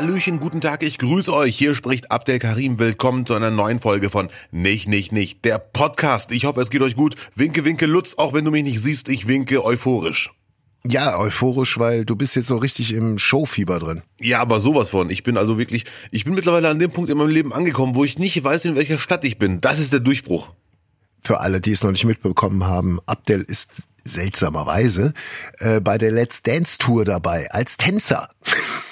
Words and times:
Hallöchen, 0.00 0.40
guten 0.40 0.62
Tag, 0.62 0.82
ich 0.82 0.96
grüße 0.96 1.30
euch. 1.30 1.58
Hier 1.58 1.74
spricht 1.74 2.10
Abdel 2.10 2.38
Karim. 2.38 2.78
Willkommen 2.78 3.26
zu 3.26 3.34
einer 3.34 3.50
neuen 3.50 3.80
Folge 3.80 4.08
von 4.08 4.30
Nicht, 4.50 4.88
Nicht, 4.88 5.12
Nicht, 5.12 5.44
der 5.44 5.58
Podcast. 5.58 6.32
Ich 6.32 6.46
hoffe, 6.46 6.62
es 6.62 6.70
geht 6.70 6.80
euch 6.80 6.96
gut. 6.96 7.16
Winke, 7.34 7.66
winke, 7.66 7.84
Lutz, 7.84 8.14
auch 8.16 8.32
wenn 8.32 8.46
du 8.46 8.50
mich 8.50 8.62
nicht 8.62 8.80
siehst, 8.80 9.10
ich 9.10 9.28
winke 9.28 9.62
euphorisch. 9.62 10.30
Ja, 10.86 11.18
euphorisch, 11.18 11.78
weil 11.78 12.06
du 12.06 12.16
bist 12.16 12.34
jetzt 12.34 12.46
so 12.46 12.56
richtig 12.56 12.94
im 12.94 13.18
Showfieber 13.18 13.78
drin. 13.78 14.00
Ja, 14.18 14.40
aber 14.40 14.58
sowas 14.58 14.88
von. 14.88 15.10
Ich 15.10 15.22
bin 15.22 15.36
also 15.36 15.58
wirklich, 15.58 15.84
ich 16.10 16.24
bin 16.24 16.32
mittlerweile 16.32 16.70
an 16.70 16.78
dem 16.78 16.90
Punkt 16.90 17.10
in 17.10 17.18
meinem 17.18 17.28
Leben 17.28 17.52
angekommen, 17.52 17.94
wo 17.94 18.02
ich 18.02 18.18
nicht 18.18 18.42
weiß, 18.42 18.64
in 18.64 18.76
welcher 18.76 18.98
Stadt 18.98 19.22
ich 19.26 19.36
bin. 19.36 19.60
Das 19.60 19.78
ist 19.78 19.92
der 19.92 20.00
Durchbruch. 20.00 20.48
Für 21.22 21.40
alle, 21.40 21.60
die 21.60 21.72
es 21.72 21.82
noch 21.82 21.90
nicht 21.90 22.06
mitbekommen 22.06 22.64
haben, 22.64 23.00
Abdel 23.04 23.42
ist 23.42 23.82
seltsamerweise 24.04 25.12
äh, 25.58 25.78
bei 25.82 25.98
der 25.98 26.10
Let's 26.10 26.42
Dance 26.42 26.78
Tour 26.78 27.04
dabei 27.04 27.50
als 27.50 27.76
Tänzer. 27.76 28.30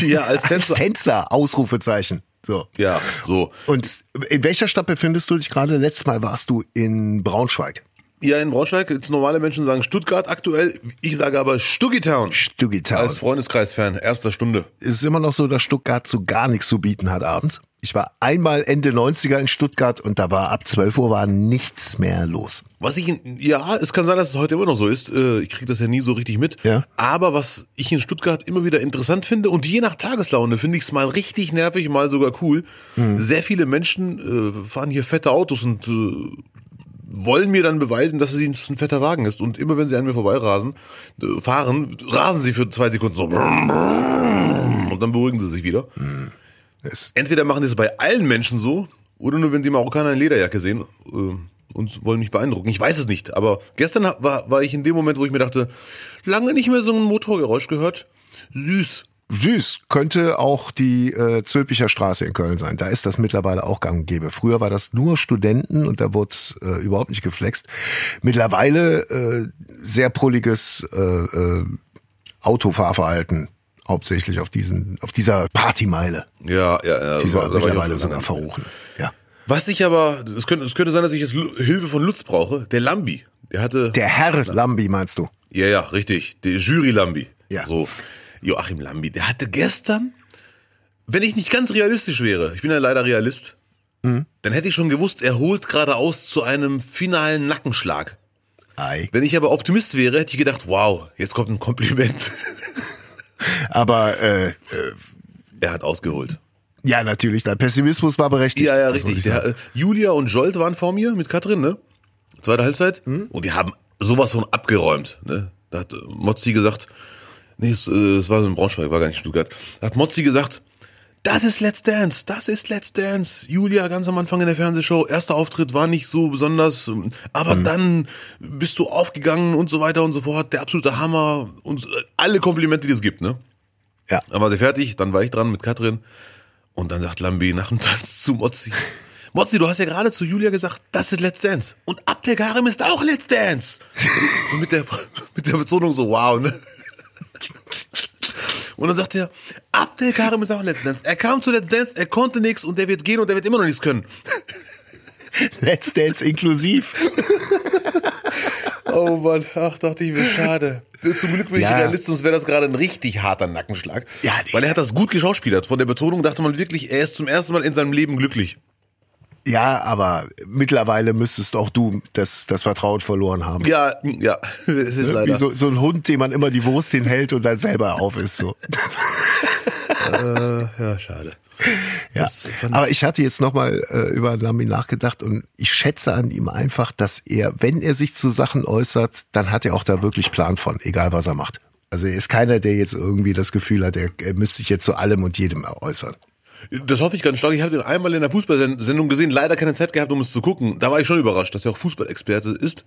Ja, 0.00 0.22
als 0.22 0.42
Tänzer. 0.42 0.74
Als 0.74 0.80
Tänzer, 0.80 1.32
Ausrufezeichen. 1.32 2.22
So. 2.46 2.66
Ja, 2.76 3.00
so. 3.26 3.52
Und 3.66 4.04
in 4.30 4.42
welcher 4.44 4.68
Stadt 4.68 4.86
befindest 4.86 5.30
du 5.30 5.36
dich 5.36 5.50
gerade? 5.50 5.76
Letztes 5.76 6.06
Mal 6.06 6.22
warst 6.22 6.50
du 6.50 6.64
in 6.74 7.22
Braunschweig. 7.22 7.84
Ja, 8.22 8.38
in 8.40 8.50
Braunschweig, 8.50 8.90
jetzt 8.90 9.10
normale 9.10 9.38
Menschen 9.38 9.64
sagen 9.64 9.82
Stuttgart 9.82 10.28
aktuell. 10.28 10.74
Ich 11.00 11.16
sage 11.16 11.38
aber 11.38 11.58
Stuggitown. 11.58 12.32
Stuggitown. 12.32 12.98
Als 12.98 13.18
Freundeskreis-Fan, 13.18 13.96
erster 13.96 14.32
Stunde. 14.32 14.64
Es 14.80 14.96
ist 14.96 15.04
immer 15.04 15.20
noch 15.20 15.32
so, 15.32 15.46
dass 15.46 15.62
Stuttgart 15.62 16.06
so 16.06 16.24
gar 16.24 16.48
nichts 16.48 16.68
zu 16.68 16.80
bieten 16.80 17.10
hat 17.10 17.22
abends. 17.22 17.60
Ich 17.80 17.94
war 17.94 18.10
einmal 18.18 18.64
Ende 18.64 18.90
90er 18.90 19.38
in 19.38 19.46
Stuttgart 19.46 20.00
und 20.00 20.18
da 20.18 20.32
war 20.32 20.50
ab 20.50 20.66
12 20.66 20.98
Uhr 20.98 21.10
war 21.10 21.28
nichts 21.28 22.00
mehr 22.00 22.26
los. 22.26 22.64
Was 22.80 22.96
ich, 22.96 23.06
in, 23.06 23.38
ja, 23.38 23.76
es 23.76 23.92
kann 23.92 24.04
sein, 24.04 24.16
dass 24.16 24.30
es 24.30 24.36
heute 24.36 24.56
immer 24.56 24.66
noch 24.66 24.76
so 24.76 24.88
ist. 24.88 25.08
Äh, 25.10 25.42
Ich 25.42 25.50
kriege 25.50 25.66
das 25.66 25.78
ja 25.78 25.86
nie 25.86 26.00
so 26.00 26.14
richtig 26.14 26.38
mit. 26.38 26.56
Ja. 26.64 26.84
Aber 26.96 27.34
was 27.34 27.66
ich 27.76 27.92
in 27.92 28.00
Stuttgart 28.00 28.42
immer 28.48 28.64
wieder 28.64 28.80
interessant 28.80 29.26
finde 29.26 29.50
und 29.50 29.64
je 29.64 29.80
nach 29.80 29.94
Tageslaune 29.94 30.58
finde 30.58 30.76
ich 30.76 30.82
es 30.82 30.90
mal 30.90 31.06
richtig 31.06 31.52
nervig, 31.52 31.88
mal 31.88 32.10
sogar 32.10 32.32
cool. 32.42 32.64
Sehr 33.14 33.44
viele 33.44 33.64
Menschen 33.64 34.64
äh, 34.64 34.68
fahren 34.68 34.90
hier 34.90 35.04
fette 35.04 35.30
Autos 35.30 35.62
und 35.62 35.86
äh, 35.86 36.42
wollen 37.10 37.50
mir 37.50 37.62
dann 37.62 37.78
beweisen, 37.78 38.18
dass 38.18 38.32
es 38.32 38.68
ein 38.70 38.76
fetter 38.76 39.00
Wagen 39.00 39.24
ist. 39.24 39.40
Und 39.40 39.58
immer 39.58 39.76
wenn 39.76 39.86
sie 39.86 39.96
an 39.96 40.04
mir 40.04 40.14
vorbeirasen, 40.14 40.74
äh, 41.22 41.40
fahren, 41.40 41.96
rasen 42.10 42.42
sie 42.42 42.52
für 42.52 42.68
zwei 42.70 42.90
Sekunden 42.90 43.16
so. 43.16 43.24
Und 43.24 43.32
dann 45.00 45.12
beruhigen 45.12 45.40
sie 45.40 45.48
sich 45.48 45.64
wieder. 45.64 45.86
Es, 46.82 47.12
Entweder 47.14 47.44
machen 47.44 47.62
die 47.62 47.68
es 47.68 47.74
bei 47.74 47.98
allen 47.98 48.26
Menschen 48.26 48.58
so, 48.58 48.88
oder 49.18 49.38
nur 49.38 49.52
wenn 49.52 49.62
die 49.62 49.70
Marokkaner 49.70 50.10
eine 50.10 50.18
Lederjacke 50.18 50.60
sehen 50.60 50.84
äh, 51.06 51.34
und 51.74 52.04
wollen 52.04 52.20
mich 52.20 52.30
beeindrucken. 52.30 52.68
Ich 52.68 52.78
weiß 52.78 52.98
es 52.98 53.06
nicht, 53.06 53.36
aber 53.36 53.60
gestern 53.76 54.04
war, 54.18 54.50
war 54.50 54.62
ich 54.62 54.74
in 54.74 54.84
dem 54.84 54.94
Moment, 54.94 55.18
wo 55.18 55.24
ich 55.24 55.32
mir 55.32 55.38
dachte, 55.38 55.68
lange 56.24 56.52
nicht 56.52 56.68
mehr 56.68 56.82
so 56.82 56.94
ein 56.94 57.02
Motorgeräusch 57.02 57.66
gehört. 57.66 58.06
Süß. 58.52 59.06
Süß 59.30 59.80
könnte 59.88 60.38
auch 60.38 60.70
die 60.70 61.12
äh, 61.12 61.42
Zülpicher 61.44 61.88
Straße 61.88 62.24
in 62.24 62.32
Köln 62.32 62.56
sein. 62.58 62.76
Da 62.76 62.86
ist 62.88 63.04
das 63.06 63.18
mittlerweile 63.18 63.64
auch 63.64 63.80
gang 63.80 64.00
und 64.00 64.06
gäbe. 64.06 64.30
Früher 64.30 64.60
war 64.60 64.70
das 64.70 64.94
nur 64.94 65.16
Studenten 65.16 65.86
und 65.86 66.00
da 66.00 66.14
wurde 66.14 66.34
äh, 66.62 66.80
überhaupt 66.82 67.10
nicht 67.10 67.22
geflext. 67.22 67.68
Mittlerweile 68.22 69.00
äh, 69.10 69.48
sehr 69.82 70.08
prulliges 70.10 70.88
äh, 70.92 70.98
äh, 71.00 71.64
Autofahrverhalten. 72.42 73.48
Hauptsächlich 73.86 74.38
auf 74.40 74.50
diesen, 74.50 74.98
auf 75.00 75.12
dieser 75.12 75.46
Partymeile. 75.54 76.26
Ja, 76.44 76.78
ja, 76.84 77.16
ja. 77.16 77.22
Dieser 77.22 77.48
mittlerweile 77.48 77.96
sogar 77.96 78.20
verruchen. 78.20 78.64
Ja. 78.98 79.12
Was 79.46 79.66
ich 79.68 79.82
aber, 79.84 80.24
es 80.36 80.46
könnte, 80.46 80.66
es 80.66 80.74
könnte 80.74 80.92
sein, 80.92 81.02
dass 81.02 81.12
ich 81.12 81.22
jetzt 81.22 81.32
Hilfe 81.32 81.88
von 81.88 82.02
Lutz 82.02 82.22
brauche. 82.22 82.66
Der 82.70 82.80
Lambi, 82.80 83.24
der 83.50 83.62
hatte, 83.62 83.90
Der 83.92 84.06
Herr 84.08 84.44
Lambi 84.44 84.88
meinst 84.90 85.16
du? 85.16 85.28
ja, 85.54 85.66
ja, 85.66 85.80
richtig, 85.80 86.38
der 86.42 86.58
Jury 86.58 86.90
Lambi. 86.90 87.28
Ja. 87.48 87.66
So, 87.66 87.88
Joachim 88.42 88.80
Lambi, 88.80 89.10
der 89.10 89.28
hatte 89.28 89.48
gestern, 89.48 90.12
wenn 91.06 91.22
ich 91.22 91.36
nicht 91.36 91.50
ganz 91.50 91.70
realistisch 91.72 92.22
wäre, 92.22 92.54
ich 92.54 92.62
bin 92.62 92.70
ja 92.70 92.78
leider 92.78 93.04
Realist, 93.04 93.54
Mhm. 94.04 94.26
dann 94.42 94.52
hätte 94.52 94.68
ich 94.68 94.74
schon 94.74 94.88
gewusst, 94.88 95.22
er 95.22 95.38
holt 95.38 95.68
geradeaus 95.68 96.26
zu 96.28 96.44
einem 96.44 96.80
finalen 96.80 97.48
Nackenschlag. 97.48 98.16
Ei. 98.76 99.08
Wenn 99.10 99.24
ich 99.24 99.36
aber 99.36 99.50
Optimist 99.50 99.96
wäre, 99.96 100.20
hätte 100.20 100.30
ich 100.32 100.38
gedacht, 100.38 100.62
wow, 100.68 101.08
jetzt 101.16 101.34
kommt 101.34 101.48
ein 101.50 101.58
Kompliment. 101.58 102.30
Aber 103.70 104.18
äh, 104.20 104.52
er 105.60 105.70
hat 105.72 105.82
ausgeholt. 105.84 106.38
ja, 106.82 107.02
natürlich, 107.04 107.42
dein 107.42 107.58
Pessimismus 107.58 108.18
war 108.18 108.30
berechtigt. 108.30 108.66
Ja, 108.66 108.78
ja, 108.78 108.88
richtig. 108.90 109.18
ich 109.18 109.24
Der, 109.24 109.44
äh, 109.46 109.54
Julia 109.74 110.12
und 110.12 110.28
Jolt 110.28 110.56
waren 110.58 110.74
vor 110.74 110.92
mir 110.92 111.14
mit 111.14 111.28
Katrin, 111.28 111.60
ne? 111.60 111.76
Zweite 112.42 112.62
Halbzeit. 112.64 113.02
Mhm. 113.06 113.26
Und 113.30 113.44
die 113.44 113.52
haben 113.52 113.72
sowas 114.00 114.30
von 114.32 114.44
abgeräumt, 114.52 115.18
ne? 115.24 115.50
Da 115.70 115.80
hat 115.80 115.92
äh, 115.92 115.96
Mozzi 116.08 116.52
gesagt, 116.52 116.86
nee, 117.58 117.70
es, 117.70 117.86
äh, 117.86 118.16
es 118.18 118.28
war 118.28 118.40
so 118.40 118.46
in 118.48 118.54
Braunschweig, 118.54 118.90
war 118.90 119.00
gar 119.00 119.08
nicht 119.08 119.18
Stuttgart. 119.18 119.48
Da 119.80 119.86
hat 119.88 119.96
Mozzi 119.96 120.22
gesagt, 120.22 120.62
das 121.24 121.44
ist 121.44 121.60
Let's 121.60 121.82
Dance, 121.82 122.22
das 122.24 122.48
ist 122.48 122.68
Let's 122.70 122.92
Dance. 122.92 123.44
Julia 123.48 123.88
ganz 123.88 124.08
am 124.08 124.16
Anfang 124.18 124.40
in 124.40 124.46
der 124.46 124.56
Fernsehshow, 124.56 125.06
erster 125.06 125.34
Auftritt 125.34 125.74
war 125.74 125.86
nicht 125.86 126.06
so 126.06 126.28
besonders, 126.28 126.90
aber 127.32 127.56
Mhm. 127.56 127.64
dann 127.64 128.08
bist 128.38 128.78
du 128.78 128.88
aufgegangen 128.88 129.54
und 129.54 129.68
so 129.68 129.80
weiter 129.80 130.02
und 130.04 130.12
so 130.12 130.22
fort. 130.22 130.52
Der 130.52 130.62
absolute 130.62 130.98
Hammer 130.98 131.50
und 131.64 131.84
äh, 131.84 131.88
alle 132.16 132.38
Komplimente, 132.40 132.86
die 132.86 132.92
es 132.94 133.00
gibt, 133.02 133.20
ne? 133.20 133.36
Ja. 134.08 134.22
Dann 134.30 134.40
war 134.40 134.50
sie 134.50 134.56
fertig, 134.58 134.96
dann 134.96 135.12
war 135.12 135.22
ich 135.22 135.30
dran 135.30 135.50
mit 135.50 135.62
Katrin. 135.62 135.98
Und 136.72 136.92
dann 136.92 137.02
sagt 137.02 137.18
Lambi 137.20 137.52
nach 137.52 137.68
dem 137.68 137.80
Tanz 137.80 138.22
zu 138.22 138.34
Mozzi. 138.34 138.72
Mozzi, 139.34 139.58
du 139.58 139.68
hast 139.68 139.78
ja 139.78 139.84
gerade 139.84 140.10
zu 140.12 140.24
Julia 140.24 140.48
gesagt, 140.50 140.80
das 140.92 141.12
ist 141.12 141.20
Let's 141.20 141.40
Dance. 141.40 141.74
Und 141.84 142.00
Abdel 142.06 142.36
Karim 142.36 142.66
ist 142.68 142.82
auch 142.82 143.02
Let's 143.02 143.26
Dance. 143.26 143.80
Und 144.54 144.60
mit 144.60 144.72
der, 144.72 144.84
mit 145.34 145.46
der 145.46 145.56
Betonung 145.58 145.92
so, 145.92 146.08
wow, 146.08 146.40
ne? 146.40 146.58
Und 148.78 148.88
dann 148.88 148.96
sagt 148.96 149.14
er, 149.16 149.28
Abdel 149.72 150.12
Karim 150.12 150.40
ist 150.42 150.50
auch 150.52 150.62
Let's 150.62 150.84
Dance. 150.84 151.02
Er 151.04 151.16
kam 151.16 151.42
zu 151.42 151.50
Let's 151.50 151.68
Dance, 151.68 151.92
er 151.96 152.06
konnte 152.06 152.40
nichts 152.40 152.64
und 152.64 152.78
der 152.78 152.88
wird 152.88 153.04
gehen 153.04 153.18
und 153.20 153.28
der 153.28 153.34
wird 153.36 153.44
immer 153.44 153.58
noch 153.58 153.64
nichts 153.64 153.80
können. 153.80 154.04
Let's 155.60 155.92
Dance 155.92 156.24
inklusiv. 156.24 156.94
Oh 158.90 159.18
Mann, 159.18 159.44
ach, 159.54 159.78
dachte 159.78 160.02
ich 160.02 160.12
mir, 160.12 160.26
schade. 160.26 160.80
Zum 161.14 161.34
Glück 161.34 161.50
bin 161.50 161.60
Ja. 161.60 161.72
ich 161.72 161.76
Realist, 161.76 162.04
sonst 162.04 162.24
wäre 162.24 162.34
das 162.34 162.46
gerade 162.46 162.64
ein 162.66 162.74
richtig 162.74 163.20
harter 163.22 163.46
Nackenschlag. 163.46 164.06
Ja, 164.22 164.32
Weil 164.52 164.64
er 164.64 164.70
hat 164.70 164.78
das 164.78 164.94
gut 164.94 165.10
geschauspielert. 165.10 165.66
Von 165.66 165.78
der 165.78 165.84
Betonung 165.84 166.22
dachte 166.22 166.40
man 166.40 166.56
wirklich, 166.58 166.90
er 166.90 167.02
ist 167.02 167.14
zum 167.16 167.28
ersten 167.28 167.52
Mal 167.52 167.64
in 167.64 167.74
seinem 167.74 167.92
Leben 167.92 168.16
glücklich. 168.16 168.56
Ja, 169.48 169.82
aber 169.82 170.28
mittlerweile 170.46 171.14
müsstest 171.14 171.56
auch 171.56 171.70
du 171.70 172.02
das, 172.12 172.44
das 172.46 172.64
Vertrauen 172.64 173.00
verloren 173.00 173.46
haben. 173.46 173.64
Ja, 173.64 173.94
ja, 174.02 174.36
es 174.66 174.96
ist 174.96 175.10
leider. 175.10 175.36
so, 175.36 175.54
so 175.54 175.68
ein 175.68 175.80
Hund, 175.80 176.06
dem 176.08 176.20
man 176.20 176.32
immer 176.32 176.50
die 176.50 176.64
Wurst 176.66 176.90
hinhält 176.90 177.32
und 177.32 177.44
dann 177.44 177.56
selber 177.56 177.94
auf 177.94 178.18
ist. 178.18 178.36
So. 178.36 178.56
ja, 180.78 180.98
schade. 180.98 181.32
Ja. 182.14 182.28
Aber 182.70 182.90
ich 182.90 183.04
hatte 183.04 183.22
jetzt 183.22 183.40
nochmal 183.40 183.82
äh, 183.90 184.10
über 184.10 184.36
Lambi 184.36 184.66
nachgedacht 184.66 185.22
und 185.22 185.44
ich 185.56 185.72
schätze 185.72 186.12
an 186.12 186.30
ihm 186.30 186.48
einfach, 186.48 186.92
dass 186.92 187.20
er, 187.20 187.54
wenn 187.58 187.80
er 187.80 187.94
sich 187.94 188.14
zu 188.14 188.30
Sachen 188.30 188.66
äußert, 188.66 189.22
dann 189.32 189.50
hat 189.50 189.64
er 189.64 189.74
auch 189.74 189.82
da 189.82 190.02
wirklich 190.02 190.30
Plan 190.30 190.56
von, 190.58 190.78
egal 190.82 191.12
was 191.12 191.26
er 191.26 191.34
macht. 191.34 191.60
Also 191.90 192.06
er 192.06 192.14
ist 192.14 192.28
keiner, 192.28 192.60
der 192.60 192.76
jetzt 192.76 192.92
irgendwie 192.92 193.32
das 193.32 193.50
Gefühl 193.50 193.84
hat, 193.86 193.96
er, 193.96 194.10
er 194.22 194.34
müsste 194.34 194.58
sich 194.58 194.68
jetzt 194.68 194.84
zu 194.84 194.94
allem 194.94 195.22
und 195.24 195.38
jedem 195.38 195.64
äußern. 195.80 196.14
Das 196.86 197.00
hoffe 197.00 197.16
ich 197.16 197.22
ganz 197.22 197.38
stark. 197.38 197.54
Ich 197.54 197.60
habe 197.62 197.70
den 197.70 197.80
einmal 197.82 198.12
in 198.14 198.20
der 198.20 198.30
Fußballsendung 198.30 199.08
gesehen, 199.08 199.30
leider 199.30 199.56
keine 199.56 199.74
Zeit 199.74 199.92
gehabt, 199.92 200.10
um 200.12 200.20
es 200.20 200.32
zu 200.32 200.40
gucken. 200.40 200.78
Da 200.78 200.90
war 200.90 201.00
ich 201.00 201.06
schon 201.06 201.18
überrascht, 201.18 201.54
dass 201.54 201.64
er 201.64 201.70
auch 201.72 201.76
Fußballexperte 201.76 202.50
ist. 202.60 202.84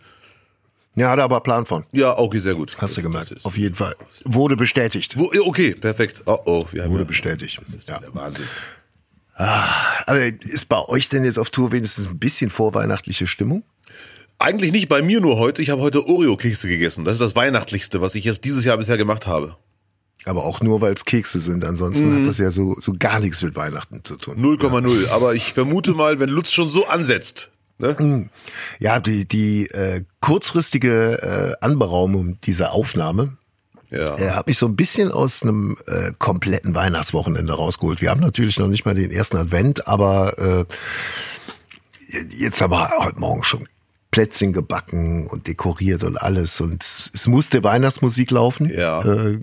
Ja, 0.95 1.09
hat 1.09 1.19
er 1.19 1.23
aber 1.23 1.39
Plan 1.39 1.65
von. 1.65 1.85
Ja, 1.93 2.17
okay, 2.17 2.39
sehr 2.39 2.53
gut. 2.55 2.75
Hast 2.79 2.97
du 2.97 3.01
gemerkt. 3.01 3.31
ist- 3.31 3.45
Auf 3.45 3.57
jeden 3.57 3.75
Fall. 3.75 3.95
Wurde 4.25 4.57
bestätigt. 4.57 5.17
Wo, 5.17 5.31
okay, 5.45 5.73
perfekt. 5.73 6.21
Oh, 6.25 6.37
oh, 6.45 6.65
wir 6.71 6.83
haben 6.83 6.91
Wurde 6.91 7.03
ja, 7.03 7.07
bestätigt. 7.07 7.61
Das 7.65 7.75
ist 7.75 7.87
Ja. 7.87 7.99
der 7.99 8.13
Wahnsinn. 8.13 8.45
Aber 9.35 10.19
ist 10.21 10.65
bei 10.69 10.79
euch 10.88 11.09
denn 11.09 11.23
jetzt 11.23 11.39
auf 11.39 11.49
Tour 11.49 11.71
wenigstens 11.71 12.07
ein 12.07 12.19
bisschen 12.19 12.49
vorweihnachtliche 12.49 13.25
Stimmung? 13.27 13.63
Eigentlich 14.38 14.71
nicht 14.71 14.89
bei 14.89 15.01
mir 15.01 15.21
nur 15.21 15.38
heute. 15.39 15.62
Ich 15.62 15.69
habe 15.69 15.81
heute 15.81 16.06
Oreo-Kekse 16.07 16.67
gegessen. 16.67 17.06
Das 17.06 17.13
ist 17.13 17.21
das 17.21 17.35
Weihnachtlichste, 17.35 18.01
was 18.01 18.15
ich 18.15 18.24
jetzt 18.25 18.44
dieses 18.44 18.65
Jahr 18.65 18.77
bisher 18.77 18.97
gemacht 18.97 19.27
habe. 19.27 19.56
Aber 20.25 20.45
auch 20.45 20.62
nur, 20.62 20.81
weil 20.81 20.94
es 20.94 21.06
Kekse 21.06 21.39
sind. 21.39 21.63
Ansonsten 21.65 22.15
hat 22.15 22.27
das 22.27 22.38
ja 22.38 22.51
so, 22.51 22.75
so 22.79 22.94
gar 22.97 23.19
nichts 23.19 23.41
mit 23.41 23.56
Weihnachten 23.56 24.03
zu 24.03 24.18
tun. 24.18 24.38
0,0. 24.38 25.09
Aber 25.09 25.33
ich 25.33 25.53
vermute 25.53 25.94
mal, 25.94 26.19
wenn 26.19 26.29
Lutz 26.29 26.51
schon 26.51 26.69
so 26.69 26.88
ansetzt, 26.88 27.50
ne? 27.79 28.29
Ja, 28.79 29.00
die, 29.00 29.27
die 29.27 29.68
äh, 29.71 30.03
kurzfristige 30.19 31.56
äh, 31.59 31.65
Anberaumung 31.65 32.39
dieser 32.41 32.71
Aufnahme 32.73 33.38
Ja. 33.89 34.15
äh, 34.19 34.29
hat 34.31 34.45
mich 34.45 34.59
so 34.59 34.68
ein 34.68 34.75
bisschen 34.75 35.12
aus 35.12 35.41
einem 35.41 35.75
äh, 35.88 36.12
kompletten 36.19 36.75
Weihnachtswochenende 36.75 37.53
rausgeholt. 37.53 38.00
Wir 38.01 38.12
haben 38.12 38.21
natürlich 38.21 38.59
noch 38.59 38.67
nicht 38.67 38.85
mal 38.85 38.94
den 38.94 39.09
ersten 39.09 39.38
Advent, 39.38 39.88
aber 39.88 40.38
äh, 40.38 40.65
jetzt 42.38 42.62
haben 42.62 42.71
wir 42.74 42.91
heute 43.00 43.19
Morgen 43.19 43.44
schon 43.44 43.67
Plätzchen 44.12 44.53
gebacken 44.53 45.25
und 45.27 45.47
dekoriert 45.47 46.03
und 46.03 46.17
alles. 46.21 46.59
Und 46.62 46.83
es, 46.83 47.09
es 47.13 47.27
musste 47.27 47.63
Weihnachtsmusik 47.63 48.29
laufen. 48.31 48.69
Ja. 48.69 49.01
Äh, 49.03 49.39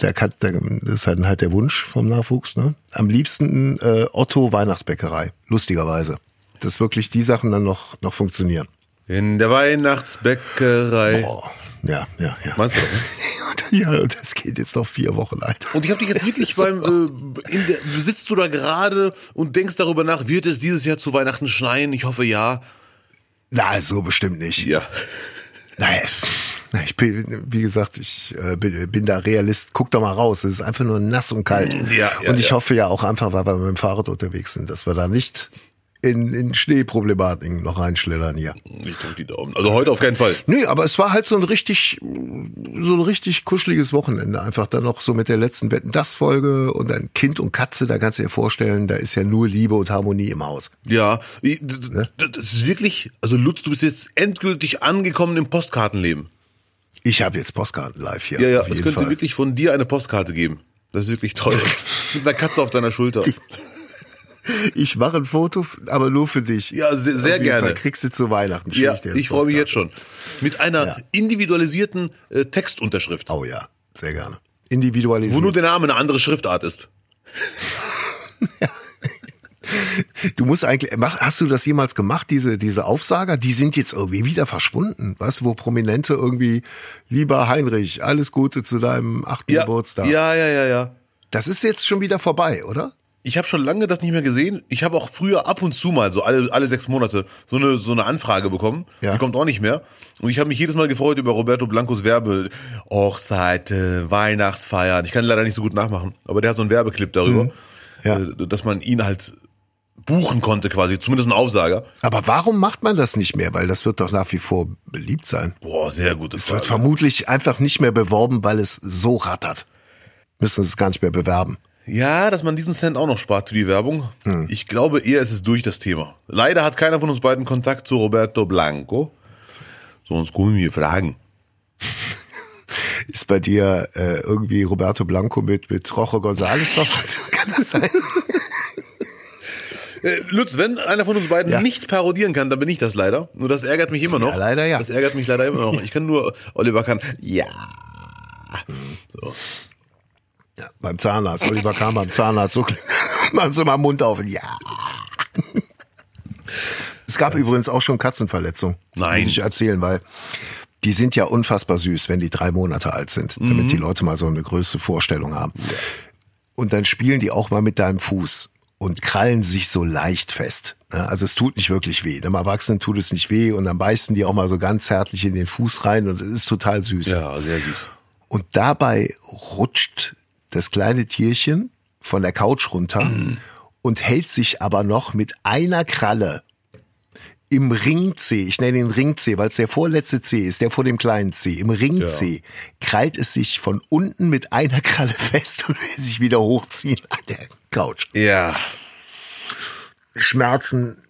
der 0.00 0.12
der, 0.12 0.52
das 0.52 0.92
ist 0.92 1.06
halt, 1.06 1.24
halt 1.24 1.40
der 1.40 1.52
Wunsch 1.52 1.84
vom 1.84 2.08
Nachwuchs. 2.08 2.56
Ne? 2.56 2.74
Am 2.92 3.08
liebsten 3.08 3.78
äh, 3.80 4.06
Otto 4.12 4.52
Weihnachtsbäckerei, 4.52 5.32
lustigerweise. 5.48 6.16
Dass 6.60 6.80
wirklich 6.80 7.10
die 7.10 7.22
Sachen 7.22 7.52
dann 7.52 7.64
noch, 7.64 8.00
noch 8.00 8.14
funktionieren. 8.14 8.68
In 9.06 9.38
der 9.38 9.50
Weihnachtsbäckerei. 9.50 11.24
Oh, 11.26 11.42
ja, 11.82 12.06
ja, 12.18 12.36
ja. 12.44 12.54
Meinst 12.56 12.76
du? 12.76 13.76
ja, 13.76 14.06
das 14.06 14.34
geht 14.34 14.58
jetzt 14.58 14.76
noch 14.76 14.86
vier 14.86 15.16
Wochen, 15.16 15.42
Alter. 15.42 15.74
Und 15.74 15.84
ich 15.84 15.90
habe 15.90 15.98
dich 15.98 16.08
jetzt 16.08 16.26
wirklich 16.26 16.54
beim, 16.56 16.82
äh, 16.82 17.52
in 17.52 17.66
der, 17.66 17.78
sitzt 17.98 18.28
du 18.30 18.36
da 18.36 18.48
gerade 18.48 19.14
und 19.34 19.56
denkst 19.56 19.76
darüber 19.76 20.04
nach, 20.04 20.28
wird 20.28 20.46
es 20.46 20.58
dieses 20.58 20.84
Jahr 20.84 20.98
zu 20.98 21.12
Weihnachten 21.12 21.48
schneien? 21.48 21.92
Ich 21.92 22.04
hoffe 22.04 22.24
ja. 22.24 22.60
Na, 23.50 23.80
so 23.80 24.02
bestimmt 24.02 24.38
nicht. 24.38 24.66
Ja. 24.66 24.82
Naja, 25.78 26.02
ich 26.84 26.96
bin, 26.96 27.44
wie 27.50 27.62
gesagt, 27.62 27.96
ich 27.98 28.34
äh, 28.36 28.56
bin, 28.56 29.06
da 29.06 29.18
Realist. 29.18 29.70
Guck 29.72 29.90
doch 29.90 30.00
mal 30.00 30.12
raus. 30.12 30.44
Es 30.44 30.54
ist 30.54 30.60
einfach 30.62 30.84
nur 30.84 31.00
nass 31.00 31.32
und 31.32 31.44
kalt. 31.44 31.74
Ja, 31.90 32.10
ja, 32.22 32.30
und 32.30 32.38
ich 32.38 32.50
ja. 32.50 32.56
hoffe 32.56 32.74
ja 32.74 32.86
auch 32.86 33.04
einfach, 33.04 33.32
weil 33.32 33.44
wir 33.46 33.56
mit 33.56 33.68
dem 33.68 33.76
Fahrrad 33.76 34.08
unterwegs 34.08 34.52
sind, 34.52 34.68
dass 34.70 34.86
wir 34.86 34.94
da 34.94 35.08
nicht 35.08 35.50
in, 36.00 36.32
in 36.32 36.54
Schneeproblematiken 36.54 37.64
noch 37.64 37.80
reinschlittern 37.80 38.36
hier. 38.36 38.54
Ich 38.84 38.96
drück 38.98 39.16
die 39.16 39.24
Daumen. 39.24 39.56
Also 39.56 39.72
heute 39.72 39.90
auf 39.90 39.98
keinen 39.98 40.14
Fall. 40.14 40.36
Nee, 40.46 40.64
aber 40.64 40.84
es 40.84 40.96
war 40.98 41.12
halt 41.12 41.26
so 41.26 41.36
ein 41.36 41.42
richtig, 41.42 41.98
so 42.00 42.94
ein 42.94 43.00
richtig 43.00 43.44
kuscheliges 43.44 43.92
Wochenende. 43.92 44.40
Einfach 44.40 44.68
dann 44.68 44.84
noch 44.84 45.00
so 45.00 45.12
mit 45.12 45.28
der 45.28 45.36
letzten 45.38 45.72
Wetten 45.72 45.90
das 45.90 46.14
Folge 46.14 46.72
und 46.72 46.88
dann 46.88 47.10
Kind 47.14 47.40
und 47.40 47.50
Katze, 47.50 47.86
da 47.86 47.98
kannst 47.98 48.20
du 48.20 48.22
dir 48.22 48.28
vorstellen, 48.28 48.86
da 48.86 48.94
ist 48.94 49.16
ja 49.16 49.24
nur 49.24 49.48
Liebe 49.48 49.74
und 49.74 49.90
Harmonie 49.90 50.28
im 50.30 50.44
Haus. 50.46 50.70
Ja, 50.84 51.18
d- 51.42 51.58
das 52.16 52.44
ist 52.52 52.66
wirklich, 52.66 53.10
also 53.20 53.36
Lutz, 53.36 53.62
du 53.64 53.70
bist 53.70 53.82
jetzt 53.82 54.10
endgültig 54.14 54.84
angekommen 54.84 55.36
im 55.36 55.46
Postkartenleben. 55.46 56.28
Ich 57.02 57.22
habe 57.22 57.38
jetzt 57.38 57.52
Postkarten 57.54 58.02
live 58.02 58.24
hier. 58.24 58.40
Ja, 58.40 58.48
ja, 58.48 58.60
es 58.62 58.82
könnte 58.82 58.92
Fall. 58.92 59.10
wirklich 59.10 59.34
von 59.34 59.54
dir 59.54 59.72
eine 59.72 59.84
Postkarte 59.84 60.32
geben. 60.32 60.60
Das 60.92 61.04
ist 61.04 61.10
wirklich 61.10 61.34
toll. 61.34 61.58
Mit 62.14 62.26
einer 62.26 62.36
Katze 62.36 62.62
auf 62.62 62.70
deiner 62.70 62.90
Schulter. 62.90 63.22
Ich 64.74 64.96
mache 64.96 65.18
ein 65.18 65.26
Foto, 65.26 65.66
aber 65.88 66.08
nur 66.08 66.26
für 66.26 66.40
dich. 66.40 66.70
Ja, 66.70 66.96
sehr, 66.96 67.16
sehr 67.18 67.38
gerne. 67.38 67.66
Fall 67.68 67.74
kriegst 67.74 68.02
du 68.04 68.10
zu 68.10 68.30
Weihnachten. 68.30 68.70
Ja, 68.72 68.94
dir 68.94 69.14
ich 69.14 69.28
freue 69.28 69.44
mich 69.46 69.56
jetzt 69.56 69.70
schon. 69.72 69.90
Mit 70.40 70.60
einer 70.60 70.86
Ja. 70.86 70.96
individualisierten 71.12 72.10
äh, 72.30 72.46
Textunterschrift, 72.46 73.30
Oh 73.30 73.44
ja, 73.44 73.68
sehr 73.94 74.14
gerne. 74.14 74.36
wo 74.36 74.74
Individualisiert. 74.74 75.42
nur 75.42 75.52
der 75.52 75.62
Name 75.64 75.84
eine 75.84 75.96
andere 75.96 76.18
Schriftart 76.18 76.64
ist. 76.64 76.88
Du 80.36 80.44
musst 80.44 80.64
eigentlich, 80.64 80.96
mach, 80.96 81.18
hast 81.18 81.40
du 81.40 81.46
das 81.46 81.64
jemals 81.64 81.94
gemacht, 81.94 82.28
diese, 82.30 82.58
diese 82.58 82.84
Aufsager? 82.84 83.36
Die 83.36 83.52
sind 83.52 83.76
jetzt 83.76 83.92
irgendwie 83.92 84.24
wieder 84.24 84.46
verschwunden. 84.46 85.16
Du, 85.18 85.26
wo 85.42 85.54
Prominente 85.54 86.14
irgendwie, 86.14 86.62
lieber 87.08 87.48
Heinrich, 87.48 88.04
alles 88.04 88.32
Gute 88.32 88.62
zu 88.62 88.78
deinem 88.78 89.24
achten 89.24 89.52
Ja, 89.52 89.62
Geburtstag. 89.62 90.06
ja, 90.06 90.34
ja, 90.34 90.46
ja, 90.48 90.66
ja. 90.66 90.90
Das 91.30 91.46
ist 91.48 91.62
jetzt 91.62 91.86
schon 91.86 92.00
wieder 92.00 92.18
vorbei, 92.18 92.64
oder? 92.64 92.92
Ich 93.24 93.36
habe 93.36 93.46
schon 93.46 93.62
lange 93.62 93.86
das 93.86 94.00
nicht 94.00 94.12
mehr 94.12 94.22
gesehen. 94.22 94.62
Ich 94.68 94.84
habe 94.84 94.96
auch 94.96 95.10
früher 95.10 95.46
ab 95.46 95.60
und 95.60 95.74
zu 95.74 95.88
mal, 95.92 96.12
so 96.12 96.22
alle, 96.22 96.50
alle 96.52 96.66
sechs 96.68 96.88
Monate, 96.88 97.26
so 97.46 97.56
eine, 97.56 97.76
so 97.76 97.92
eine 97.92 98.06
Anfrage 98.06 98.48
bekommen. 98.48 98.86
Ja. 99.02 99.12
Die 99.12 99.18
kommt 99.18 99.36
auch 99.36 99.44
nicht 99.44 99.60
mehr. 99.60 99.82
Und 100.22 100.30
ich 100.30 100.38
habe 100.38 100.48
mich 100.48 100.58
jedes 100.58 100.76
Mal 100.76 100.88
gefreut 100.88 101.18
über 101.18 101.32
Roberto 101.32 101.66
Blancos 101.66 102.04
Werbe. 102.04 102.48
Hochzeiten, 102.90 104.10
Weihnachtsfeiern. 104.10 105.04
Ich 105.04 105.12
kann 105.12 105.24
leider 105.24 105.42
nicht 105.42 105.54
so 105.54 105.62
gut 105.62 105.74
nachmachen. 105.74 106.14
Aber 106.26 106.40
der 106.40 106.50
hat 106.50 106.56
so 106.56 106.62
einen 106.62 106.70
Werbeclip 106.70 107.12
darüber, 107.12 107.44
Mhm. 107.44 107.50
Ja. 108.04 108.18
äh, 108.18 108.46
dass 108.46 108.64
man 108.64 108.80
ihn 108.80 109.04
halt 109.04 109.32
buchen 110.08 110.40
konnte 110.40 110.68
quasi. 110.68 110.98
Zumindest 110.98 111.28
ein 111.28 111.32
Aufsager. 111.32 111.84
Aber 112.00 112.26
warum 112.26 112.58
macht 112.58 112.82
man 112.82 112.96
das 112.96 113.16
nicht 113.16 113.36
mehr? 113.36 113.54
Weil 113.54 113.68
das 113.68 113.84
wird 113.86 114.00
doch 114.00 114.10
nach 114.10 114.32
wie 114.32 114.38
vor 114.38 114.66
beliebt 114.86 115.26
sein. 115.26 115.54
Boah, 115.60 115.92
sehr 115.92 116.16
gute 116.16 116.36
Es 116.36 116.50
wird 116.50 116.66
vermutlich 116.66 117.28
einfach 117.28 117.60
nicht 117.60 117.80
mehr 117.80 117.92
beworben, 117.92 118.42
weil 118.42 118.58
es 118.58 118.74
so 118.82 119.16
rattert. 119.16 119.66
Müssen 120.40 120.64
es 120.64 120.76
gar 120.76 120.88
nicht 120.88 121.02
mehr 121.02 121.10
bewerben. 121.10 121.58
Ja, 121.86 122.30
dass 122.30 122.42
man 122.42 122.56
diesen 122.56 122.74
Cent 122.74 122.96
auch 122.96 123.06
noch 123.06 123.18
spart 123.18 123.50
für 123.50 123.54
die 123.54 123.66
Werbung. 123.66 124.08
Hm. 124.24 124.46
Ich 124.50 124.66
glaube 124.66 125.00
eher, 125.00 125.22
es 125.22 125.30
ist 125.30 125.46
durch 125.46 125.62
das 125.62 125.78
Thema. 125.78 126.16
Leider 126.26 126.64
hat 126.64 126.76
keiner 126.76 127.00
von 127.00 127.10
uns 127.10 127.20
beiden 127.20 127.44
Kontakt 127.44 127.86
zu 127.86 127.96
Roberto 127.96 128.46
Blanco. 128.46 129.12
Sonst 130.06 130.34
können 130.34 130.56
wir 130.56 130.72
fragen. 130.72 131.16
Ist 133.08 133.26
bei 133.26 133.40
dir 133.40 133.88
äh, 133.94 134.20
irgendwie 134.20 134.62
Roberto 134.64 135.06
Blanco 135.06 135.40
mit, 135.40 135.70
mit 135.70 135.96
Rojo 135.96 136.18
González 136.18 136.76
noch? 136.76 136.86
Kann 137.30 137.52
das 137.56 137.70
sein? 137.70 137.88
Äh, 140.02 140.20
Lutz, 140.30 140.56
wenn 140.58 140.78
einer 140.78 141.04
von 141.04 141.16
uns 141.16 141.28
beiden 141.28 141.52
Ja. 141.52 141.60
nicht 141.60 141.88
parodieren 141.88 142.32
kann, 142.32 142.50
dann 142.50 142.58
bin 142.58 142.68
ich 142.68 142.78
das 142.78 142.94
leider. 142.94 143.28
Nur 143.34 143.48
das 143.48 143.64
ärgert 143.64 143.90
mich 143.90 144.02
immer 144.02 144.18
noch. 144.18 144.30
Ja, 144.30 144.36
leider 144.36 144.66
ja. 144.66 144.78
Das 144.78 144.90
ärgert 144.90 145.14
mich 145.14 145.26
leider 145.26 145.46
immer 145.46 145.60
noch. 145.72 145.80
Ich 145.82 145.90
kann 145.90 146.06
nur, 146.06 146.34
Oliver 146.54 146.82
kann, 146.84 147.00
ja. 147.20 147.44
So. 149.12 149.34
Ja, 150.58 150.68
beim 150.80 150.98
Zahnarzt. 150.98 151.44
Oliver 151.44 151.72
kam 151.72 151.94
beim 151.94 152.10
Zahnarzt. 152.10 152.54
So 152.54 152.66
machen 153.32 153.52
Sie 153.52 153.64
mal 153.64 153.76
Mund 153.76 154.02
auf. 154.02 154.22
Ja. 154.24 154.40
Es 157.06 157.16
gab 157.16 157.34
übrigens 157.34 157.68
auch 157.68 157.80
schon 157.82 157.98
Katzenverletzungen. 157.98 158.76
Nein. 158.94 159.22
Muss 159.22 159.32
ich 159.32 159.38
erzählen, 159.38 159.80
weil 159.80 160.00
die 160.84 160.92
sind 160.92 161.16
ja 161.16 161.24
unfassbar 161.24 161.78
süß, 161.78 162.08
wenn 162.08 162.20
die 162.20 162.30
drei 162.30 162.52
Monate 162.52 162.92
alt 162.92 163.10
sind, 163.10 163.36
damit 163.40 163.72
die 163.72 163.76
Leute 163.76 164.04
mal 164.04 164.16
so 164.16 164.26
eine 164.26 164.42
größere 164.42 164.78
Vorstellung 164.78 165.34
haben. 165.34 165.52
Und 166.54 166.72
dann 166.72 166.84
spielen 166.84 167.20
die 167.20 167.30
auch 167.30 167.50
mal 167.50 167.62
mit 167.62 167.78
deinem 167.78 167.98
Fuß 167.98 168.50
und 168.78 169.02
krallen 169.02 169.42
sich 169.42 169.68
so 169.68 169.84
leicht 169.84 170.32
fest. 170.32 170.76
Ne? 170.92 171.08
Also 171.08 171.24
es 171.24 171.34
tut 171.34 171.56
nicht 171.56 171.70
wirklich 171.70 172.04
weh. 172.04 172.20
Dem 172.20 172.34
Erwachsenen 172.34 172.80
tut 172.80 172.96
es 172.98 173.12
nicht 173.12 173.30
weh 173.30 173.52
und 173.52 173.64
dann 173.64 173.78
beißen 173.78 174.14
die 174.14 174.24
auch 174.24 174.32
mal 174.32 174.48
so 174.48 174.58
ganz 174.58 174.86
zärtlich 174.86 175.24
in 175.24 175.34
den 175.34 175.46
Fuß 175.46 175.84
rein 175.84 176.08
und 176.08 176.20
es 176.20 176.28
ist 176.28 176.46
total 176.46 176.82
süß. 176.82 177.08
Ja, 177.08 177.40
sehr 177.42 177.58
süß. 177.58 177.86
Und 178.28 178.44
dabei 178.52 179.14
rutscht 179.56 180.16
das 180.50 180.70
kleine 180.70 181.06
Tierchen 181.06 181.70
von 182.00 182.22
der 182.22 182.32
Couch 182.32 182.72
runter 182.72 183.10
und 183.82 184.02
hält 184.02 184.28
sich 184.28 184.62
aber 184.62 184.84
noch 184.84 185.14
mit 185.14 185.32
einer 185.42 185.84
Kralle 185.84 186.42
im 187.50 187.72
Ring-C, 187.72 188.42
ich 188.42 188.60
nenne 188.60 188.78
ihn 188.78 188.90
Ring-C, 188.90 189.38
weil 189.38 189.48
es 189.48 189.56
der 189.56 189.68
vorletzte 189.68 190.20
C 190.20 190.46
ist, 190.46 190.60
der 190.60 190.70
vor 190.70 190.84
dem 190.84 190.98
kleinen 190.98 191.32
C, 191.32 191.52
im 191.52 191.70
Ring-C, 191.70 192.42
krallt 192.80 193.16
es 193.16 193.32
sich 193.32 193.58
von 193.58 193.80
unten 193.88 194.28
mit 194.28 194.52
einer 194.52 194.80
Kralle 194.80 195.12
fest 195.18 195.68
und 195.68 195.80
will 195.80 196.04
sich 196.04 196.20
wieder 196.20 196.40
hochziehen 196.40 197.00
an 197.08 197.20
der 197.28 197.38
Couch. 197.78 198.08
Ja. 198.14 198.56
Schmerzen 200.16 201.00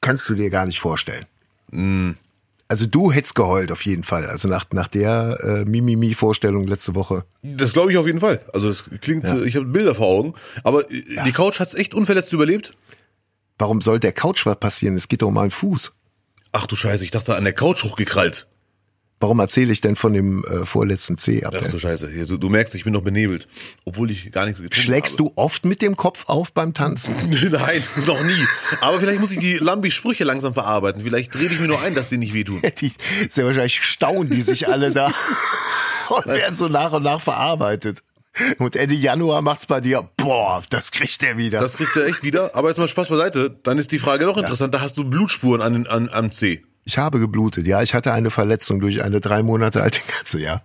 kannst 0.00 0.28
du 0.28 0.34
dir 0.34 0.48
gar 0.48 0.64
nicht 0.64 0.80
vorstellen. 0.80 1.26
Also 2.68 2.86
du 2.86 3.12
hättest 3.12 3.34
geheult 3.34 3.70
auf 3.70 3.84
jeden 3.84 4.04
Fall. 4.04 4.26
Also 4.26 4.48
nach, 4.48 4.64
nach 4.72 4.88
der 4.88 5.38
äh, 5.42 5.64
Mimimi-Vorstellung 5.64 6.66
letzte 6.66 6.94
Woche. 6.94 7.24
Das 7.42 7.74
glaube 7.74 7.90
ich 7.90 7.98
auf 7.98 8.06
jeden 8.06 8.20
Fall. 8.20 8.40
Also 8.54 8.68
das 8.68 8.84
klingt, 9.00 9.24
äh, 9.24 9.44
ich 9.44 9.56
habe 9.56 9.66
Bilder 9.66 9.94
vor 9.94 10.06
Augen. 10.06 10.34
Aber 10.62 10.90
äh, 10.90 11.02
die 11.26 11.32
Couch 11.32 11.60
hat's 11.60 11.74
echt 11.74 11.92
unverletzt 11.92 12.32
überlebt. 12.32 12.74
Warum 13.58 13.82
soll 13.82 14.00
der 14.00 14.12
Couch 14.12 14.46
was 14.46 14.58
passieren? 14.58 14.96
Es 14.96 15.08
geht 15.08 15.20
doch 15.20 15.28
um 15.28 15.36
einen 15.36 15.50
Fuß. 15.50 15.92
Ach 16.52 16.66
du 16.66 16.74
Scheiße, 16.74 17.04
ich 17.04 17.10
dachte 17.10 17.36
an 17.36 17.44
der 17.44 17.52
Couch 17.52 17.84
hochgekrallt. 17.84 18.46
Warum 19.24 19.38
erzähle 19.38 19.72
ich 19.72 19.80
denn 19.80 19.96
von 19.96 20.12
dem 20.12 20.44
äh, 20.44 20.66
vorletzten 20.66 21.16
C 21.16 21.44
ab? 21.44 21.54
Ach 21.58 21.66
du 21.66 21.78
Scheiße, 21.78 22.10
du, 22.26 22.36
du 22.36 22.50
merkst, 22.50 22.74
ich 22.74 22.84
bin 22.84 22.92
noch 22.92 23.00
benebelt. 23.00 23.48
Obwohl 23.86 24.10
ich 24.10 24.30
gar 24.32 24.44
nichts 24.44 24.60
getrunken 24.60 24.84
Schlägst 24.84 25.14
habe. 25.14 25.30
du 25.30 25.32
oft 25.36 25.64
mit 25.64 25.80
dem 25.80 25.96
Kopf 25.96 26.24
auf 26.28 26.52
beim 26.52 26.74
Tanzen? 26.74 27.14
Nein, 27.50 27.82
noch 28.06 28.22
nie. 28.22 28.46
Aber 28.82 29.00
vielleicht 29.00 29.20
muss 29.20 29.30
ich 29.30 29.38
die 29.38 29.54
Lambi-Sprüche 29.54 30.24
langsam 30.24 30.52
verarbeiten. 30.52 31.02
Vielleicht 31.02 31.34
rede 31.36 31.54
ich 31.54 31.58
mir 31.58 31.68
nur 31.68 31.80
ein, 31.80 31.94
dass 31.94 32.08
die 32.08 32.18
nicht 32.18 32.34
wehtun. 32.34 32.60
Die 32.80 32.92
sehr 33.30 33.46
wahrscheinlich 33.46 33.82
staunen 33.82 34.28
die 34.28 34.42
sich 34.42 34.68
alle 34.68 34.90
da 34.90 35.06
und 36.10 36.26
werden 36.26 36.54
so 36.54 36.68
nach 36.68 36.92
und 36.92 37.04
nach 37.04 37.22
verarbeitet. 37.22 38.02
Und 38.58 38.76
Ende 38.76 38.94
Januar 38.94 39.40
macht's 39.40 39.64
bei 39.64 39.80
dir, 39.80 40.06
boah, 40.18 40.62
das 40.68 40.90
kriegt 40.90 41.22
er 41.22 41.38
wieder. 41.38 41.60
Das 41.60 41.78
kriegt 41.78 41.96
er 41.96 42.06
echt 42.08 42.24
wieder. 42.24 42.54
Aber 42.54 42.68
jetzt 42.68 42.76
mal 42.76 42.88
Spaß 42.88 43.08
beiseite. 43.08 43.58
Dann 43.62 43.78
ist 43.78 43.90
die 43.90 43.98
Frage 43.98 44.26
noch 44.26 44.36
interessanter. 44.36 44.82
Hast 44.82 44.98
du 44.98 45.04
Blutspuren 45.04 45.62
an, 45.62 45.86
an, 45.86 46.10
am 46.12 46.30
C? 46.30 46.62
Ich 46.84 46.98
habe 46.98 47.18
geblutet, 47.18 47.66
ja. 47.66 47.82
Ich 47.82 47.94
hatte 47.94 48.12
eine 48.12 48.30
Verletzung 48.30 48.80
durch 48.80 49.02
eine 49.02 49.20
drei 49.20 49.42
Monate 49.42 49.82
alte 49.82 50.00
Katze, 50.06 50.40
ja. 50.40 50.62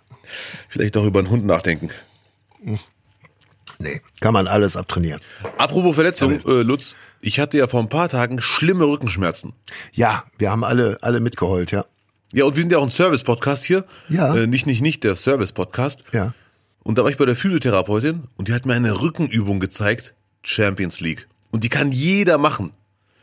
Vielleicht 0.67 0.95
doch 0.95 1.05
über 1.05 1.19
einen 1.19 1.29
Hund 1.29 1.45
nachdenken. 1.45 1.89
Nee, 3.79 4.01
kann 4.19 4.33
man 4.33 4.47
alles 4.47 4.75
abtrainieren. 4.75 5.21
Apropos 5.57 5.95
Verletzung, 5.95 6.39
äh, 6.45 6.61
Lutz. 6.63 6.95
Ich 7.21 7.39
hatte 7.39 7.57
ja 7.57 7.67
vor 7.67 7.79
ein 7.79 7.89
paar 7.89 8.09
Tagen 8.09 8.41
schlimme 8.41 8.85
Rückenschmerzen. 8.85 9.53
Ja, 9.93 10.25
wir 10.38 10.51
haben 10.51 10.63
alle, 10.63 10.97
alle 11.01 11.21
mitgeheult, 11.21 11.71
ja. 11.71 11.85
Ja, 12.33 12.45
und 12.45 12.55
wir 12.55 12.61
sind 12.61 12.71
ja 12.71 12.77
auch 12.77 12.83
ein 12.83 12.91
Service-Podcast 12.91 13.63
hier. 13.63 13.85
Ja. 14.09 14.35
Äh, 14.35 14.47
nicht, 14.47 14.67
nicht, 14.67 14.81
nicht, 14.81 15.03
der 15.03 15.15
Service-Podcast. 15.15 16.03
Ja. 16.11 16.33
Und 16.83 16.97
da 16.97 17.03
war 17.03 17.09
ich 17.09 17.17
bei 17.17 17.25
der 17.25 17.35
Physiotherapeutin 17.35 18.23
und 18.38 18.47
die 18.47 18.53
hat 18.53 18.65
mir 18.65 18.73
eine 18.73 19.01
Rückenübung 19.01 19.59
gezeigt. 19.59 20.13
Champions 20.43 20.99
League. 20.99 21.27
Und 21.51 21.63
die 21.63 21.69
kann 21.69 21.91
jeder 21.91 22.38
machen. 22.38 22.71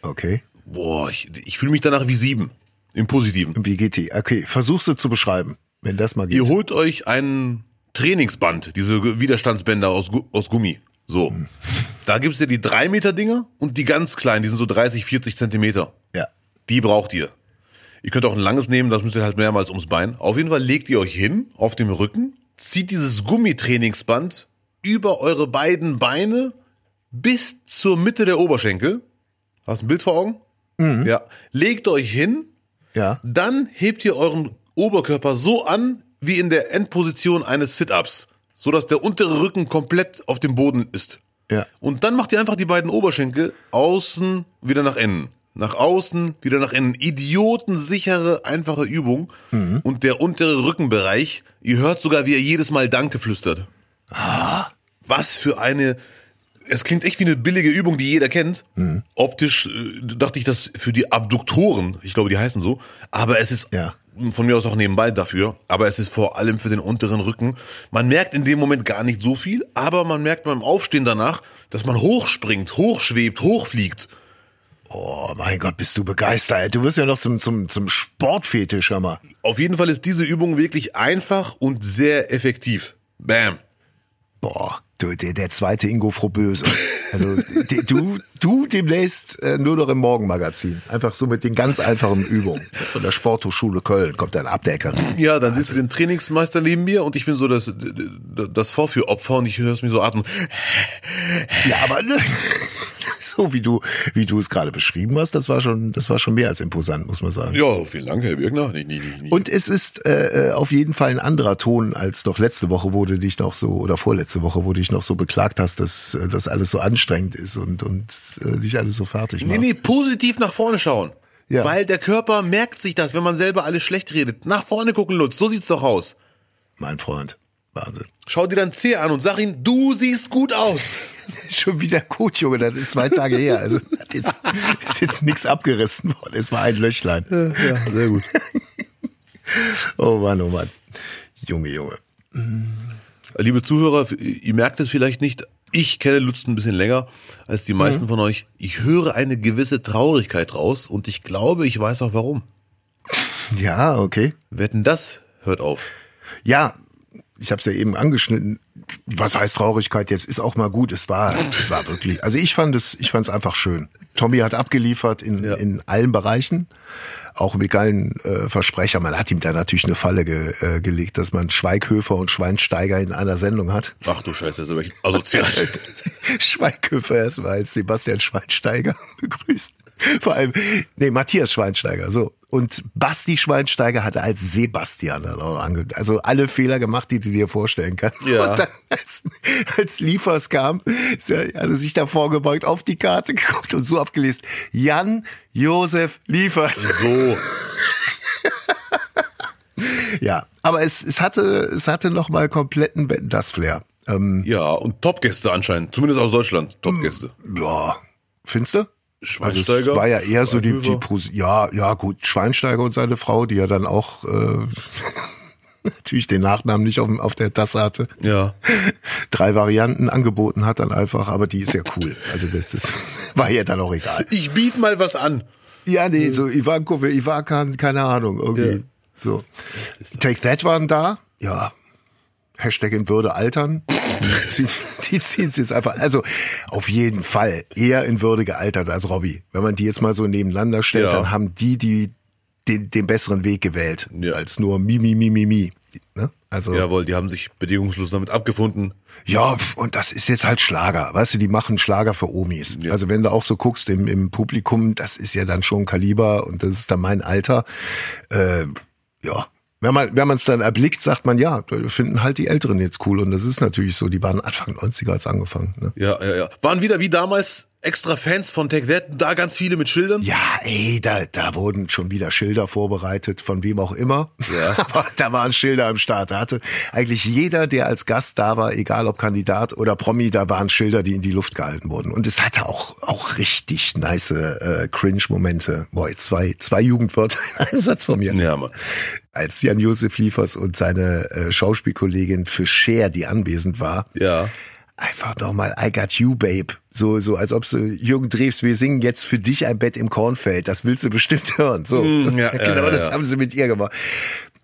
Okay. 0.02 0.42
Boah, 0.64 1.08
ich, 1.10 1.30
ich 1.44 1.58
fühle 1.58 1.72
mich 1.72 1.80
danach 1.80 2.08
wie 2.08 2.14
sieben. 2.14 2.50
Im 2.96 3.06
Positiven. 3.06 3.54
Wie 3.64 3.76
geht 3.76 3.96
die? 3.96 4.10
Okay, 4.12 4.44
versuchst 4.46 4.88
du 4.88 4.94
zu 4.94 5.10
beschreiben, 5.10 5.58
wenn 5.82 5.98
das 5.98 6.16
mal 6.16 6.26
geht. 6.26 6.34
Ihr 6.36 6.46
holt 6.46 6.72
euch 6.72 7.06
ein 7.06 7.62
Trainingsband, 7.92 8.74
diese 8.74 9.20
Widerstandsbänder 9.20 9.90
aus, 9.90 10.10
aus 10.32 10.48
Gummi. 10.48 10.80
So. 11.06 11.32
Da 12.06 12.18
gibt's 12.18 12.38
ja 12.38 12.46
die 12.46 12.60
3 12.60 12.88
Meter 12.88 13.12
Dinger 13.12 13.46
und 13.58 13.76
die 13.76 13.84
ganz 13.84 14.16
kleinen, 14.16 14.42
die 14.42 14.48
sind 14.48 14.56
so 14.56 14.66
30, 14.66 15.04
40 15.04 15.36
Zentimeter. 15.36 15.92
Ja. 16.14 16.26
Die 16.70 16.80
braucht 16.80 17.12
ihr. 17.12 17.28
Ihr 18.02 18.10
könnt 18.10 18.24
auch 18.24 18.32
ein 18.32 18.40
langes 18.40 18.68
nehmen, 18.68 18.88
das 18.88 19.02
müsst 19.02 19.14
ihr 19.14 19.22
halt 19.22 19.36
mehrmals 19.36 19.68
ums 19.68 19.86
Bein. 19.86 20.16
Auf 20.16 20.36
jeden 20.38 20.48
Fall 20.48 20.62
legt 20.62 20.88
ihr 20.88 20.98
euch 20.98 21.14
hin, 21.14 21.50
auf 21.56 21.76
dem 21.76 21.90
Rücken, 21.90 22.34
zieht 22.56 22.90
dieses 22.90 23.24
Gummitrainingsband 23.24 24.48
über 24.82 25.20
eure 25.20 25.46
beiden 25.46 25.98
Beine 25.98 26.54
bis 27.10 27.64
zur 27.66 27.98
Mitte 27.98 28.24
der 28.24 28.38
Oberschenkel. 28.38 29.02
Hast 29.66 29.82
du 29.82 29.86
ein 29.86 29.88
Bild 29.88 30.02
vor 30.02 30.14
Augen? 30.14 31.06
Ja. 31.06 31.22
Legt 31.52 31.88
euch 31.88 32.10
hin, 32.10 32.46
Ja. 32.96 33.20
dann 33.22 33.68
hebt 33.72 34.04
ihr 34.04 34.16
euren 34.16 34.50
Oberkörper 34.74 35.36
so 35.36 35.64
an, 35.66 36.02
wie 36.20 36.40
in 36.40 36.50
der 36.50 36.74
Endposition 36.74 37.44
eines 37.44 37.76
Sit-Ups, 37.76 38.26
so 38.54 38.72
dass 38.72 38.86
der 38.86 39.04
untere 39.04 39.40
Rücken 39.40 39.68
komplett 39.68 40.26
auf 40.26 40.40
dem 40.40 40.54
Boden 40.56 40.88
ist. 40.92 41.20
Ja. 41.50 41.66
Und 41.78 42.02
dann 42.02 42.16
macht 42.16 42.32
ihr 42.32 42.40
einfach 42.40 42.56
die 42.56 42.64
beiden 42.64 42.90
Oberschenkel 42.90 43.52
außen 43.70 44.44
wieder 44.62 44.82
nach 44.82 44.96
innen. 44.96 45.28
Nach 45.54 45.74
außen, 45.74 46.34
wieder 46.42 46.58
nach 46.58 46.72
innen. 46.72 46.94
Idiotensichere, 46.94 48.44
einfache 48.44 48.82
Übung. 48.82 49.32
Und 49.50 50.02
der 50.02 50.20
untere 50.20 50.64
Rückenbereich, 50.64 51.44
ihr 51.62 51.78
hört 51.78 52.00
sogar, 52.00 52.26
wie 52.26 52.34
er 52.34 52.40
jedes 52.40 52.70
Mal 52.70 52.88
Danke 52.90 53.18
flüstert. 53.18 53.66
Was 55.06 55.36
für 55.36 55.58
eine. 55.58 55.96
Es 56.68 56.85
klingt 56.85 57.04
echt 57.04 57.20
wie 57.20 57.25
eine 57.25 57.37
billige 57.37 57.68
Übung, 57.70 57.96
die 57.99 58.11
jeder 58.11 58.28
kennt. 58.28 58.64
Optisch 59.14 59.66
äh, 59.66 60.02
dachte 60.16 60.38
ich 60.38 60.44
das 60.44 60.70
für 60.78 60.92
die 60.92 61.12
Abduktoren, 61.12 61.99
ich 62.02 62.14
glaube, 62.14 62.28
die 62.30 62.38
heißen 62.38 62.61
so. 62.61 62.78
Aber 63.11 63.38
es 63.40 63.50
ist 63.50 63.68
Ja. 63.73 63.94
von 64.32 64.46
mir 64.46 64.56
aus 64.56 64.66
auch 64.66 64.75
nebenbei 64.76 65.11
dafür. 65.11 65.56
Aber 65.68 65.87
es 65.88 65.99
ist 65.99 66.08
vor 66.08 66.38
allem 66.38 66.58
für 66.58 66.68
den 66.68 66.78
unteren 66.80 67.20
Rücken. 67.20 67.56
Man 67.90 68.08
merkt 68.08 68.35
in 68.35 68.44
dem 68.44 68.58
Moment 68.58 68.85
gar 68.85 69.04
nicht 69.04 69.20
so 69.20 69.35
viel, 69.37 69.64
aber 69.75 70.04
man 70.04 70.23
merkt 70.23 70.44
beim 70.44 70.62
Aufstehen 70.62 71.04
danach, 71.04 71.42
dass 71.70 71.85
man 71.85 72.00
hochspringt, 72.00 72.76
hochschwebt, 72.76 73.40
hochfliegt. 73.42 74.08
Oh 74.88 75.32
mein 75.37 75.58
Gott, 75.58 75.76
bist 75.76 75.96
du 75.99 76.04
begeistert. 76.04 76.75
Du 76.75 76.82
wirst 76.82 76.96
ja 76.96 77.04
noch 77.06 77.18
zum, 77.18 77.38
zum, 77.38 77.68
zum 77.68 77.88
Sportfetisch, 77.88 78.90
hör 78.90 79.00
mal. 79.00 79.18
Auf 79.42 79.58
jeden 79.58 79.76
Fall 79.76 79.88
ist 79.88 80.04
diese 80.04 80.23
Übung 80.23 80.56
wirklich 80.56 80.94
einfach 80.96 81.56
und 81.58 81.85
sehr 81.85 82.32
effektiv. 82.32 82.94
Bam. 83.18 83.58
Boah, 84.40 84.80
du, 84.98 85.14
der, 85.14 85.34
der 85.34 85.50
zweite 85.50 85.88
Ingo 85.88 86.10
Froböse. 86.10 86.64
Also 87.12 87.36
du, 87.86 88.18
du 88.40 88.66
demnächst 88.66 89.42
äh, 89.42 89.58
nur 89.58 89.76
noch 89.76 89.88
im 89.88 89.98
Morgenmagazin. 89.98 90.82
Einfach 90.88 91.14
so 91.14 91.26
mit 91.26 91.44
den 91.44 91.54
ganz 91.54 91.80
einfachen 91.80 92.24
Übungen. 92.24 92.62
Von 92.92 93.02
der 93.02 93.12
Sporthochschule 93.12 93.80
Köln 93.80 94.16
kommt 94.16 94.36
ein 94.36 94.46
Abdecker. 94.46 94.92
Ja, 95.16 95.38
dann 95.38 95.54
siehst 95.54 95.70
du 95.70 95.74
den 95.74 95.88
Trainingsmeister 95.88 96.60
neben 96.60 96.84
mir 96.84 97.04
und 97.04 97.16
ich 97.16 97.26
bin 97.26 97.34
so 97.34 97.48
das, 97.48 97.72
das 98.52 98.70
Vorführopfer 98.70 99.36
und 99.36 99.46
ich 99.46 99.58
höre 99.58 99.72
es 99.72 99.82
mir 99.82 99.90
so 99.90 100.02
atmen. 100.02 100.24
Ja, 101.68 101.76
aber 101.84 102.02
ne, 102.02 102.18
so 103.20 103.52
wie 103.52 103.60
du, 103.60 103.80
wie 104.14 104.26
du 104.26 104.38
es 104.38 104.50
gerade 104.50 104.72
beschrieben 104.72 105.18
hast, 105.18 105.34
das 105.34 105.48
war 105.48 105.60
schon, 105.60 105.92
das 105.92 106.10
war 106.10 106.18
schon 106.18 106.34
mehr 106.34 106.48
als 106.48 106.60
imposant, 106.60 107.06
muss 107.06 107.22
man 107.22 107.32
sagen. 107.32 107.54
Ja, 107.54 107.84
vielen 107.84 108.06
Dank, 108.06 108.24
Herr 108.24 108.36
Birgner. 108.36 108.68
Nee, 108.72 108.84
nee, 108.84 109.00
nee. 109.20 109.30
Und 109.30 109.48
es 109.48 109.68
ist 109.68 110.04
äh, 110.06 110.48
äh, 110.48 110.52
auf 110.52 110.72
jeden 110.72 110.94
Fall 110.94 111.10
ein 111.10 111.20
anderer 111.20 111.58
Ton 111.58 111.94
als 111.94 112.22
doch 112.22 112.38
letzte 112.38 112.70
Woche, 112.70 112.92
wo 112.92 113.04
du 113.04 113.18
dich 113.18 113.38
noch 113.38 113.54
so, 113.54 113.68
oder 113.72 113.96
vorletzte 113.96 114.42
Woche, 114.42 114.64
wo 114.64 114.72
du 114.72 114.80
dich 114.87 114.93
noch 114.93 115.02
so 115.02 115.14
beklagt 115.16 115.59
hast, 115.61 115.81
dass 115.81 116.14
äh, 116.14 116.28
das 116.28 116.49
alles 116.49 116.71
so 116.71 116.78
anstrengend 116.78 117.35
ist 117.35 117.57
und, 117.57 117.83
und 117.83 118.05
äh, 118.40 118.59
dich 118.59 118.78
alles 118.78 118.97
so 118.97 119.05
fertig 119.05 119.43
macht. 119.43 119.50
Nee, 119.50 119.59
nee, 119.59 119.75
positiv 119.75 120.38
nach 120.38 120.52
vorne 120.52 120.78
schauen. 120.78 121.11
Ja. 121.49 121.64
Weil 121.64 121.87
der 121.87 121.99
Körper 121.99 122.43
merkt 122.43 122.81
sich 122.81 122.95
das, 122.95 123.14
wenn 123.14 123.23
man 123.23 123.37
selber 123.37 123.64
alles 123.64 123.83
schlecht 123.83 124.12
redet. 124.14 124.47
Nach 124.47 124.64
vorne 124.64 124.93
gucken, 124.93 125.16
Lutz, 125.16 125.37
so 125.38 125.49
sieht's 125.49 125.66
doch 125.66 125.83
aus. 125.83 126.16
Mein 126.76 126.99
Freund. 126.99 127.38
Wahnsinn. 127.73 128.07
Schau 128.26 128.47
dir 128.47 128.57
dein 128.57 128.73
Zeh 128.73 128.97
an 128.97 129.11
und 129.11 129.21
sag 129.21 129.38
ihm, 129.38 129.62
du 129.62 129.95
siehst 129.95 130.31
gut 130.31 130.52
aus. 130.52 130.81
Schon 131.49 131.81
wieder 131.81 132.00
gut, 132.00 132.38
Junge, 132.38 132.59
das 132.59 132.75
ist 132.75 132.93
zwei 132.93 133.09
Tage 133.09 133.37
her. 133.37 133.59
Also 133.59 133.78
das 133.78 134.14
ist, 134.14 134.43
ist 134.88 135.00
jetzt 135.00 135.23
nichts 135.23 135.47
abgerissen 135.47 136.14
worden. 136.14 136.35
Es 136.35 136.52
war 136.52 136.62
ein 136.62 136.76
Löchlein. 136.76 137.25
Ja, 137.31 137.76
sehr 137.93 138.09
gut. 138.09 138.23
Oh 139.99 140.19
Mann, 140.19 140.40
oh 140.40 140.49
Mann. 140.49 140.71
Junge, 141.47 141.69
Junge. 141.69 141.99
Liebe 143.38 143.62
Zuhörer, 143.62 144.07
ihr 144.19 144.55
merkt 144.55 144.81
es 144.81 144.88
vielleicht 144.88 145.21
nicht, 145.21 145.45
ich 145.73 145.99
kenne 145.99 146.21
Lutz 146.21 146.47
ein 146.47 146.55
bisschen 146.55 146.75
länger 146.75 147.07
als 147.47 147.64
die 147.64 147.75
meisten 147.75 148.09
von 148.09 148.19
euch. 148.19 148.47
Ich 148.57 148.81
höre 148.81 149.14
eine 149.14 149.37
gewisse 149.37 149.83
Traurigkeit 149.83 150.55
raus 150.55 150.87
und 150.87 151.09
ich 151.09 151.23
glaube, 151.23 151.66
ich 151.66 151.78
weiß 151.78 152.02
auch 152.02 152.14
warum. 152.14 152.43
Ja, 153.57 153.99
okay. 153.99 154.35
Wetten 154.50 154.85
das 154.85 155.21
hört 155.43 155.61
auf. 155.61 155.90
Ja, 156.45 156.75
ich 157.38 157.52
habe 157.52 157.61
es 157.61 157.66
ja 157.66 157.73
eben 157.73 157.97
angeschnitten. 157.97 158.59
Was 159.06 159.35
heißt 159.35 159.56
Traurigkeit 159.56 160.11
jetzt? 160.11 160.25
Ist 160.26 160.40
auch 160.40 160.56
mal 160.56 160.71
gut. 160.71 160.92
Es 160.92 161.09
war, 161.09 161.35
es 161.50 161.71
war 161.71 161.87
wirklich. 161.88 162.23
Also 162.25 162.38
ich 162.38 162.54
fand 162.54 162.75
es, 162.75 162.95
ich 163.00 163.11
fand 163.11 163.26
es 163.26 163.30
einfach 163.33 163.54
schön. 163.54 163.88
Tommy 164.14 164.38
hat 164.38 164.54
abgeliefert 164.54 165.23
in, 165.23 165.45
Ja. 165.45 165.54
in 165.54 165.83
allen 165.87 166.12
Bereichen, 166.12 166.66
auch 167.35 167.54
mit 167.54 167.71
geilen 167.71 168.12
äh, 168.25 168.49
Versprecher. 168.49 168.99
Man 169.00 169.16
hat 169.18 169.30
ihm 169.30 169.40
da 169.40 169.52
natürlich 169.52 169.85
eine 169.85 169.95
Falle 169.95 170.25
ge, 170.25 170.54
äh, 170.61 170.80
gelegt, 170.80 171.18
dass 171.18 171.33
man 171.33 171.50
Schweighöfer 171.50 172.14
und 172.16 172.30
Schweinsteiger 172.30 172.99
in 172.99 173.12
einer 173.12 173.37
Sendung 173.37 173.73
hat. 173.73 173.95
Ach 174.06 174.23
du 174.23 174.33
Scheiße, 174.33 174.66
aber 174.71 174.80
echt 174.80 174.95
asozial. 175.02 175.45
Schweighöfer 176.38 177.16
erstmal 177.16 177.52
als 177.52 177.73
Sebastian 177.73 178.21
Schweinsteiger 178.21 178.97
begrüßt. 179.21 179.73
Vor 180.20 180.34
allem, 180.34 180.52
nee, 180.96 181.10
Matthias 181.10 181.52
Schweinsteiger, 181.52 182.10
so. 182.10 182.32
Und 182.48 182.84
Basti 182.94 183.36
Schweinsteiger 183.36 184.04
hatte 184.04 184.22
als 184.22 184.52
Sebastian 184.52 185.24
dann 185.24 185.40
auch 185.40 185.58
ange 185.58 185.86
Also 185.94 186.20
alle 186.20 186.48
Fehler 186.48 186.78
gemacht, 186.78 187.10
die 187.10 187.20
du 187.20 187.30
dir 187.30 187.48
vorstellen 187.48 187.96
kannst. 187.96 188.22
Ja. 188.26 188.50
Und 188.50 188.58
dann, 188.60 188.68
als, 188.88 189.24
als 189.76 190.00
Liefers 190.00 190.48
kam, 190.48 190.80
hat 190.86 191.54
er 191.54 191.74
sich 191.74 191.92
da 191.92 192.06
vorgebeugt, 192.06 192.64
auf 192.64 192.82
die 192.82 192.96
Karte 192.96 193.34
geguckt 193.34 193.74
und 193.74 193.82
so 193.82 194.00
abgelesen. 194.00 194.42
Jan 194.70 195.26
Josef 195.52 196.20
Liefers. 196.26 196.82
So. 197.02 197.36
Ja, 200.20 200.46
aber 200.62 200.82
es, 200.82 201.04
es 201.04 201.20
hatte, 201.20 201.42
es 201.74 201.86
hatte 201.86 202.10
noch 202.10 202.28
mal 202.28 202.48
kompletten 202.48 203.08
das 203.28 203.50
Flair. 203.50 203.84
Ähm, 204.06 204.42
Ja, 204.46 204.70
und 204.70 205.02
Topgäste 205.02 205.52
anscheinend. 205.52 205.94
Zumindest 205.94 206.20
aus 206.20 206.32
Deutschland. 206.32 206.80
Topgäste. 206.82 207.30
ja, 207.56 207.96
findest 208.44 208.74
du? 208.74 208.86
Schweinsteiger. 209.26 209.76
Also 209.78 209.90
es 209.92 209.97
war 209.97 210.06
ja 210.06 210.18
eher 210.21 210.47
so 210.47 210.61
die, 210.61 210.80
die. 210.80 210.97
Pos 210.97 211.28
ja, 211.33 211.73
ja 211.73 211.95
gut, 211.95 212.26
Schweinsteiger 212.26 212.83
und 212.83 212.92
seine 212.92 213.16
Frau, 213.16 213.47
die 213.47 213.56
ja 213.56 213.66
dann 213.66 213.87
auch 213.87 214.25
äh, 214.25 214.66
natürlich 215.83 216.26
den 216.26 216.42
Nachnamen 216.42 216.87
nicht 216.87 217.00
auf, 217.00 217.09
auf 217.18 217.35
der 217.35 217.52
Tasse 217.52 217.80
hatte. 217.80 218.09
Ja. 218.21 218.54
Drei 219.30 219.54
Varianten 219.54 220.09
angeboten 220.09 220.64
hat 220.66 220.78
dann 220.80 220.92
einfach, 220.92 221.28
aber 221.28 221.47
die 221.47 221.61
ist 221.61 221.75
ja 221.75 221.83
cool. 221.97 222.16
Also 222.33 222.47
das, 222.49 222.71
das 222.71 222.90
war 223.35 223.50
ja 223.50 223.64
dann 223.64 223.80
auch 223.80 223.95
egal. 223.95 224.26
Ich 224.30 224.50
biet 224.50 224.78
mal 224.78 224.99
was 224.99 225.16
an. 225.16 225.45
Ja, 225.85 226.09
nee, 226.09 226.30
so 226.30 226.49
Ivanko, 226.49 226.97
Ivankan, 227.04 227.76
keine 227.76 228.02
Ahnung, 228.02 228.40
irgendwie 228.40 228.71
Ja. 228.71 228.78
so. 229.21 229.45
Take 230.18 230.40
That 230.40 230.64
waren 230.64 230.88
da, 230.88 231.18
ja. 231.38 231.73
Hashtag 232.58 232.92
in 232.92 233.08
Würde 233.08 233.34
altern. 233.34 233.82
Die, 233.88 234.48
ziehen- 234.48 234.68
die 235.10 235.18
ziehen 235.20 235.48
es 235.48 235.56
jetzt 235.56 235.72
einfach. 235.72 235.98
Also 235.98 236.22
auf 236.68 236.88
jeden 236.88 237.22
Fall 237.22 237.64
eher 237.75 238.04
in 238.04 238.20
Würde 238.22 238.44
gealtert 238.44 238.88
als 238.88 239.08
Robbie. 239.08 239.42
Wenn 239.52 239.62
man 239.62 239.76
die 239.76 239.84
jetzt 239.84 240.00
mal 240.02 240.14
so 240.14 240.26
nebeneinander 240.26 240.82
stellt, 240.82 241.04
Ja. 241.06 241.12
dann 241.12 241.30
haben 241.30 241.54
die, 241.54 241.76
die 241.78 242.10
den, 242.68 242.90
den 242.90 243.06
besseren 243.06 243.44
Weg 243.44 243.60
gewählt 243.60 244.08
Ja. 244.18 244.32
als 244.32 244.58
nur 244.58 244.78
mi 244.78 244.98
mi 244.98 245.14
mi 245.14 245.30
mi 245.30 245.46
mi. 245.46 245.72
Ne? 246.14 246.30
Also 246.50 246.75
Jawohl, 246.75 247.04
die 247.04 247.14
haben 247.14 247.28
sich 247.28 247.50
bedingungslos 247.58 248.10
damit 248.10 248.30
abgefunden. 248.30 248.92
ja, 249.25 249.56
und 249.76 249.94
das 249.94 250.12
ist 250.12 250.28
jetzt 250.28 250.44
halt 250.44 250.60
Schlager. 250.60 251.10
Weißt 251.12 251.34
du, 251.34 251.38
die 251.38 251.48
machen 251.48 251.78
Schlager 251.78 252.12
für 252.14 252.28
Omis. 252.32 252.78
Ja. 252.80 252.92
Also 252.92 253.08
wenn 253.08 253.22
du 253.22 253.30
auch 253.30 253.42
so 253.42 253.56
guckst 253.56 253.88
im, 253.88 254.06
im 254.08 254.30
Publikum, 254.30 254.94
das 254.94 255.16
ist 255.16 255.34
ja 255.34 255.44
dann 255.44 255.62
schon 255.62 255.86
Kaliber 255.86 256.46
und 256.46 256.62
das 256.62 256.70
ist 256.70 256.90
dann 256.90 257.00
mein 257.00 257.22
Alter. 257.22 257.64
Äh, 258.30 258.66
ja. 259.22 259.46
Wenn 259.95 260.28
man 260.28 260.37
es 260.37 260.45
dann 260.45 260.61
erblickt, 260.61 261.00
sagt 261.00 261.26
man, 261.26 261.38
ja, 261.38 261.64
finden 261.88 262.23
halt 262.23 262.38
die 262.38 262.47
Älteren 262.49 262.81
jetzt 262.81 263.07
cool. 263.07 263.21
Und 263.21 263.31
das 263.31 263.45
ist 263.45 263.61
natürlich 263.61 263.97
so, 263.97 264.09
die 264.09 264.23
waren 264.23 264.40
Anfang 264.40 264.75
90er 264.75 265.12
als 265.12 265.26
angefangen. 265.26 265.75
Ne? 265.81 265.93
Ja, 265.97 266.19
ja, 266.23 266.37
ja. 266.37 266.49
Waren 266.62 266.83
wieder 266.83 266.99
wie 266.99 267.09
damals 267.09 267.66
extra 267.87 268.16
Fans 268.16 268.50
von 268.50 268.69
Take 268.69 268.87
That, 268.88 269.05
da 269.11 269.35
ganz 269.35 269.57
viele 269.57 269.76
mit 269.76 269.88
Schildern. 269.88 270.21
Ja, 270.23 270.59
ey, 270.62 271.00
da, 271.00 271.25
da 271.31 271.55
wurden 271.55 271.88
schon 271.88 272.11
wieder 272.11 272.31
Schilder 272.31 272.66
vorbereitet, 272.66 273.40
von 273.40 273.62
wem 273.62 273.78
auch 273.78 273.93
immer. 273.93 274.31
Ja. 274.52 274.71
Aber 274.78 275.07
da 275.16 275.33
waren 275.33 275.52
Schilder 275.52 275.87
am 275.87 275.97
Start. 275.97 276.33
Da 276.33 276.40
hatte 276.40 276.61
eigentlich 276.93 277.25
jeder, 277.25 277.66
der 277.66 277.87
als 277.87 278.05
Gast 278.05 278.38
da 278.38 278.57
war, 278.57 278.73
egal 278.73 279.07
ob 279.07 279.19
Kandidat 279.19 279.73
oder 279.76 279.95
Promi, 279.95 280.31
da 280.31 280.49
waren 280.49 280.69
Schilder, 280.69 281.02
die 281.02 281.14
in 281.14 281.23
die 281.23 281.31
Luft 281.31 281.55
gehalten 281.55 281.90
wurden. 281.90 282.11
Und 282.11 282.26
es 282.26 282.45
hatte 282.45 282.66
auch, 282.66 283.00
auch 283.02 283.38
richtig 283.38 283.97
nice 283.97 284.33
äh, 284.33 284.88
Cringe-Momente. 284.90 285.87
Boah, 285.93 286.09
zwei, 286.16 286.55
zwei 286.59 286.81
Jugendwörter 286.81 287.38
in 287.59 287.66
einem 287.66 287.81
Satz 287.81 288.05
von 288.05 288.19
mir. 288.19 288.35
Ja, 288.35 288.57
Mann. 288.57 288.71
Als 289.33 289.62
Jan-Josef 289.62 290.19
Liefers 290.19 290.57
und 290.57 290.76
seine 290.76 291.31
äh, 291.31 291.52
Schauspielkollegin 291.52 292.47
für 292.47 292.66
Cher, 292.66 293.11
die 293.11 293.26
anwesend 293.26 293.78
war, 293.78 294.07
Ja. 294.14 294.49
Einfach 294.96 295.36
nochmal 295.36 295.74
I 295.80 295.92
got 295.92 296.12
you, 296.12 296.34
babe. 296.34 296.74
So, 296.92 297.20
so, 297.20 297.36
als 297.36 297.52
ob 297.52 297.66
so, 297.66 297.78
Jürgen 297.78 298.28
Drews, 298.28 298.62
wir 298.62 298.76
singen 298.76 299.02
jetzt 299.02 299.24
für 299.24 299.38
dich 299.38 299.66
ein 299.66 299.78
Bett 299.78 299.96
im 299.96 300.08
Kornfeld. 300.08 300.68
Das 300.68 300.84
willst 300.84 301.04
du 301.04 301.10
bestimmt 301.10 301.58
hören. 301.58 301.84
So. 301.84 302.02
Mm, 302.02 302.38
ja, 302.38 302.50
genau 302.50 302.84
ja, 302.84 302.90
das 302.90 303.06
ja. 303.06 303.12
haben 303.12 303.24
sie 303.24 303.36
mit 303.36 303.54
ihr 303.54 303.68
gemacht. 303.68 303.92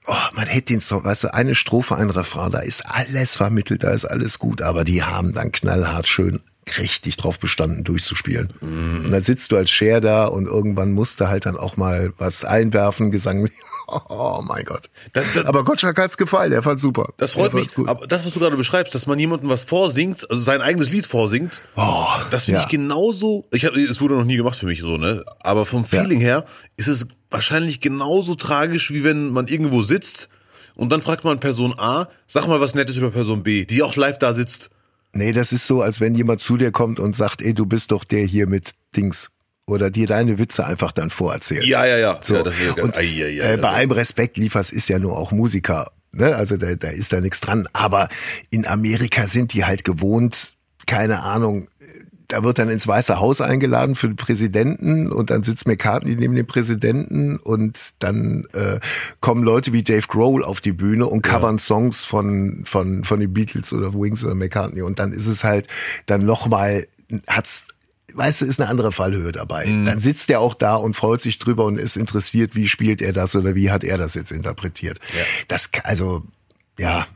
Oh, 0.07 0.15
man 0.35 0.47
hätte 0.47 0.73
den 0.73 0.81
Song, 0.81 1.05
weißt 1.05 1.25
du, 1.25 1.35
eine 1.35 1.55
Strophe, 1.55 1.95
ein 1.97 2.11
Refrain, 2.11 2.51
da 2.51 2.59
ist 2.59 2.81
alles 2.81 3.37
vermittelt, 3.37 3.85
da 3.85 3.91
ist 3.93 4.05
alles 4.05 4.41
gut, 4.41 4.61
aber 4.61 4.83
die 4.83 5.05
haben 5.05 5.33
dann 5.33 5.53
knallhart 5.53 6.09
schön 6.09 6.41
richtig 6.79 7.17
drauf 7.19 7.39
bestanden, 7.39 7.85
durchzuspielen. 7.85 8.49
Mm. 8.61 9.05
Und 9.05 9.11
dann 9.13 9.23
sitzt 9.23 9.53
du 9.53 9.57
als 9.57 9.71
Cher 9.71 10.01
da 10.01 10.25
und 10.25 10.47
irgendwann 10.47 10.93
musst 10.93 11.21
du 11.21 11.29
halt 11.29 11.47
dann 11.47 11.57
auch 11.57 11.77
mal 11.77 12.13
was 12.19 12.45
einwerfen, 12.45 13.11
Gesang. 13.11 13.49
Oh 13.87 14.41
mein 14.47 14.65
Gott. 14.65 14.89
Das- 15.13 15.27
das- 15.35 15.45
aber 15.45 15.65
Gottschalk 15.65 15.99
hat's 15.99 16.17
gefallen, 16.17 16.51
der 16.51 16.63
fand's 16.63 16.83
super. 16.83 17.13
Das 17.17 17.33
freut 17.33 17.53
mich. 17.55 17.75
gut. 17.75 17.89
Aber 17.89 18.07
das, 18.07 18.25
was 18.25 18.33
du 18.33 18.41
gerade 18.41 18.57
beschreibst, 18.57 18.95
dass 18.95 19.07
man 19.07 19.19
jemandem 19.19 19.49
was 19.49 19.65
vorsingt, 19.65 20.29
also 20.31 20.43
sein 20.43 20.61
eigenes 20.63 20.91
Lied 20.91 21.07
vorsingt, 21.07 21.61
Oh, 21.77 22.07
das 22.31 22.45
finde 22.47 22.61
ja. 22.61 22.65
ich 22.67 22.71
genauso. 22.71 23.47
Ich 23.53 23.65
hab, 23.65 23.75
es 23.75 24.01
wurde 24.01 24.15
noch 24.15 24.25
nie 24.25 24.37
gemacht 24.37 24.59
für 24.59 24.67
mich 24.67 24.81
so, 24.81 24.97
ne? 24.99 25.25
Aber 25.41 25.67
vom 25.67 25.85
Feeling 25.85 26.21
her 26.21 26.45
ist 26.77 26.89
es 26.89 27.07
wahrscheinlich 27.31 27.81
genauso 27.81 28.35
tragisch, 28.35 28.91
wie 28.93 29.05
wenn 29.05 29.31
man 29.33 29.47
irgendwo 29.47 29.83
sitzt 29.83 30.29
und 30.75 30.91
dann 30.91 31.03
fragt 31.03 31.25
man 31.25 31.41
Person 31.41 31.75
A, 31.79 32.09
sag 32.27 32.47
mal 32.47 32.61
was 32.61 32.75
Nettes 32.75 32.97
über 32.97 33.11
Person 33.11 33.43
B, 33.43 33.65
die 33.67 33.83
auch 33.83 33.97
live 33.97 34.19
da 34.19 34.33
sitzt. 34.35 34.71
Nee, 35.15 35.33
das 35.33 35.53
ist 35.53 35.67
so, 35.67 35.83
als 35.83 36.01
wenn 36.01 36.15
jemand 36.15 36.41
zu 36.41 36.57
dir 36.57 36.73
kommt 36.73 36.99
und 36.99 37.15
sagt, 37.15 37.43
ey, 37.43 37.53
du 37.53 37.67
bist 37.67 37.91
doch 37.93 38.05
der 38.05 38.25
hier 38.25 38.47
mit 38.47 38.71
Dings. 38.97 39.31
Oder 39.67 39.91
dir 39.91 40.07
deine 40.07 40.39
Witze 40.39 40.67
einfach 40.67 40.93
dann 40.93 41.11
vorerzählt. 41.11 41.65
Ja, 41.65 41.85
ja, 41.87 41.97
ja. 41.99 42.19
So. 42.21 42.37
ja 42.37 42.83
und 42.83 42.97
ai, 42.97 43.03
ai, 43.03 43.25
ai, 43.25 43.37
äh, 43.37 43.43
also. 43.43 43.63
bei 43.63 43.69
allem 43.69 43.93
Respekt, 43.93 44.37
Liefers 44.37 44.73
ist 44.73 44.89
ja 44.89 44.99
nur 44.99 45.17
auch 45.17 45.31
Musiker. 45.31 45.93
Ne? 46.13 46.35
Also 46.35 46.57
da, 46.57 46.75
da 46.75 46.89
ist 46.89 47.13
da 47.13 47.21
nichts 47.21 47.41
dran. 47.41 47.69
Aber 47.73 48.09
in 48.51 48.67
Amerika 48.67 49.27
sind 49.27 49.53
die 49.53 49.65
halt 49.65 49.85
gewohnt, 49.85 50.55
keine 50.87 51.23
Ahnung, 51.23 51.69
da 52.33 52.43
wird 52.43 52.59
dann 52.59 52.71
ins 52.71 52.89
Weiße 52.89 53.21
Haus 53.21 53.41
eingeladen 53.41 53.95
für 53.95 54.09
den 54.09 54.17
Präsidenten 54.17 55.13
und 55.13 55.31
dann 55.31 55.43
sitzt 55.43 55.67
McCartney 55.67 56.17
neben 56.17 56.35
dem 56.35 56.47
Präsidenten 56.47 57.37
und 57.37 57.79
dann 57.99 58.47
äh, 58.55 58.81
kommen 59.21 59.45
Leute 59.45 59.73
wie 59.75 59.83
Dave 59.83 60.07
Grohl 60.09 60.43
auf 60.43 60.61
die 60.61 60.73
Bühne 60.73 61.07
und 61.07 61.21
covern 61.23 61.59
Songs 61.59 62.05
von 62.05 62.63
von 62.65 63.05
von 63.05 63.21
den 63.21 63.35
Beatles 63.35 63.73
oder 63.73 63.93
Wings 63.93 64.25
oder 64.25 64.35
McCartney 64.35 64.81
und 64.81 64.99
dann 64.99 65.13
ist 65.13 65.27
es 65.27 65.45
halt 65.45 65.69
dann 66.07 66.25
noch 66.25 66.47
mal 66.47 66.87
hat's 67.27 67.67
Weißt 68.15 68.41
du, 68.41 68.47
ist 68.47 68.61
eine 68.61 68.69
andere 68.69 68.93
Fallhöhe 68.93 69.33
dabei. 69.33 69.65
Dann 69.65 70.01
sitzt 70.01 70.31
er 70.31 70.41
auch 70.41 70.55
da 70.55 70.75
und 70.75 70.95
freut 70.95 71.21
sich 71.21 71.39
drüber 71.39 71.65
und 71.65 71.79
ist 71.79 71.97
interessiert, 71.97 72.55
wie 72.55 72.69
spielt 72.69 73.01
er 73.01 73.13
das 73.13 73.35
oder 73.35 73.55
wie 73.55 73.71
hat 73.71 73.85
er 73.85 73.99
das 73.99 74.15
jetzt 74.15 74.33
interpretiert. 74.33 74.99
Ja. 75.17 75.25
Das, 75.49 75.71
also, 75.85 76.23
ja, 76.79 77.07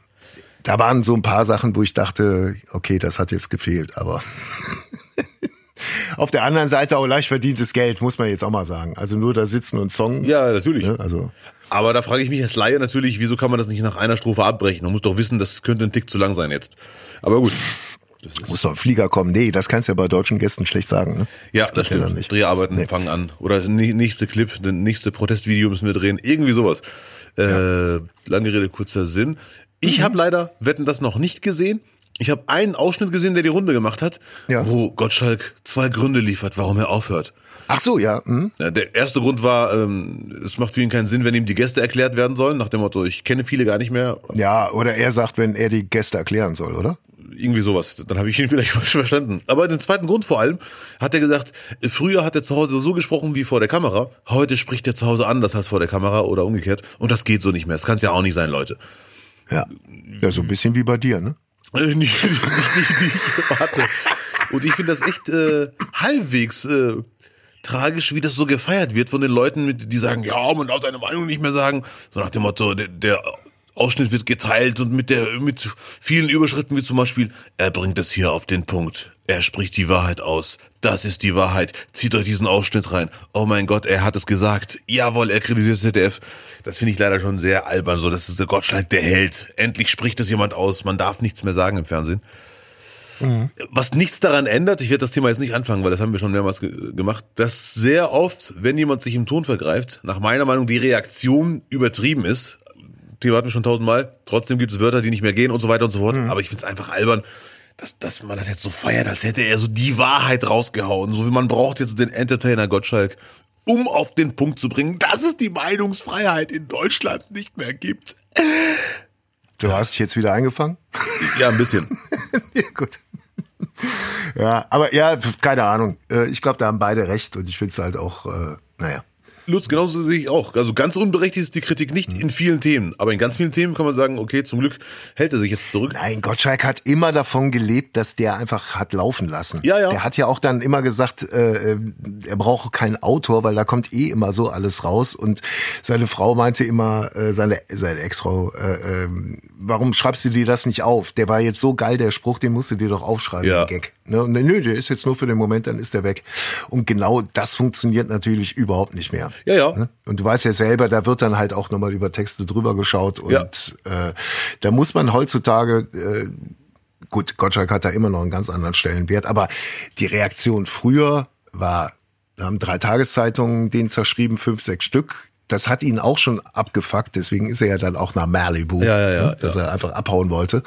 da 0.63 0.79
waren 0.79 1.03
so 1.03 1.15
ein 1.15 1.23
paar 1.23 1.45
Sachen, 1.45 1.77
wo 1.77 1.83
ich 1.83 1.95
dachte, 1.95 2.57
okay, 2.73 2.99
das 2.99 3.19
hat 3.19 3.31
jetzt 3.31 3.51
gefehlt, 3.51 3.97
aber 3.97 4.23
auf 6.17 6.31
der 6.31 6.43
anderen 6.43 6.69
Seite 6.69 6.99
auch 6.99 7.07
leicht 7.07 7.29
verdientes 7.29 7.73
Geld, 7.73 8.01
muss 8.01 8.19
man 8.19 8.29
jetzt 8.29 8.43
auch 8.43 8.51
mal 8.51 8.65
sagen. 8.65 8.97
Also 8.97 9.17
nur 9.17 9.33
da 9.33 9.47
sitzen 9.47 9.79
und 9.79 9.93
Song. 9.93 10.25
Ja, 10.25 10.53
natürlich. 10.53 10.85
Ne? 10.85 10.99
Also 10.99 11.31
Aber 11.71 11.93
da 11.93 12.03
frage 12.03 12.23
ich 12.23 12.31
mich 12.31 12.43
als 12.43 12.57
Laie 12.57 12.81
natürlich, 12.81 13.21
wieso 13.21 13.37
kann 13.37 13.51
man 13.51 13.59
das 13.59 13.69
nicht 13.69 13.83
nach 13.83 13.97
einer 13.97 14.17
Strophe 14.17 14.45
abbrechen? 14.45 14.85
Man 14.85 14.93
muss 14.93 15.03
doch 15.03 15.17
wissen, 15.17 15.39
das 15.39 15.63
könnte 15.63 15.85
ein 15.85 15.93
Tick 15.93 16.11
zu 16.11 16.19
lang 16.19 16.35
sein 16.35 16.51
jetzt. 16.51 16.75
Aber 17.23 17.41
gut. 17.41 17.53
Muss 18.49 18.63
doch 18.63 18.71
ein 18.71 18.77
Flieger 18.77 19.09
kommen. 19.09 19.33
Nee, 19.33 19.51
das 19.51 19.69
kannst 19.69 19.89
du 19.89 19.93
ja 19.93 19.95
bei 19.95 20.09
deutschen 20.09 20.39
Gästen 20.39 20.67
schlecht 20.67 20.89
sagen. 20.89 21.19
Ne? 21.19 21.27
Ja, 21.53 21.67
das, 21.67 21.77
ja 21.77 21.85
stimmt. 21.85 22.05
dann 22.05 22.15
nicht. 22.15 22.31
Dreharbeiten 22.33 22.87
fangen 22.87 23.09
an. 23.09 23.33
Oder 23.39 23.59
das 23.59 23.69
nä- 23.69 23.95
nächste 23.95 24.27
Clip, 24.27 24.51
das 24.63 24.73
nächste 24.73 25.11
Protestvideo 25.13 25.71
müssen 25.71 25.87
wir 25.87 25.95
drehen. 25.95 26.19
Irgendwie 26.23 26.53
sowas. 26.53 26.81
Äh, 27.37 27.43
lange 28.27 28.53
Rede, 28.53 28.69
kurzer 28.69 29.07
Sinn. 29.07 29.31
Mhm. 29.31 29.37
Ich 29.81 30.01
habe 30.03 30.17
leider 30.17 30.53
Wetten 30.61 30.85
das 30.85 31.01
noch 31.01 31.19
nicht 31.19 31.43
gesehen. 31.43 31.81
Ich 32.19 32.31
habe 32.31 32.45
einen 32.47 32.75
Ausschnitt 32.75 33.13
gesehen, 33.13 33.35
der 33.35 33.43
die 33.43 33.51
Runde 33.51 33.75
gemacht 33.75 34.01
hat, 34.01 34.21
Ja. 34.49 34.67
wo 34.67 34.91
Gottschalk 34.91 35.55
zwei 35.65 35.91
Gründe 35.91 36.21
liefert, 36.21 36.57
warum 36.57 36.79
er 36.79 36.89
aufhört. 36.89 37.35
Ach 37.69 37.81
so, 37.81 37.99
ja. 37.99 38.23
Hm? 38.25 38.53
Ja, 38.59 38.71
Der 38.71 38.95
erste 38.95 39.21
Grund 39.21 39.43
war, 39.43 39.75
ähm, 39.75 40.33
es 40.45 40.57
macht 40.57 40.73
für 40.75 40.81
ihn 40.81 40.89
keinen 40.89 41.07
Sinn, 41.07 41.25
wenn 41.25 41.35
ihm 41.35 41.45
die 41.47 41.55
Gäste 41.57 41.81
erklärt 41.83 42.17
werden 42.17 42.37
sollen, 42.37 42.57
nach 42.57 42.69
dem 42.69 42.81
Motto, 42.81 43.05
ich 43.05 43.25
kenne 43.25 43.45
viele 43.45 43.65
gar 43.67 43.77
nicht 43.77 43.91
mehr, 43.91 44.19
Ja, 44.33 44.71
oder 44.71 44.95
er 44.95 45.11
sagt, 45.13 45.37
wenn 45.37 45.57
er 45.57 45.69
die 45.69 45.83
Gäste 45.91 46.17
erklären 46.17 46.55
soll, 46.55 46.75
oder? 46.75 46.97
Irgendwie 47.37 47.61
sowas. 47.61 47.97
Dann 48.07 48.19
habe 48.19 48.31
ich 48.31 48.39
ihn 48.39 48.49
vielleicht 48.51 48.71
falsch 48.71 48.91
verstanden. 48.91 49.43
Aber 49.47 49.69
den 49.69 49.81
zweiten 49.81 50.07
Grund 50.07 50.25
vor 50.25 50.41
allem 50.41 50.59
hat 51.01 51.15
er 51.15 51.21
gesagt, 51.21 51.53
früher 51.89 52.25
hat 52.25 52.35
er 52.35 52.43
zu 52.43 52.57
Hause 52.57 52.81
so 52.81 52.93
gesprochen 52.93 53.35
wie 53.35 53.45
vor 53.45 53.61
der 53.61 53.69
Kamera, 53.69 54.11
heute 54.29 54.57
spricht 54.57 54.87
er 54.87 54.95
zu 54.95 55.07
Hause 55.07 55.27
anders 55.27 55.55
als 55.55 55.69
vor 55.69 55.79
der 55.79 55.89
Kamera 55.89 56.21
oder 56.21 56.45
umgekehrt 56.45 56.83
und 56.99 57.11
das 57.11 57.25
geht 57.25 57.43
so 57.43 57.51
nicht 57.51 57.67
mehr. 57.67 57.77
Das 57.77 57.85
kann 57.85 57.97
es 57.97 58.03
ja 58.03 58.11
auch 58.11 58.23
nicht 58.23 58.35
sein, 58.35 58.51
Leute. 58.51 58.79
Ja. 59.51 59.67
Ja, 60.21 60.33
so 60.33 60.41
ein 60.41 60.49
bisschen 60.49 60.75
wie 60.75 60.83
bei 60.83 60.97
dir, 60.97 61.21
ne? 61.21 61.37
Äh, 61.75 61.95
nicht, 61.95 61.97
nicht, 61.97 62.25
nicht, 62.25 63.01
nicht, 63.01 63.51
warte. 63.61 63.83
Und 64.53 64.65
ich 64.65 64.73
finde 64.73 64.95
das 64.95 65.03
echt 65.03 65.29
äh, 65.29 65.69
halbwegs 65.93 66.65
äh, 66.65 66.95
tragisch, 67.63 68.15
wie 68.15 68.21
das 68.21 68.35
so 68.35 68.47
gefeiert 68.47 68.95
wird 68.95 69.11
von 69.11 69.21
den 69.21 69.31
Leuten, 69.31 69.77
die 69.77 69.99
sagen, 69.99 70.23
ja, 70.23 70.55
man 70.55 70.69
darf 70.69 70.83
seine 70.83 70.99
Meinung 70.99 71.27
nicht 71.27 71.43
mehr 71.43 71.53
sagen. 71.53 71.83
So 72.11 72.21
nach 72.21 72.31
dem 72.31 72.43
Motto, 72.43 72.75
der, 72.75 72.89
der 72.89 73.21
Ausschnitt 73.77 74.11
wird 74.11 74.27
geteilt 74.27 74.81
und 74.81 74.93
mit 74.93 75.11
der 75.11 75.39
mit 75.39 75.69
vielen 76.01 76.29
Überschritten 76.29 76.77
wie 76.77 76.83
zum 76.83 76.97
Beispiel, 76.97 77.31
er 77.59 77.71
bringt 77.71 77.99
es 77.99 78.11
hier 78.11 78.33
auf 78.33 78.47
den 78.47 78.65
Punkt. 78.65 79.13
Er 79.29 79.43
spricht 79.43 79.77
die 79.77 79.89
Wahrheit 79.89 80.21
aus. 80.21 80.57
Das 80.81 81.05
ist 81.05 81.23
die 81.23 81.35
Wahrheit. 81.35 81.73
Zieht 81.93 82.15
euch 82.15 82.25
diesen 82.25 82.47
Ausschnitt 82.47 82.91
rein. 82.93 83.11
Oh 83.35 83.45
mein 83.45 83.67
Gott, 83.67 83.85
er 83.85 84.03
hat 84.03 84.17
es 84.17 84.25
gesagt. 84.25 84.79
Jawohl, 84.87 85.31
er 85.31 85.41
kritisiert 85.41 85.79
ZDF. 85.79 86.21
Das 86.65 86.79
finde 86.79 86.93
ich 86.93 86.99
leider 86.99 87.21
schon 87.21 87.39
sehr 87.39 87.67
albern. 87.67 87.99
So, 87.99 88.09
das 88.09 88.29
ist 88.29 88.39
der 88.39 88.47
Gottschalk, 88.47 88.89
der 88.91 89.03
Held. 89.03 89.53
Endlich 89.57 89.91
spricht 89.91 90.21
es 90.21 90.31
jemand 90.31 90.55
aus. 90.55 90.85
Man 90.85 90.97
darf 90.97 91.21
nichts 91.21 91.43
mehr 91.43 91.55
sagen 91.55 91.77
im 91.77 91.85
Fernsehen. 91.85 92.23
Was 93.71 93.93
nichts 93.93 94.21
daran 94.21 94.47
ändert, 94.47 94.81
ich 94.81 94.91
werde 94.91 95.01
das 95.01 95.11
Thema 95.11 95.29
jetzt 95.29 95.39
nicht 95.39 95.55
anfangen, 95.55 95.83
weil 95.83 95.91
das 95.91 96.01
haben 96.01 96.13
wir 96.13 96.19
schon 96.19 96.33
mehrmals 96.33 96.61
ge 96.61 96.71
gemacht, 96.95 97.25
dass 97.35 97.73
sehr 97.73 98.13
oft, 98.13 98.53
wenn 98.59 98.77
jemand 98.77 99.03
sich 99.03 99.15
im 99.15 99.27
Ton 99.27 99.45
vergreift, 99.45 100.01
nach 100.03 100.19
meiner 100.19 100.45
Meinung 100.45 100.67
die 100.67 100.77
Reaktion 100.77 101.63
übertrieben 101.71 102.25
ist. 102.25 102.59
Thema 103.21 103.37
hatten 103.39 103.47
wir 103.47 103.53
schon 103.53 103.63
tausendmal. 103.63 104.13
Trotzdem 104.25 104.59
gibt 104.59 104.73
es 104.73 104.81
Wörter, 104.81 105.03
die 105.03 105.11
nicht 105.11 105.23
mehr 105.23 105.33
gehen 105.33 105.51
und 105.51 105.61
so 105.61 105.69
weiter 105.69 105.85
und 105.87 105.91
so 105.91 106.01
fort. 106.01 106.17
Aber 106.17 106.41
ich 106.41 106.49
finde 106.49 106.65
es 106.65 106.69
einfach 106.69 106.89
albern, 106.91 107.23
dass, 107.77 107.99
dass 107.99 108.23
man 108.23 108.37
das 108.39 108.49
jetzt 108.49 108.63
so 108.63 108.71
feiert, 108.71 109.07
als 109.09 109.23
hätte 109.23 109.43
er 109.43 109.59
so 109.59 109.67
die 109.67 109.99
Wahrheit 109.99 110.49
rausgehauen. 110.49 111.13
So 111.13 111.27
wie 111.27 111.31
man 111.31 111.49
braucht 111.49 111.81
jetzt 111.81 111.99
den 111.99 112.11
Entertainer 112.13 112.69
Gottschalk, 112.69 113.17
um 113.65 113.87
auf 113.89 114.15
den 114.15 114.35
Punkt 114.37 114.59
zu 114.59 114.69
bringen, 114.69 114.99
dass 114.99 115.23
es 115.23 115.37
die 115.37 115.51
Meinungsfreiheit 115.51 116.51
in 116.53 116.69
Deutschland 116.69 117.31
nicht 117.31 117.57
mehr 117.57 117.75
gibt. 117.75 118.17
Du 119.59 119.73
hast 119.73 119.93
dich 119.93 119.99
jetzt 119.99 120.17
wieder 120.17 120.33
eingefangen? 120.33 120.77
Ja, 121.39 121.49
ein 121.49 121.59
bisschen. 121.59 121.99
ja, 122.55 122.63
gut. 122.75 122.99
Ja, 124.35 124.67
aber 124.71 124.95
ja, 124.95 125.17
keine 125.41 125.65
Ahnung. 125.65 125.97
Äh, 126.11 126.27
Ich 126.27 126.43
glaube, 126.43 126.59
da 126.59 126.67
haben 126.67 126.79
beide 126.79 127.09
recht 127.09 127.37
und 127.37 127.49
ich 127.49 127.59
finde 127.59 127.73
es 127.73 127.79
halt 127.79 127.97
auch, 127.97 128.27
äh, 128.27 128.57
naja. 128.79 129.05
Lutz, 129.47 129.69
genauso 129.69 130.03
sehe 130.03 130.19
ich 130.19 130.29
auch. 130.29 130.55
Also 130.55 130.75
ganz 130.75 130.97
unberechtigt 130.97 131.45
ist 131.45 131.55
die 131.55 131.61
Kritik 131.61 131.93
nicht 131.95 132.13
Mhm. 132.13 132.21
in 132.21 132.31
vielen 132.31 132.61
Themen. 132.61 132.95
Aber 132.99 133.13
in 133.13 133.19
ganz 133.19 133.37
vielen 133.37 133.53
Themen 133.53 133.75
kann 133.75 133.87
man 133.87 133.95
sagen, 133.95 134.19
okay, 134.19 134.43
zum 134.45 134.59
Glück 134.61 134.79
hält 135.15 135.33
er 135.33 135.39
sich 135.39 135.51
jetzt 135.51 135.71
zurück. 135.71 135.93
Nein, 135.95 136.21
Gottschalk 136.21 136.65
hat 136.65 136.81
immer 136.85 137.13
davon 137.13 137.51
gelebt, 137.51 137.97
dass 137.97 138.17
der 138.17 138.37
einfach 138.37 138.75
hat 138.77 138.93
laufen 138.93 139.29
lassen. 139.29 139.61
Ja, 139.63 139.79
ja. 139.79 139.91
Der 139.91 140.05
hat 140.05 140.17
ja 140.17 140.27
auch 140.27 140.39
dann 140.39 140.61
immer 140.61 140.83
gesagt, 140.83 141.23
äh, 141.33 141.73
äh, 141.73 141.79
er 142.27 142.37
braucht 142.37 142.73
keinen 142.73 142.97
Autor, 143.03 143.45
weil 143.45 143.55
da 143.55 143.65
kommt 143.65 143.93
eh 143.93 144.11
immer 144.11 144.33
so 144.33 144.49
alles 144.51 144.85
raus. 144.85 145.15
Und 145.15 145.41
seine 145.83 146.07
Frau 146.07 146.35
meinte 146.35 146.65
immer, 146.65 147.15
äh, 147.15 147.33
seine, 147.33 147.59
seine 147.69 148.01
Ex-Frau, 148.01 148.53
äh, 148.53 149.05
ähm, 149.05 149.39
warum 149.59 149.93
schreibst 149.93 150.25
du 150.25 150.31
dir 150.31 150.47
das 150.47 150.67
nicht 150.67 150.83
auf? 150.83 151.13
Der 151.13 151.29
war 151.29 151.41
jetzt 151.41 151.61
so 151.61 151.75
geil, 151.75 151.99
der 151.99 152.11
Spruch, 152.11 152.39
den 152.39 152.53
musst 152.53 152.71
du 152.71 152.75
dir 152.77 152.89
doch 152.89 153.03
aufschreiben, 153.03 153.49
Ja. 153.49 153.65
Gag. 153.65 153.93
Ne? 154.09 154.23
Und, 154.23 154.33
nö, 154.33 154.61
der 154.61 154.75
ist 154.75 154.89
jetzt 154.89 155.07
nur 155.07 155.17
für 155.17 155.27
den 155.27 155.37
Moment, 155.39 155.67
dann 155.67 155.79
ist 155.79 155.95
der 155.95 156.05
weg. 156.05 156.23
Und 156.69 156.87
genau 156.87 157.23
das 157.33 157.55
funktioniert 157.55 158.09
natürlich 158.09 158.57
überhaupt 158.57 158.95
nicht 158.95 159.13
mehr. 159.13 159.33
Ja, 159.45 159.55
ja. 159.55 159.77
Ne? 159.77 159.89
Und 160.07 160.21
du 160.21 160.25
weißt 160.25 160.45
ja 160.45 160.53
selber, 160.53 160.89
da 160.89 161.05
wird 161.07 161.23
dann 161.23 161.39
halt 161.39 161.53
auch 161.53 161.71
nochmal 161.71 161.93
über 161.93 162.13
Texte 162.13 162.47
drüber 162.47 162.75
geschaut 162.77 163.19
und 163.19 163.33
Ja. 163.33 164.09
äh, 164.09 164.15
da 164.61 164.71
muss 164.71 164.95
man 164.95 165.13
heutzutage, 165.13 165.87
äh, 165.93 166.29
gut, 167.11 167.37
Gottschalk 167.37 167.71
hat 167.71 167.85
da 167.85 167.91
immer 167.91 168.11
noch 168.11 168.23
einen 168.23 168.31
ganz 168.31 168.51
anderen 168.51 168.75
Stellenwert, 168.75 169.27
aber 169.27 169.49
die 169.99 170.07
Reaktion 170.07 170.67
früher 170.67 171.29
war, 171.53 171.93
da 172.37 172.45
haben 172.47 172.59
drei 172.59 172.79
Tageszeitungen 172.79 173.71
den 173.71 173.89
zerschrieben, 173.89 174.37
fünf, 174.39 174.61
sechs 174.61 174.85
Stück. 174.85 175.31
Das 175.49 175.69
hat 175.69 175.83
ihn 175.83 175.99
auch 175.99 176.19
schon 176.19 176.41
abgefuckt, 176.41 177.15
deswegen 177.15 177.49
ist 177.49 177.61
er 177.61 177.69
ja 177.69 177.79
dann 177.79 177.97
auch 177.97 178.15
nach 178.15 178.27
Malibu, 178.27 178.83
Ja, 178.83 178.99
ja, 178.99 179.11
ja, 179.11 179.27
ne, 179.27 179.37
dass 179.41 179.55
er 179.55 179.73
einfach 179.73 179.93
abhauen 179.93 180.31
wollte. 180.31 180.63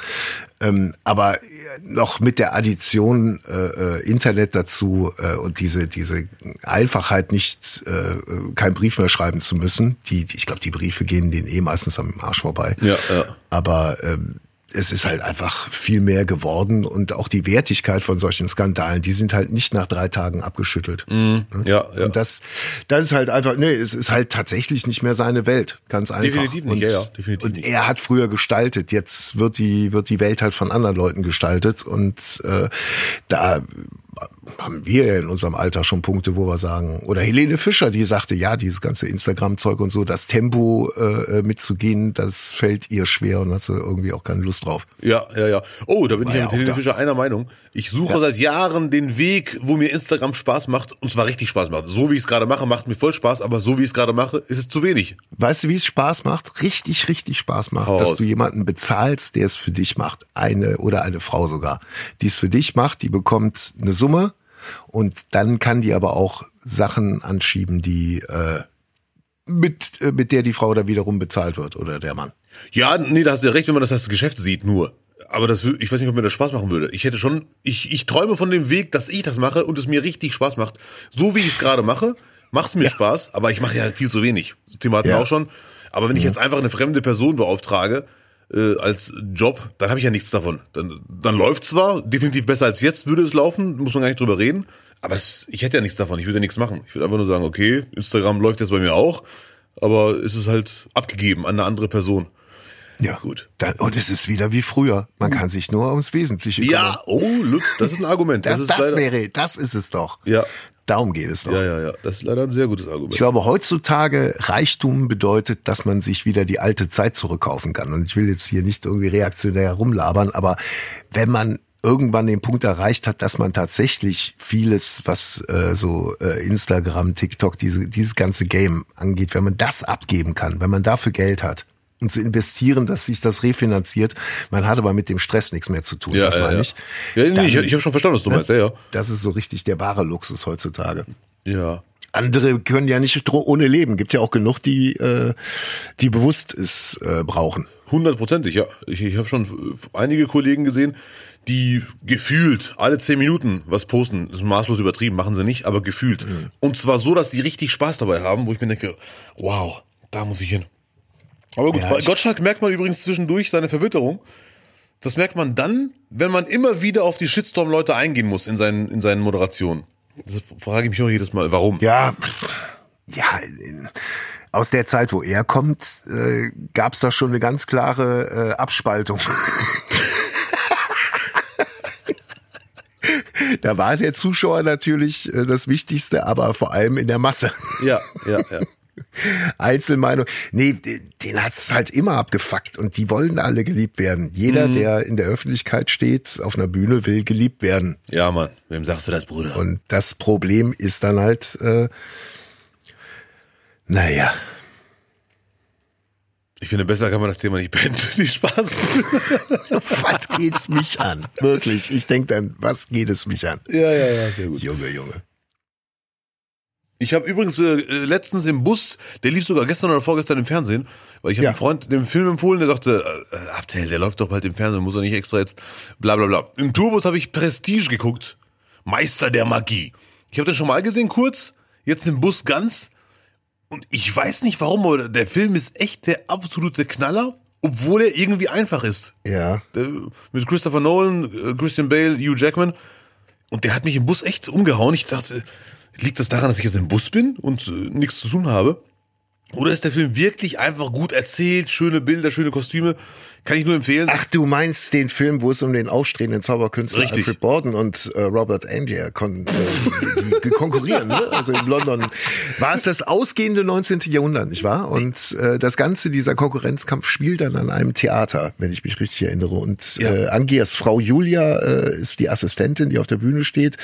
Ähm, 0.61 0.93
aber 1.03 1.35
äh, 1.35 1.45
noch 1.83 2.19
mit 2.19 2.39
der 2.39 2.53
Addition 2.55 3.39
äh, 3.47 3.53
äh, 3.53 4.01
Internet 4.03 4.55
dazu 4.55 5.13
äh, 5.17 5.35
und 5.35 5.59
diese 5.59 5.87
diese 5.87 6.27
Einfachheit 6.63 7.31
nicht 7.31 7.83
äh, 7.85 8.53
keinen 8.55 8.73
Brief 8.73 8.97
mehr 8.97 9.09
schreiben 9.09 9.39
zu 9.39 9.55
müssen. 9.55 9.97
Die, 10.07 10.25
die 10.25 10.37
ich 10.37 10.45
glaube, 10.45 10.61
die 10.61 10.71
Briefe 10.71 11.05
gehen 11.05 11.31
denen 11.31 11.47
eh 11.47 11.61
meistens 11.61 11.97
am 11.99 12.13
Arsch 12.19 12.41
vorbei. 12.41 12.75
Ja, 12.81 12.97
ja. 13.09 13.25
Aber 13.49 13.97
ähm, 14.03 14.35
es 14.73 14.91
ist 14.91 15.05
halt 15.05 15.21
einfach 15.21 15.71
viel 15.71 16.01
mehr 16.01 16.25
geworden 16.25 16.86
und 16.86 17.13
auch 17.13 17.27
die 17.27 17.45
Wertigkeit 17.45 18.03
von 18.03 18.19
solchen 18.19 18.47
Skandalen, 18.47 19.01
die 19.01 19.12
sind 19.12 19.34
halt 19.34 19.51
nicht 19.51 19.73
nach 19.73 19.88
drei 19.88 20.08
Tagen 20.08 20.41
abgeschüttelt. 20.41 21.05
Ja, 21.10 21.45
ja. 21.65 22.05
Und 22.05 22.15
das, 22.15 22.41
das 22.88 23.05
ist 23.05 23.12
halt 23.12 23.29
einfach, 23.29 23.55
nee, 23.58 23.73
es 23.73 23.93
ist 23.93 24.12
halt 24.12 24.29
tatsächlich 24.29 24.86
nicht 24.88 25.01
mehr 25.03 25.15
seine 25.15 25.45
Welt, 25.45 25.82
ganz 25.89 26.12
einfach. 26.12 26.23
Definitiv 26.23 26.65
nicht, 26.65 26.73
und, 26.73 26.82
ja, 26.82 26.89
ja, 26.89 27.05
definitiv 27.17 27.45
und 27.45 27.55
nicht. 27.58 27.67
er 27.67 27.88
hat 27.88 27.99
früher 27.99 28.27
gestaltet, 28.27 28.91
jetzt 28.91 29.38
wird 29.38 29.58
die, 29.58 29.91
wird 29.91 30.10
die 30.10 30.19
Welt 30.19 30.41
halt 30.41 30.53
von 30.53 30.71
anderen 30.71 30.95
Leuten 30.95 31.23
gestaltet 31.23 31.84
und 31.84 32.41
äh, 32.43 32.69
da 33.27 33.62
haben 34.58 34.86
wir 34.86 35.06
ja 35.06 35.19
in 35.19 35.28
unserem 35.28 35.56
Alter 35.56 35.84
schon 35.84 36.02
Punkte, 36.02 36.36
wo 36.36 36.47
wir 36.47 36.58
sagen, 36.58 36.99
oder 37.06 37.21
Helene 37.21 37.58
Fischer, 37.58 37.91
die 37.91 38.04
sagte, 38.04 38.36
ja, 38.36 38.58
dieses 38.58 38.82
ganze 38.82 39.08
Instagram-Zeug 39.08 39.80
und 39.80 39.91
so, 39.91 40.04
das 40.04 40.28
Tempo 40.28 40.91
äh, 40.95 41.41
mitzugehen, 41.41 42.13
das 42.13 42.52
fällt 42.52 42.89
ihr 42.91 43.06
schwer 43.06 43.41
und 43.41 43.54
hat 43.54 43.62
sie 43.62 43.73
irgendwie 43.73 44.13
auch 44.13 44.23
keine 44.23 44.41
Lust 44.41 44.65
drauf. 44.65 44.88
Ja, 45.02 45.25
ja, 45.36 45.47
ja. 45.47 45.62
Oh, 45.88 46.08
da 46.08 46.15
bin 46.15 46.25
War 46.25 46.32
ich 46.32 46.36
ja 46.36 46.39
ja 46.39 46.45
mit 46.45 46.52
Helene 46.54 46.69
da. 46.69 46.75
Fischer 46.75 46.97
einer 46.97 47.13
Meinung. 47.13 47.47
Ich 47.73 47.91
suche 47.91 48.19
seit 48.19 48.38
Jahren 48.38 48.89
den 48.89 49.17
Weg, 49.17 49.60
wo 49.62 49.78
mir 49.78 49.91
Instagram 49.91 50.34
Spaß 50.34 50.67
macht, 50.67 50.93
und 51.02 51.12
zwar 51.12 51.28
richtig 51.28 51.49
Spaß 51.49 51.69
macht. 51.69 51.88
So 51.88 52.10
wie 52.10 52.15
ich 52.15 52.21
es 52.21 52.28
gerade 52.28 52.45
mache, 52.45 52.65
macht 52.65 52.88
mir 52.88 52.95
voll 52.95 53.13
Spaß, 53.13 53.41
aber 53.41 53.60
so 53.60 53.78
wie 53.78 53.84
ich 53.84 53.89
es 53.89 53.93
gerade 53.93 54.13
mache, 54.13 54.39
ist 54.47 54.58
es 54.58 54.67
zu 54.67 54.82
wenig. 54.82 55.17
Weißt 55.38 55.63
du, 55.63 55.69
wie 55.69 55.75
es 55.75 55.86
Spaß 55.86 56.23
macht? 56.23 56.62
Richtig, 56.63 57.08
richtig 57.08 57.38
Spaß 57.38 57.71
macht, 57.71 57.88
Hau 57.88 57.99
dass 57.99 58.15
du 58.15 58.23
jemanden 58.23 58.65
bezahlst, 58.65 59.36
der 59.36 59.45
es 59.45 59.56
für 59.56 59.71
dich 59.71 59.97
macht. 59.97 60.25
Eine 60.34 60.78
oder 60.78 61.04
eine 61.04 61.19
Frau 61.19 61.47
sogar. 61.47 61.80
Die 62.21 62.28
es 62.28 62.36
für 62.36 62.49
dich 62.49 62.75
macht, 62.75 63.02
die 63.02 63.10
bekommt 63.10 63.73
eine 63.80 63.93
Summe 63.93 64.34
und 64.88 65.15
dann 65.32 65.60
kann 65.60 65.82
die 65.82 65.93
aber 65.93 66.15
auch 66.15 66.43
Sachen 66.63 67.23
anschieben, 67.23 67.82
die, 67.82 68.19
äh, 68.27 68.62
mit, 69.45 70.01
äh, 70.01 70.12
mit 70.12 70.32
der 70.32 70.43
die 70.43 70.53
Frau 70.53 70.73
da 70.73 70.88
wiederum 70.88 71.19
bezahlt 71.19 71.58
wird 71.58 71.75
oder 71.75 71.99
der 71.99 72.13
Mann. 72.13 72.32
Ja, 72.71 72.97
nee, 72.97 73.23
da 73.23 73.32
hast 73.32 73.43
du 73.43 73.47
ja 73.47 73.53
recht, 73.53 73.67
wenn 73.67 73.75
man 73.75 73.82
das 73.82 73.91
als 73.91 74.10
Geschäft 74.10 74.38
sieht, 74.38 74.63
nur. 74.63 74.93
Aber 75.29 75.47
das, 75.47 75.63
ich 75.63 75.91
weiß 75.91 75.99
nicht, 75.99 76.10
ob 76.10 76.15
mir 76.15 76.21
das 76.23 76.34
Spaß 76.34 76.53
machen 76.53 76.71
würde. 76.71 76.89
Ich 76.91 77.03
hätte 77.03 77.17
schon, 77.17 77.45
ich, 77.62 77.91
ich 77.91 78.05
träume 78.08 78.36
von 78.36 78.49
dem 78.49 78.69
Weg, 78.69 78.91
dass 78.91 79.10
ich 79.10 79.21
das 79.21 79.38
mache 79.38 79.65
und 79.65 79.77
es 79.77 79.88
mir 79.88 80.01
richtig 80.03 80.34
Spaß 80.34 80.58
macht. 80.58 80.79
So 81.15 81.36
wie 81.36 81.39
ich 81.39 81.47
es 81.49 81.60
gerade 81.60 81.84
mache, 81.84 82.15
macht 82.51 82.69
es 82.69 82.75
mir 82.75 82.89
Spaß, 82.89 83.34
aber 83.36 83.51
ich 83.51 83.62
mache 83.62 83.77
ja 83.77 83.91
viel 83.91 84.10
zu 84.10 84.23
wenig. 84.23 84.55
Das 84.65 84.79
Thema 84.79 84.97
hatten 84.97 85.10
wir 85.10 85.15
Ja. 85.15 85.21
auch 85.21 85.27
schon. 85.27 85.47
Aber 85.91 86.10
wenn 86.10 86.17
ich 86.17 86.23
jetzt 86.23 86.38
einfach 86.38 86.58
eine 86.58 86.69
fremde 86.69 87.01
Person 87.01 87.36
beauftrage, 87.36 88.05
äh, 88.53 88.77
als 88.77 89.13
Job, 89.33 89.69
dann 89.77 89.89
habe 89.89 89.99
ich 89.99 90.03
ja 90.05 90.12
nichts 90.12 90.29
davon. 90.29 90.59
Dann, 90.73 91.01
dann 91.07 91.35
läuft 91.35 91.63
zwar, 91.63 92.01
definitiv 92.01 92.45
besser 92.45 92.65
als 92.65 92.81
jetzt 92.81 93.07
würde 93.07 93.21
es 93.21 93.33
laufen, 93.33 93.77
muss 93.77 93.93
man 93.93 94.01
gar 94.01 94.09
nicht 94.09 94.19
drüber 94.19 94.38
reden. 94.38 94.65
Aber 95.01 95.15
es, 95.15 95.45
ich 95.49 95.62
hätte 95.62 95.77
ja 95.77 95.81
nichts 95.81 95.97
davon, 95.97 96.19
ich 96.19 96.25
würde 96.25 96.38
ja 96.38 96.41
nichts 96.41 96.57
machen. 96.57 96.81
Ich 96.88 96.95
würde 96.95 97.05
einfach 97.05 97.17
nur 97.17 97.27
sagen, 97.27 97.43
okay, 97.43 97.85
Instagram 97.95 98.41
läuft 98.41 98.59
jetzt 98.59 98.69
bei 98.69 98.79
mir 98.79 98.93
auch, 98.93 99.23
aber 99.81 100.12
es 100.15 100.35
ist 100.35 100.47
halt 100.47 100.88
abgegeben 100.93 101.45
an 101.45 101.55
eine 101.55 101.65
andere 101.65 101.88
Person. 101.88 102.27
Ja, 103.01 103.17
Gut. 103.19 103.49
Dann, 103.57 103.75
und 103.75 103.95
es 103.95 104.09
ist 104.09 104.27
wieder 104.27 104.51
wie 104.51 104.62
früher. 104.62 105.07
Man 105.19 105.31
kann 105.31 105.47
sich 105.47 105.71
nur 105.71 105.89
ums 105.89 106.13
Wesentliche 106.13 106.62
kümmern. 106.62 106.73
Ja, 106.73 107.01
oh, 107.05 107.23
Lutz, 107.43 107.77
das 107.79 107.93
ist 107.93 107.99
ein 107.99 108.05
Argument. 108.05 108.45
das, 108.45 108.65
das 108.65 108.77
leider, 108.77 108.97
wäre, 108.97 109.29
das 109.29 109.55
ist 109.55 109.73
es 109.73 109.89
doch. 109.89 110.19
Ja. 110.25 110.43
Darum 110.89 111.13
geht 111.13 111.30
es 111.30 111.43
doch. 111.43 111.52
Ja, 111.52 111.63
ja, 111.63 111.82
ja. 111.82 111.93
Das 112.02 112.15
ist 112.15 112.23
leider 112.23 112.43
ein 112.43 112.52
sehr 112.52 112.67
gutes 112.67 112.88
Argument. 112.88 113.12
Ich 113.12 113.17
glaube, 113.19 113.45
heutzutage 113.45 114.34
Reichtum 114.39 115.08
bedeutet, 115.08 115.67
dass 115.67 115.86
man 115.86 116.02
sich 116.02 116.25
wieder 116.25 116.45
die 116.45 116.60
alte 116.60 116.89
Zeit 116.89 117.15
zurückkaufen 117.15 117.73
kann. 117.73 117.93
Und 117.93 118.06
ich 118.06 118.15
will 118.15 118.28
jetzt 118.28 118.45
hier 118.45 118.63
nicht 118.63 118.86
irgendwie 118.86 119.08
reaktionär 119.08 119.73
rumlabern, 119.73 120.32
aber 120.32 120.58
wenn 121.12 121.30
man 121.30 121.60
irgendwann 121.84 122.25
den 122.25 122.41
Punkt 122.41 122.63
erreicht 122.63 123.06
hat, 123.06 123.21
dass 123.21 123.38
man 123.38 123.54
tatsächlich 123.54 124.34
vieles, 124.38 125.04
was 125.06 125.43
äh, 125.47 125.75
so 125.75 126.15
äh, 126.19 126.43
Instagram, 126.45 127.13
TikTok, 127.13 127.58
diese, 127.58 127.88
dieses 127.88 128.15
ganze 128.15 128.45
Game 128.45 128.86
angeht, 128.95 129.36
wenn 129.36 129.43
man 129.43 129.58
das 129.58 129.84
abgeben 129.84 130.34
kann, 130.34 130.60
wenn 130.60 130.71
man 130.71 130.84
dafür 130.84 131.12
Geld 131.12 131.43
hat 131.43 131.65
und 132.01 132.12
zu 132.12 132.21
investieren, 132.21 132.85
dass 132.85 133.05
sich 133.05 133.19
das 133.19 133.43
refinanziert, 133.43 134.15
man 134.51 134.67
hat 134.67 134.77
aber 134.77 134.93
mit 134.93 135.09
dem 135.09 135.19
Stress 135.19 135.51
nichts 135.51 135.69
mehr 135.69 135.83
zu 135.83 135.95
tun, 135.95 136.15
ja, 136.15 136.25
das 136.25 136.35
ja, 136.35 136.41
meine 136.41 136.55
ja. 136.55 136.62
ich. 136.62 136.75
Ja, 137.15 137.23
nee, 137.23 137.31
Dann- 137.31 137.45
ich, 137.45 137.55
ich 137.55 137.73
habe 137.73 137.81
schon 137.81 137.91
verstanden, 137.91 138.15
was 138.15 138.23
du 138.23 138.29
meinst. 138.29 138.49
Ja, 138.49 138.55
ja. 138.55 138.73
Das 138.91 139.09
ist 139.09 139.21
so 139.21 139.31
richtig 139.31 139.63
der 139.63 139.79
wahre 139.79 140.03
Luxus 140.03 140.45
heutzutage. 140.45 141.05
Ja. 141.45 141.83
Andere 142.12 142.59
können 142.59 142.88
ja 142.88 142.99
nicht 142.99 143.29
ohne 143.31 143.67
leben. 143.67 143.95
Gibt 143.97 144.13
ja 144.13 144.19
auch 144.19 144.31
genug, 144.31 144.59
die, 144.59 144.95
äh, 144.95 145.33
die 145.99 146.09
bewusst 146.09 146.53
es 146.55 146.99
äh, 147.03 147.23
brauchen. 147.23 147.67
Hundertprozentig, 147.91 148.55
ja. 148.55 148.65
Ich, 148.88 149.01
ich 149.01 149.17
habe 149.17 149.27
schon 149.27 149.77
einige 149.93 150.25
Kollegen 150.25 150.65
gesehen, 150.65 150.95
die 151.47 151.83
gefühlt 152.05 152.75
alle 152.77 152.97
zehn 152.97 153.19
Minuten 153.19 153.62
was 153.65 153.85
posten. 153.85 154.27
Das 154.29 154.39
ist 154.39 154.45
maßlos 154.45 154.79
übertrieben, 154.79 155.15
machen 155.15 155.35
sie 155.35 155.43
nicht, 155.43 155.65
aber 155.65 155.81
gefühlt. 155.81 156.27
Mhm. 156.27 156.49
Und 156.59 156.77
zwar 156.77 156.97
so, 156.97 157.13
dass 157.13 157.31
sie 157.31 157.41
richtig 157.41 157.71
Spaß 157.71 157.99
dabei 157.99 158.21
haben, 158.21 158.47
wo 158.47 158.53
ich 158.53 158.62
mir 158.62 158.67
denke, 158.67 158.95
wow, 159.38 159.83
da 160.12 160.25
muss 160.25 160.41
ich 160.41 160.49
hin. 160.49 160.65
Aber 161.55 161.71
gut, 161.71 161.81
Ja, 161.81 161.89
bei 161.89 162.01
Gottschalk 162.01 162.41
merkt 162.41 162.62
man 162.62 162.71
übrigens 162.71 163.01
zwischendurch 163.01 163.49
seine 163.49 163.69
Verbitterung. 163.69 164.19
Das 165.01 165.17
merkt 165.17 165.35
man 165.35 165.55
dann, 165.55 165.91
wenn 166.09 166.31
man 166.31 166.45
immer 166.45 166.81
wieder 166.81 167.03
auf 167.03 167.17
die 167.17 167.27
Shitstorm-Leute 167.29 167.95
eingehen 167.95 168.27
muss 168.27 168.47
in 168.47 168.57
seinen, 168.57 168.89
in 168.89 169.01
seinen 169.01 169.21
Moderationen. 169.21 169.83
Das 170.25 170.43
frage 170.59 170.85
ich 170.85 170.91
mich 170.91 171.01
auch 171.01 171.09
jedes 171.09 171.33
Mal, 171.33 171.51
warum? 171.51 171.77
Ja, 171.81 172.13
ja. 173.07 173.39
Aus 174.51 174.69
der 174.71 174.85
Zeit, 174.88 175.13
wo 175.13 175.21
er 175.21 175.43
kommt, 175.43 176.03
äh, 176.09 176.49
gab 176.73 176.93
es 176.93 176.99
da 176.99 177.12
schon 177.12 177.29
eine 177.29 177.39
ganz 177.39 177.67
klare 177.67 178.51
äh, 178.51 178.53
Abspaltung. 178.55 179.19
da 183.62 183.77
war 183.77 183.95
der 183.95 184.13
Zuschauer 184.13 184.63
natürlich 184.63 185.31
äh, 185.33 185.45
das 185.45 185.67
Wichtigste, 185.67 186.25
aber 186.25 186.53
vor 186.53 186.73
allem 186.73 186.97
in 186.97 187.07
der 187.07 187.19
Masse. 187.19 187.53
Ja, 187.83 188.01
ja, 188.25 188.41
ja. 188.49 188.62
Einzelmeinung. 189.57 190.25
Nee, 190.51 190.73
den, 190.73 191.12
den 191.23 191.43
hat's 191.43 191.73
halt 191.73 191.89
immer 191.89 192.13
abgefuckt 192.13 192.77
und 192.77 192.97
die 192.97 193.09
wollen 193.09 193.39
alle 193.39 193.63
geliebt 193.63 193.97
werden. 193.99 194.31
Jeder, 194.33 194.67
Mhm. 194.67 194.73
der 194.73 195.05
in 195.05 195.17
der 195.17 195.27
Öffentlichkeit 195.27 195.89
steht, 195.89 196.39
auf 196.43 196.55
einer 196.55 196.67
Bühne, 196.67 197.05
will 197.05 197.23
geliebt 197.23 197.62
werden. 197.62 197.97
Ja, 198.09 198.31
Mann. 198.31 198.49
Wem 198.69 198.85
sagst 198.85 199.07
du 199.07 199.12
das, 199.12 199.25
Bruder? 199.25 199.55
Und 199.57 199.79
das 199.88 200.15
Problem 200.15 200.73
ist 200.77 201.03
dann 201.03 201.19
halt, 201.19 201.57
äh, 201.62 201.89
naja, 203.88 204.33
Ich 206.62 206.67
finde, 206.67 206.83
besser 206.83 207.09
kann 207.09 207.21
man 207.21 207.29
das 207.29 207.38
Thema 207.38 207.57
nicht 207.57 207.71
beenden. 207.71 207.97
Nicht 208.17 208.33
Spaß. 208.33 208.75
was 209.69 210.27
geht's 210.38 210.67
mich 210.67 210.99
an? 210.99 211.25
Wirklich, 211.39 211.89
ich 211.89 212.05
denk 212.05 212.27
dann, 212.27 212.53
was 212.59 212.89
geht 212.89 213.09
es 213.09 213.25
mich 213.25 213.47
an? 213.47 213.62
ja, 213.69 213.89
ja, 213.93 214.07
ja, 214.12 214.29
sehr 214.31 214.47
gut. 214.47 214.62
Junge, 214.62 214.88
Junge. 214.89 215.13
Ich 217.01 217.13
habe 217.13 217.25
übrigens 217.29 217.57
äh, 217.59 217.75
letztens 218.05 218.45
im 218.45 218.63
Bus, 218.65 218.97
der 219.23 219.31
lief 219.31 219.45
sogar 219.45 219.65
gestern 219.65 219.89
oder 219.89 220.01
vorgestern 220.01 220.38
im 220.38 220.45
Fernsehen, 220.45 220.85
weil 221.21 221.31
ich 221.31 221.38
habe 221.38 221.45
Ja. 221.45 221.49
einem 221.51 221.57
Freund 221.57 221.89
den 221.91 222.05
Film 222.05 222.27
empfohlen, 222.27 222.59
der 222.59 222.67
sagte, 222.67 223.25
äh, 223.31 223.57
Abtel, 223.57 223.88
der 223.88 223.99
läuft 223.99 224.19
doch 224.19 224.27
bald 224.27 224.43
im 224.43 224.53
Fernsehen, 224.53 224.83
muss 224.83 224.95
er 224.95 225.01
nicht 225.01 225.13
extra 225.13 225.39
jetzt, 225.39 225.62
bla 225.99 226.17
bla 226.17 226.25
bla. 226.27 226.47
Im 226.57 226.73
Tourbus 226.73 227.05
habe 227.05 227.17
ich 227.17 227.31
Prestige 227.31 227.88
geguckt, 227.88 228.38
Meister 228.83 229.31
der 229.31 229.45
Magie. 229.45 229.93
Ich 230.29 230.39
habe 230.39 230.45
den 230.45 230.55
schon 230.55 230.67
mal 230.67 230.83
gesehen 230.83 231.07
kurz, 231.07 231.53
jetzt 231.85 232.05
im 232.05 232.19
Bus 232.19 232.43
ganz 232.43 232.89
und 233.69 233.88
ich 233.91 234.13
weiß 234.13 234.41
nicht 234.43 234.59
warum, 234.59 234.85
aber 234.85 235.07
der 235.07 235.25
Film 235.25 235.55
ist 235.55 235.79
echt 235.79 236.05
der 236.05 236.19
absolute 236.27 236.83
Knaller, 236.83 237.38
obwohl 237.62 238.01
er 238.01 238.17
irgendwie 238.17 238.49
einfach 238.49 238.83
ist. 238.83 239.13
Ja. 239.25 239.62
Äh, 239.73 239.88
mit 240.33 240.45
Christopher 240.47 240.81
Nolan, 240.81 241.25
äh, 241.25 241.53
Christian 241.53 241.88
Bale, 241.88 242.17
Hugh 242.17 242.35
Jackman. 242.38 242.73
Und 243.51 243.63
der 243.63 243.73
hat 243.73 243.83
mich 243.85 243.95
im 243.95 244.05
Bus 244.05 244.21
echt 244.21 244.47
umgehauen. 244.47 244.93
Ich 244.93 245.05
dachte, 245.07 245.43
liegt 246.01 246.19
das 246.19 246.29
daran, 246.29 246.49
dass 246.49 246.57
ich 246.57 246.65
jetzt 246.65 246.75
im 246.75 246.88
Bus 246.88 247.09
bin 247.09 247.35
und 247.38 247.67
äh, 247.67 247.71
nichts 247.71 248.19
zu 248.19 248.29
tun 248.29 248.47
habe? 248.47 248.81
Oder 249.55 249.71
ist 249.71 249.83
der 249.83 249.91
Film 249.91 250.15
wirklich 250.15 250.59
einfach 250.59 250.91
gut 250.91 251.12
erzählt, 251.12 251.69
schöne 251.69 252.01
Bilder, 252.01 252.29
schöne 252.31 252.51
Kostüme? 252.51 252.95
Kann 253.45 253.57
ich 253.57 253.65
nur 253.65 253.73
empfehlen. 253.75 254.09
Ach, 254.12 254.25
du 254.25 254.45
meinst 254.45 254.93
den 254.93 255.09
Film, 255.09 255.41
wo 255.41 255.49
es 255.49 255.63
um 255.63 255.71
den 255.73 255.88
aufstrebenden 255.88 256.41
Zauberkünstler 256.41 257.03
Richtig. 257.03 257.19
Alfred 257.19 257.39
Borden 257.39 257.73
und 257.73 258.12
äh, 258.13 258.21
Robert 258.23 258.69
Angier 258.69 259.12
kon 259.12 259.45
äh, 259.47 260.49
konkurrieren, 260.49 261.07
ne? 261.07 261.29
Also 261.31 261.53
in 261.53 261.65
London 261.65 262.05
war 262.59 262.73
es 262.75 262.83
das 262.83 263.01
ausgehende 263.01 263.63
19. 263.63 264.01
Jahrhundert, 264.07 264.49
nicht 264.49 264.63
wahr? 264.63 264.91
Und 264.91 265.35
äh, 265.39 265.57
das 265.57 265.77
Ganze, 265.77 266.09
dieser 266.12 266.35
Konkurrenzkampf 266.35 267.07
spielt 267.07 267.41
dann 267.41 267.55
an 267.55 267.69
einem 267.69 267.93
Theater, 267.93 268.53
wenn 268.57 268.71
ich 268.71 268.83
mich 268.83 268.99
richtig 268.99 269.23
erinnere. 269.23 269.55
Und 269.55 269.95
Ja. 269.97 270.13
äh, 270.13 270.27
Angiers 270.27 270.75
Frau 270.75 270.99
Julia 270.99 271.57
äh, 271.59 271.95
ist 271.95 272.19
die 272.19 272.29
Assistentin, 272.29 272.89
die 272.89 272.99
auf 272.99 273.07
der 273.07 273.17
Bühne 273.17 273.43
steht. 273.45 273.77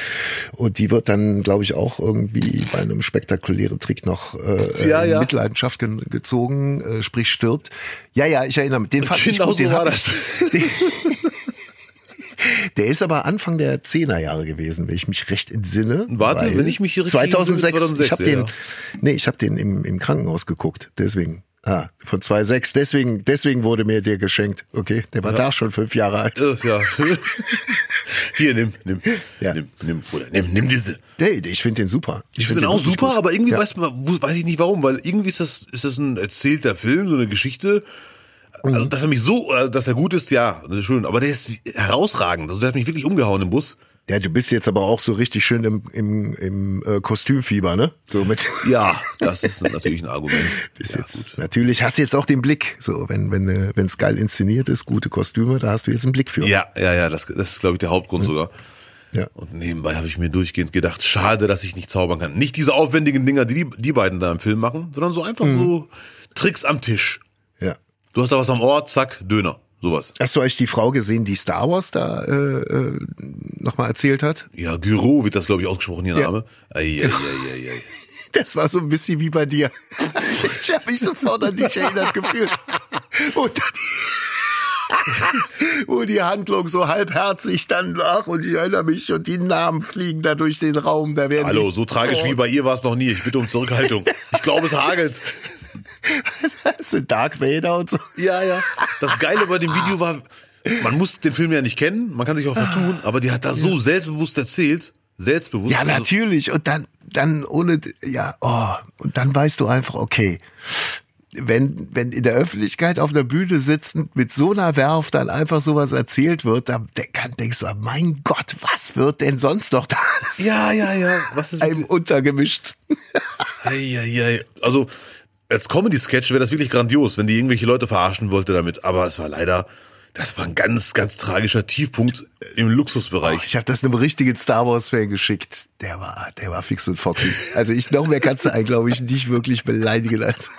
Und 0.52 0.78
die 0.80 0.92
wird 0.92 1.08
dann, 1.10 1.44
glaube 1.44 1.64
ich, 1.64 1.74
auch 1.74 2.00
irgendwie 2.00 2.66
bei 2.72 2.80
einem 2.80 3.02
spektakulären 3.02 3.80
Trick 3.80 4.06
noch 4.06 4.36
äh, 4.36 4.88
Ja, 4.88 5.02
in 5.04 5.12
ja. 5.12 5.20
Mitleidenschaft 5.56 5.80
ge 5.80 5.98
gezogen, 6.10 6.82
äh, 6.82 7.04
sprich 7.04 7.30
stirbt. 7.32 7.70
Ja, 8.14 8.26
ja, 8.26 8.44
ich 8.46 8.58
erinnere 8.58 8.82
mich. 8.82 8.90
Den 8.90 9.04
fand 9.04 9.26
ich 9.26 9.38
Genau 9.38 9.50
gut, 9.50 9.60
den 9.60 9.68
so 9.70 9.74
war 9.74 9.86
das. 9.86 10.10
ich- 10.52 10.64
der 12.78 12.86
ist 12.88 13.02
aber 13.02 13.26
Anfang 13.26 13.58
der 13.58 13.84
10er 13.84 14.20
Jahre 14.20 14.46
gewesen, 14.46 14.88
wenn 14.88 14.96
ich 14.96 15.08
mich 15.08 15.30
recht 15.30 15.52
entsinne. 15.52 16.06
Warte, 16.10 16.58
wenn 16.58 16.68
ich 16.68 16.80
mich 16.80 16.94
hier 16.94 17.06
richtig 17.06 17.20
2006, 17.20 17.74
entsinne, 17.74 17.98
2006, 17.98 18.06
ich 18.06 18.12
habe 18.12 18.24
ja, 18.24 18.30
den, 18.30 18.40
ja. 18.46 18.52
nee, 19.02 19.12
ich 19.12 19.28
habe 19.28 19.38
den 19.38 19.58
im, 19.58 19.86
im 19.86 20.00
Krankenhaus 20.00 20.46
geguckt, 20.46 20.92
deswegen. 20.98 21.44
Ah, 21.68 21.88
von 22.04 22.22
2006, 22.22 22.74
deswegen, 22.74 23.26
deswegen 23.26 23.64
wurde 23.64 23.86
mir 23.86 24.04
der 24.04 24.20
geschenkt. 24.20 24.66
Okay, 24.72 25.04
der 25.14 25.24
war 25.24 25.34
da 25.34 25.52
schon 25.52 25.72
fünf 25.72 25.96
Jahre 25.96 26.20
alt. 26.20 26.40
Ja. 26.64 26.80
Hier, 28.38 28.54
nimm, 28.54 28.74
nimm, 28.84 29.02
Ja. 29.40 29.54
nimm, 29.54 29.70
nimm, 29.84 30.02
Bruder, 30.02 30.28
nimm, 30.32 30.52
nimm 30.54 30.68
diese. 30.70 31.00
Nee, 31.20 31.42
ich 31.46 31.62
finde 31.62 31.82
den 31.84 31.88
super. 31.88 32.24
Ich 32.36 32.48
finde 32.48 32.62
den 32.62 32.70
auch 32.70 32.80
super, 32.80 33.08
gut. 33.08 33.18
aber 33.18 33.34
irgendwie 33.34 33.52
ja. 33.54 33.60
weiß, 33.60 33.76
man, 33.78 34.22
weiß 34.22 34.36
ich 34.38 34.46
nicht 34.46 34.60
warum, 34.60 34.84
weil 34.84 35.00
irgendwie 35.04 35.30
ist 35.30 35.40
das, 35.40 35.66
ist 35.72 35.84
das 35.84 35.98
ein 35.98 36.18
erzählter 36.18 36.76
Film, 36.76 37.08
so 37.08 37.16
eine 37.16 37.28
Geschichte. 37.28 37.84
Mhm. 38.64 38.74
Also, 38.74 38.86
dass 38.86 39.02
er 39.02 39.08
mich 39.08 39.22
so, 39.22 39.54
äh, 39.54 39.70
dass 39.70 39.88
er 39.88 39.94
gut 39.94 40.14
ist, 40.14 40.32
ja, 40.32 40.62
das 40.68 40.80
ist 40.80 40.86
schön. 40.86 41.06
Aber 41.06 41.20
der 41.20 41.30
ist 41.30 41.50
herausragend. 41.74 42.50
Also 42.50 42.60
der 42.62 42.70
hat 42.70 42.76
mich 42.76 42.88
wirklich 42.88 43.06
umgehauen 43.06 43.42
im 43.42 43.50
Bus. 43.50 43.78
Ja, 44.08 44.20
du 44.20 44.30
bist 44.30 44.52
jetzt 44.52 44.68
aber 44.68 44.82
auch 44.82 45.00
so 45.00 45.14
richtig 45.14 45.44
schön 45.44 45.64
im, 45.64 45.82
im, 45.92 46.34
im 46.36 46.84
äh, 46.86 47.02
Kostümfieber, 47.02 47.76
ne? 47.76 47.92
So 48.08 48.24
mit. 48.24 48.46
Ja, 48.70 49.02
das 49.20 49.44
ist 49.44 49.62
natürlich 49.64 50.04
ein 50.04 50.10
Argument. 50.10 50.46
Bis 50.78 50.92
ja, 50.92 51.00
jetzt. 51.00 51.38
Natürlich 51.40 51.82
hast 51.82 51.98
du 51.98 52.04
jetzt 52.04 52.16
auch 52.16 52.26
den 52.26 52.42
Blick. 52.44 52.78
So, 52.80 53.10
wenn 53.10 53.32
wenn 53.32 53.50
äh, 53.50 53.72
wenn 53.76 53.88
es 53.88 53.98
geil 53.98 54.18
inszeniert 54.20 54.70
ist, 54.70 54.86
gute 54.86 55.10
Kostüme, 55.10 55.58
da 55.58 55.72
hast 55.72 55.88
du 55.88 55.92
jetzt 55.92 56.04
einen 56.04 56.12
Blick 56.12 56.30
für. 56.30 56.46
Ja, 56.46 56.68
ja, 56.78 56.94
ja, 56.94 57.10
das, 57.10 57.26
das 57.26 57.54
ist, 57.54 57.60
glaube 57.62 57.76
ich, 57.76 57.80
der 57.80 57.90
Hauptgrund 57.90 58.26
sogar. 58.26 58.52
Ja. 59.12 59.28
Und 59.34 59.54
nebenbei 59.54 59.96
habe 59.96 60.06
ich 60.08 60.18
mir 60.20 60.30
durchgehend 60.30 60.72
gedacht, 60.72 61.02
schade, 61.02 61.48
dass 61.48 61.64
ich 61.64 61.76
nicht 61.76 61.90
zaubern 61.90 62.20
kann. 62.20 62.34
Nicht 62.36 62.58
diese 62.58 62.74
aufwendigen 62.74 63.26
Dinger, 63.26 63.46
die 63.46 63.66
die 63.78 63.94
beiden 63.94 64.20
da 64.20 64.32
im 64.32 64.40
Film 64.40 64.60
machen, 64.60 64.90
sondern 64.94 65.14
so 65.14 65.24
einfach 65.24 65.46
Mhm. 65.46 65.56
so 65.58 65.90
Tricks 66.36 66.64
am 66.66 66.80
Tisch. 66.82 67.22
ja. 67.60 67.76
Du 68.14 68.22
hast 68.22 68.32
da 68.32 68.38
was 68.38 68.50
am 68.50 68.62
Ort, 68.62 68.90
zack, 68.90 69.20
Döner. 69.28 69.60
Sowas. 69.86 70.14
Hast 70.20 70.36
du 70.36 70.42
euch 70.42 70.58
die 70.58 70.66
Frau 70.66 70.90
gesehen, 70.90 71.26
die 71.26 71.36
Star 71.36 71.70
Wars 71.70 71.92
da 71.92 72.24
äh, 72.24 72.32
äh, 72.32 73.00
nochmal 73.60 73.90
erzählt 73.90 74.24
hat? 74.24 74.50
Ja, 74.56 74.78
Gyro 74.78 75.24
wird 75.24 75.36
das, 75.36 75.46
glaube 75.46 75.62
ich, 75.62 75.68
ausgesprochen, 75.68 76.08
ihr 76.08 76.16
Ja. 76.18 76.22
Name. 76.24 76.46
Ei, 76.74 76.80
ei, 76.82 77.06
ei, 77.06 77.08
ei, 77.08 77.70
ei. 77.70 77.84
Das 78.32 78.56
war 78.56 78.68
so 78.68 78.80
ein 78.80 78.90
bisschen 78.90 79.20
wie 79.20 79.30
bei 79.30 79.46
dir. 79.46 79.70
Ich 80.60 80.74
habe 80.74 80.92
mich 80.92 81.00
sofort 81.02 81.42
an 81.44 81.56
dich 81.56 81.78
erinnert 81.78 82.14
gefühlt. 82.16 82.50
Und 83.36 83.52
dann, 83.58 83.72
wo 85.88 86.04
die 86.04 86.22
Handlung 86.22 86.68
so 86.68 86.88
halbherzig 86.88 87.68
dann 87.68 87.98
ach 88.04 88.28
und 88.28 88.46
ich 88.46 88.54
erinnere 88.56 88.84
mich 88.84 89.12
und 89.14 89.26
die 89.28 89.38
Namen 89.38 89.82
fliegen 89.82 90.22
da 90.22 90.36
durch 90.36 90.60
den 90.60 90.76
Raum. 90.76 91.16
Da 91.16 91.30
werden 91.30 91.48
Hallo, 91.48 91.72
so 91.72 91.86
tragisch 91.86 92.20
Oh. 92.24 92.26
wie 92.26 92.36
bei 92.36 92.48
ihr 92.48 92.66
war 92.66 92.76
es 92.76 92.84
noch 92.84 92.96
nie. 92.96 93.10
Ich 93.12 93.24
bitte 93.24 93.38
um 93.40 93.48
Zurückhaltung. 93.48 94.04
Ich 94.34 94.42
glaube, 94.42 94.66
es 94.68 94.74
hagelt. 94.74 95.22
Das 96.80 96.94
ist 96.94 97.12
Dark 97.12 97.40
Vader 97.42 97.78
und 97.78 97.90
so. 97.90 97.98
Ja, 98.18 98.44
ja. 98.44 98.64
Das 99.02 99.18
Geile 99.20 99.48
bei 99.48 99.58
dem 99.58 99.74
Video 99.74 100.00
war, 100.00 100.22
man 100.84 100.98
muss 100.98 101.20
den 101.20 101.34
Film 101.34 101.52
ja 101.52 101.62
nicht 101.62 101.78
kennen, 101.78 102.16
man 102.16 102.26
kann 102.26 102.38
sich 102.38 102.48
auch 102.48 102.56
vertun, 102.56 103.00
aber 103.04 103.20
die 103.20 103.32
hat 103.32 103.46
da 103.46 103.54
so 103.54 103.78
selbstbewusst 103.78 104.38
erzählt. 104.38 104.94
Selbstbewusst. 105.18 105.72
Ja, 105.72 105.80
Also, 105.80 105.92
natürlich. 105.92 106.52
Und 106.52 106.68
dann, 106.68 106.88
dann 107.04 107.46
ohne, 107.46 107.80
ja, 108.04 108.36
oh, 108.42 108.74
und 108.98 109.16
dann 109.18 109.34
weißt 109.34 109.60
du 109.62 109.68
einfach, 109.68 109.94
okay, 109.96 110.40
wenn, 111.38 111.90
wenn 111.92 112.12
in 112.12 112.24
der 112.24 112.34
Öffentlichkeit 112.34 112.98
auf 113.00 113.10
einer 113.12 113.24
Bühne 113.26 113.60
sitzend 113.60 114.16
mit 114.16 114.32
so 114.32 114.52
einer 114.54 114.76
Werf 114.78 115.12
dann 115.12 115.30
einfach 115.30 115.62
sowas 115.62 115.92
erzählt 115.92 116.46
wird, 116.46 116.70
dann 116.70 116.88
denk- 116.98 117.38
denkst 117.38 117.60
du, 117.60 117.66
mein 117.80 118.22
Gott, 118.24 118.56
was 118.62 118.96
wird 118.96 119.22
denn 119.22 119.38
sonst 119.38 119.72
noch 119.74 119.86
da 119.86 119.98
Ja, 120.38 120.72
ja, 120.72 120.94
ja. 120.94 121.20
Was 121.34 121.52
ist 121.54 121.62
einem 121.62 121.84
untergemischt? 121.86 122.76
Eieiei. 123.64 124.46
Also, 124.62 124.88
als 125.50 125.70
Comedy-Sketch 125.70 126.32
wäre 126.32 126.40
das 126.40 126.52
wirklich 126.52 126.70
grandios, 126.70 127.18
wenn 127.18 127.28
die 127.28 127.36
irgendwelche 127.36 127.66
Leute 127.66 127.88
verarschen 127.88 128.32
wollte 128.32 128.54
damit. 128.54 128.84
Aber 128.84 129.06
es 129.06 129.20
war 129.20 129.30
leider, 129.30 129.68
das 130.14 130.38
war 130.38 130.46
ein 130.46 130.56
ganz, 130.56 130.94
ganz 130.94 131.18
tragischer 131.18 131.68
Tiefpunkt 131.68 132.26
im 132.56 132.70
Luxusbereich. 132.70 133.44
Ich 133.46 133.56
habe 133.56 133.66
das 133.66 133.84
einem 133.84 133.94
richtigen 133.94 134.36
Star 134.36 134.66
Wars-Fan 134.66 135.10
geschickt. 135.10 135.66
Der 135.82 136.00
war, 136.00 136.30
der 136.40 136.52
war 136.52 136.64
fix 136.64 136.88
und 136.88 137.00
foxy. 137.00 137.32
Also 137.56 137.74
ich 137.74 137.92
noch 137.92 138.08
mehr 138.08 138.20
kannst 138.20 138.46
du 138.46 138.54
einen, 138.54 138.66
glaube 138.66 138.90
ich, 138.90 139.02
nicht 139.02 139.30
wirklich 139.30 139.64
beleidigen 139.64 140.24
als 140.24 140.50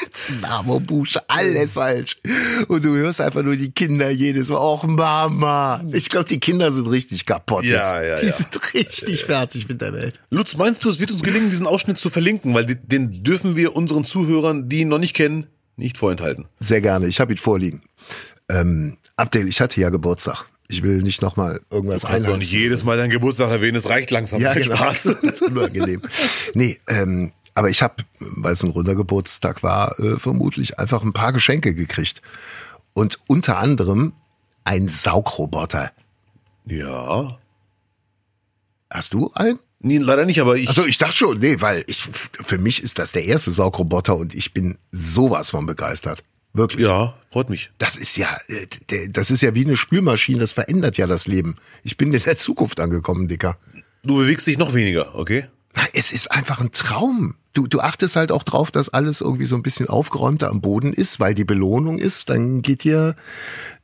ganzen 0.00 0.40
Marmorbuche. 0.40 1.22
Alles 1.28 1.74
falsch. 1.74 2.16
Und 2.68 2.84
du 2.84 2.94
hörst 2.96 3.20
einfach 3.20 3.42
nur 3.42 3.56
die 3.56 3.70
Kinder 3.70 4.10
jedes 4.10 4.48
Mal. 4.48 4.58
Och 4.58 4.84
Mama. 4.84 5.82
Ich 5.92 6.08
glaube, 6.08 6.26
die 6.26 6.40
Kinder 6.40 6.72
sind 6.72 6.86
richtig 6.86 7.26
kaputt 7.26 7.64
Ja, 7.64 8.00
jetzt. 8.00 8.08
ja, 8.08 8.20
die 8.20 8.26
ja. 8.26 8.32
sind 8.32 8.74
richtig 8.74 9.24
fertig 9.24 9.68
mit 9.68 9.80
der 9.80 9.92
Welt. 9.92 10.20
Lutz, 10.30 10.56
meinst 10.56 10.84
du, 10.84 10.90
es 10.90 11.00
wird 11.00 11.10
uns 11.10 11.22
gelingen, 11.22 11.50
diesen 11.50 11.66
Ausschnitt 11.66 11.98
zu 11.98 12.10
verlinken? 12.10 12.54
Weil 12.54 12.66
den 12.66 13.22
dürfen 13.22 13.56
wir 13.56 13.76
unseren 13.76 14.04
Zuhörern, 14.04 14.68
die 14.68 14.80
ihn 14.80 14.88
noch 14.88 14.98
nicht 14.98 15.14
kennen, 15.14 15.46
nicht 15.76 15.98
vorenthalten. 15.98 16.46
Sehr 16.60 16.80
gerne. 16.80 17.06
Ich 17.06 17.20
habe 17.20 17.32
ihn 17.32 17.38
vorliegen. 17.38 17.82
Ähm, 18.48 18.96
Abdel, 19.16 19.48
ich 19.48 19.60
hatte 19.60 19.80
ja 19.80 19.90
Geburtstag. 19.90 20.46
Ich 20.68 20.82
will 20.82 21.00
nicht 21.02 21.22
nochmal 21.22 21.60
irgendwas 21.70 22.00
Du 22.02 22.08
kannst 22.08 22.26
doch 22.26 22.36
nicht 22.36 22.50
jedes 22.50 22.82
Mal 22.82 22.96
deinen 22.96 23.10
Geburtstag 23.10 23.50
erwähnen, 23.50 23.76
es 23.76 23.88
reicht 23.88 24.10
langsam. 24.10 24.40
Ja, 24.40 24.52
genau. 24.52 24.74
Spaß. 24.74 25.02
Das 25.04 25.22
ist 25.22 25.42
unangenehm. 25.42 26.02
Nee, 26.54 26.80
ähm, 26.88 27.32
aber 27.56 27.70
ich 27.70 27.82
habe, 27.82 28.04
weil 28.20 28.52
es 28.52 28.62
ein 28.62 28.70
runder 28.70 28.94
Geburtstag 28.94 29.62
war, 29.62 29.98
äh, 29.98 30.18
vermutlich 30.18 30.78
einfach 30.78 31.02
ein 31.02 31.14
paar 31.14 31.32
Geschenke 31.32 31.74
gekriegt. 31.74 32.20
Und 32.92 33.18
unter 33.28 33.56
anderem 33.56 34.12
ein 34.64 34.88
Saugroboter. 34.88 35.90
Ja. 36.66 37.38
Hast 38.90 39.14
du 39.14 39.32
einen? 39.32 39.58
Nee, 39.80 39.98
leider 39.98 40.26
nicht, 40.26 40.40
aber 40.40 40.56
ich. 40.56 40.68
Also 40.68 40.84
ich 40.84 40.98
dachte 40.98 41.16
schon, 41.16 41.38
nee, 41.38 41.60
weil 41.60 41.84
ich 41.86 42.02
für 42.44 42.58
mich 42.58 42.82
ist 42.82 42.98
das 42.98 43.12
der 43.12 43.24
erste 43.24 43.52
Saugroboter 43.52 44.16
und 44.16 44.34
ich 44.34 44.52
bin 44.52 44.76
sowas 44.92 45.50
von 45.50 45.64
begeistert. 45.64 46.22
Wirklich. 46.52 46.86
ja, 46.86 47.14
freut 47.30 47.48
mich. 47.48 47.70
Das 47.78 47.96
ist 47.96 48.16
ja, 48.16 48.34
äh, 48.48 49.08
das 49.08 49.30
ist 49.30 49.42
ja 49.42 49.54
wie 49.54 49.64
eine 49.64 49.76
Spülmaschine, 49.76 50.40
das 50.40 50.52
verändert 50.52 50.98
ja 50.98 51.06
das 51.06 51.26
Leben. 51.26 51.56
Ich 51.82 51.96
bin 51.96 52.12
in 52.12 52.22
der 52.22 52.36
Zukunft 52.36 52.80
angekommen, 52.80 53.28
Dicker. 53.28 53.58
Du 54.02 54.16
bewegst 54.16 54.46
dich 54.46 54.58
noch 54.58 54.74
weniger, 54.74 55.14
okay? 55.14 55.46
Es 55.92 56.12
ist 56.12 56.30
einfach 56.32 56.60
ein 56.60 56.72
Traum. 56.72 57.34
Du, 57.52 57.66
du 57.66 57.80
achtest 57.80 58.16
halt 58.16 58.32
auch 58.32 58.42
drauf, 58.42 58.70
dass 58.70 58.90
alles 58.90 59.20
irgendwie 59.22 59.46
so 59.46 59.56
ein 59.56 59.62
bisschen 59.62 59.88
aufgeräumter 59.88 60.50
am 60.50 60.60
Boden 60.60 60.92
ist, 60.92 61.20
weil 61.20 61.34
die 61.34 61.44
Belohnung 61.44 61.98
ist, 61.98 62.28
dann 62.28 62.60
geht 62.60 62.82
hier 62.82 63.16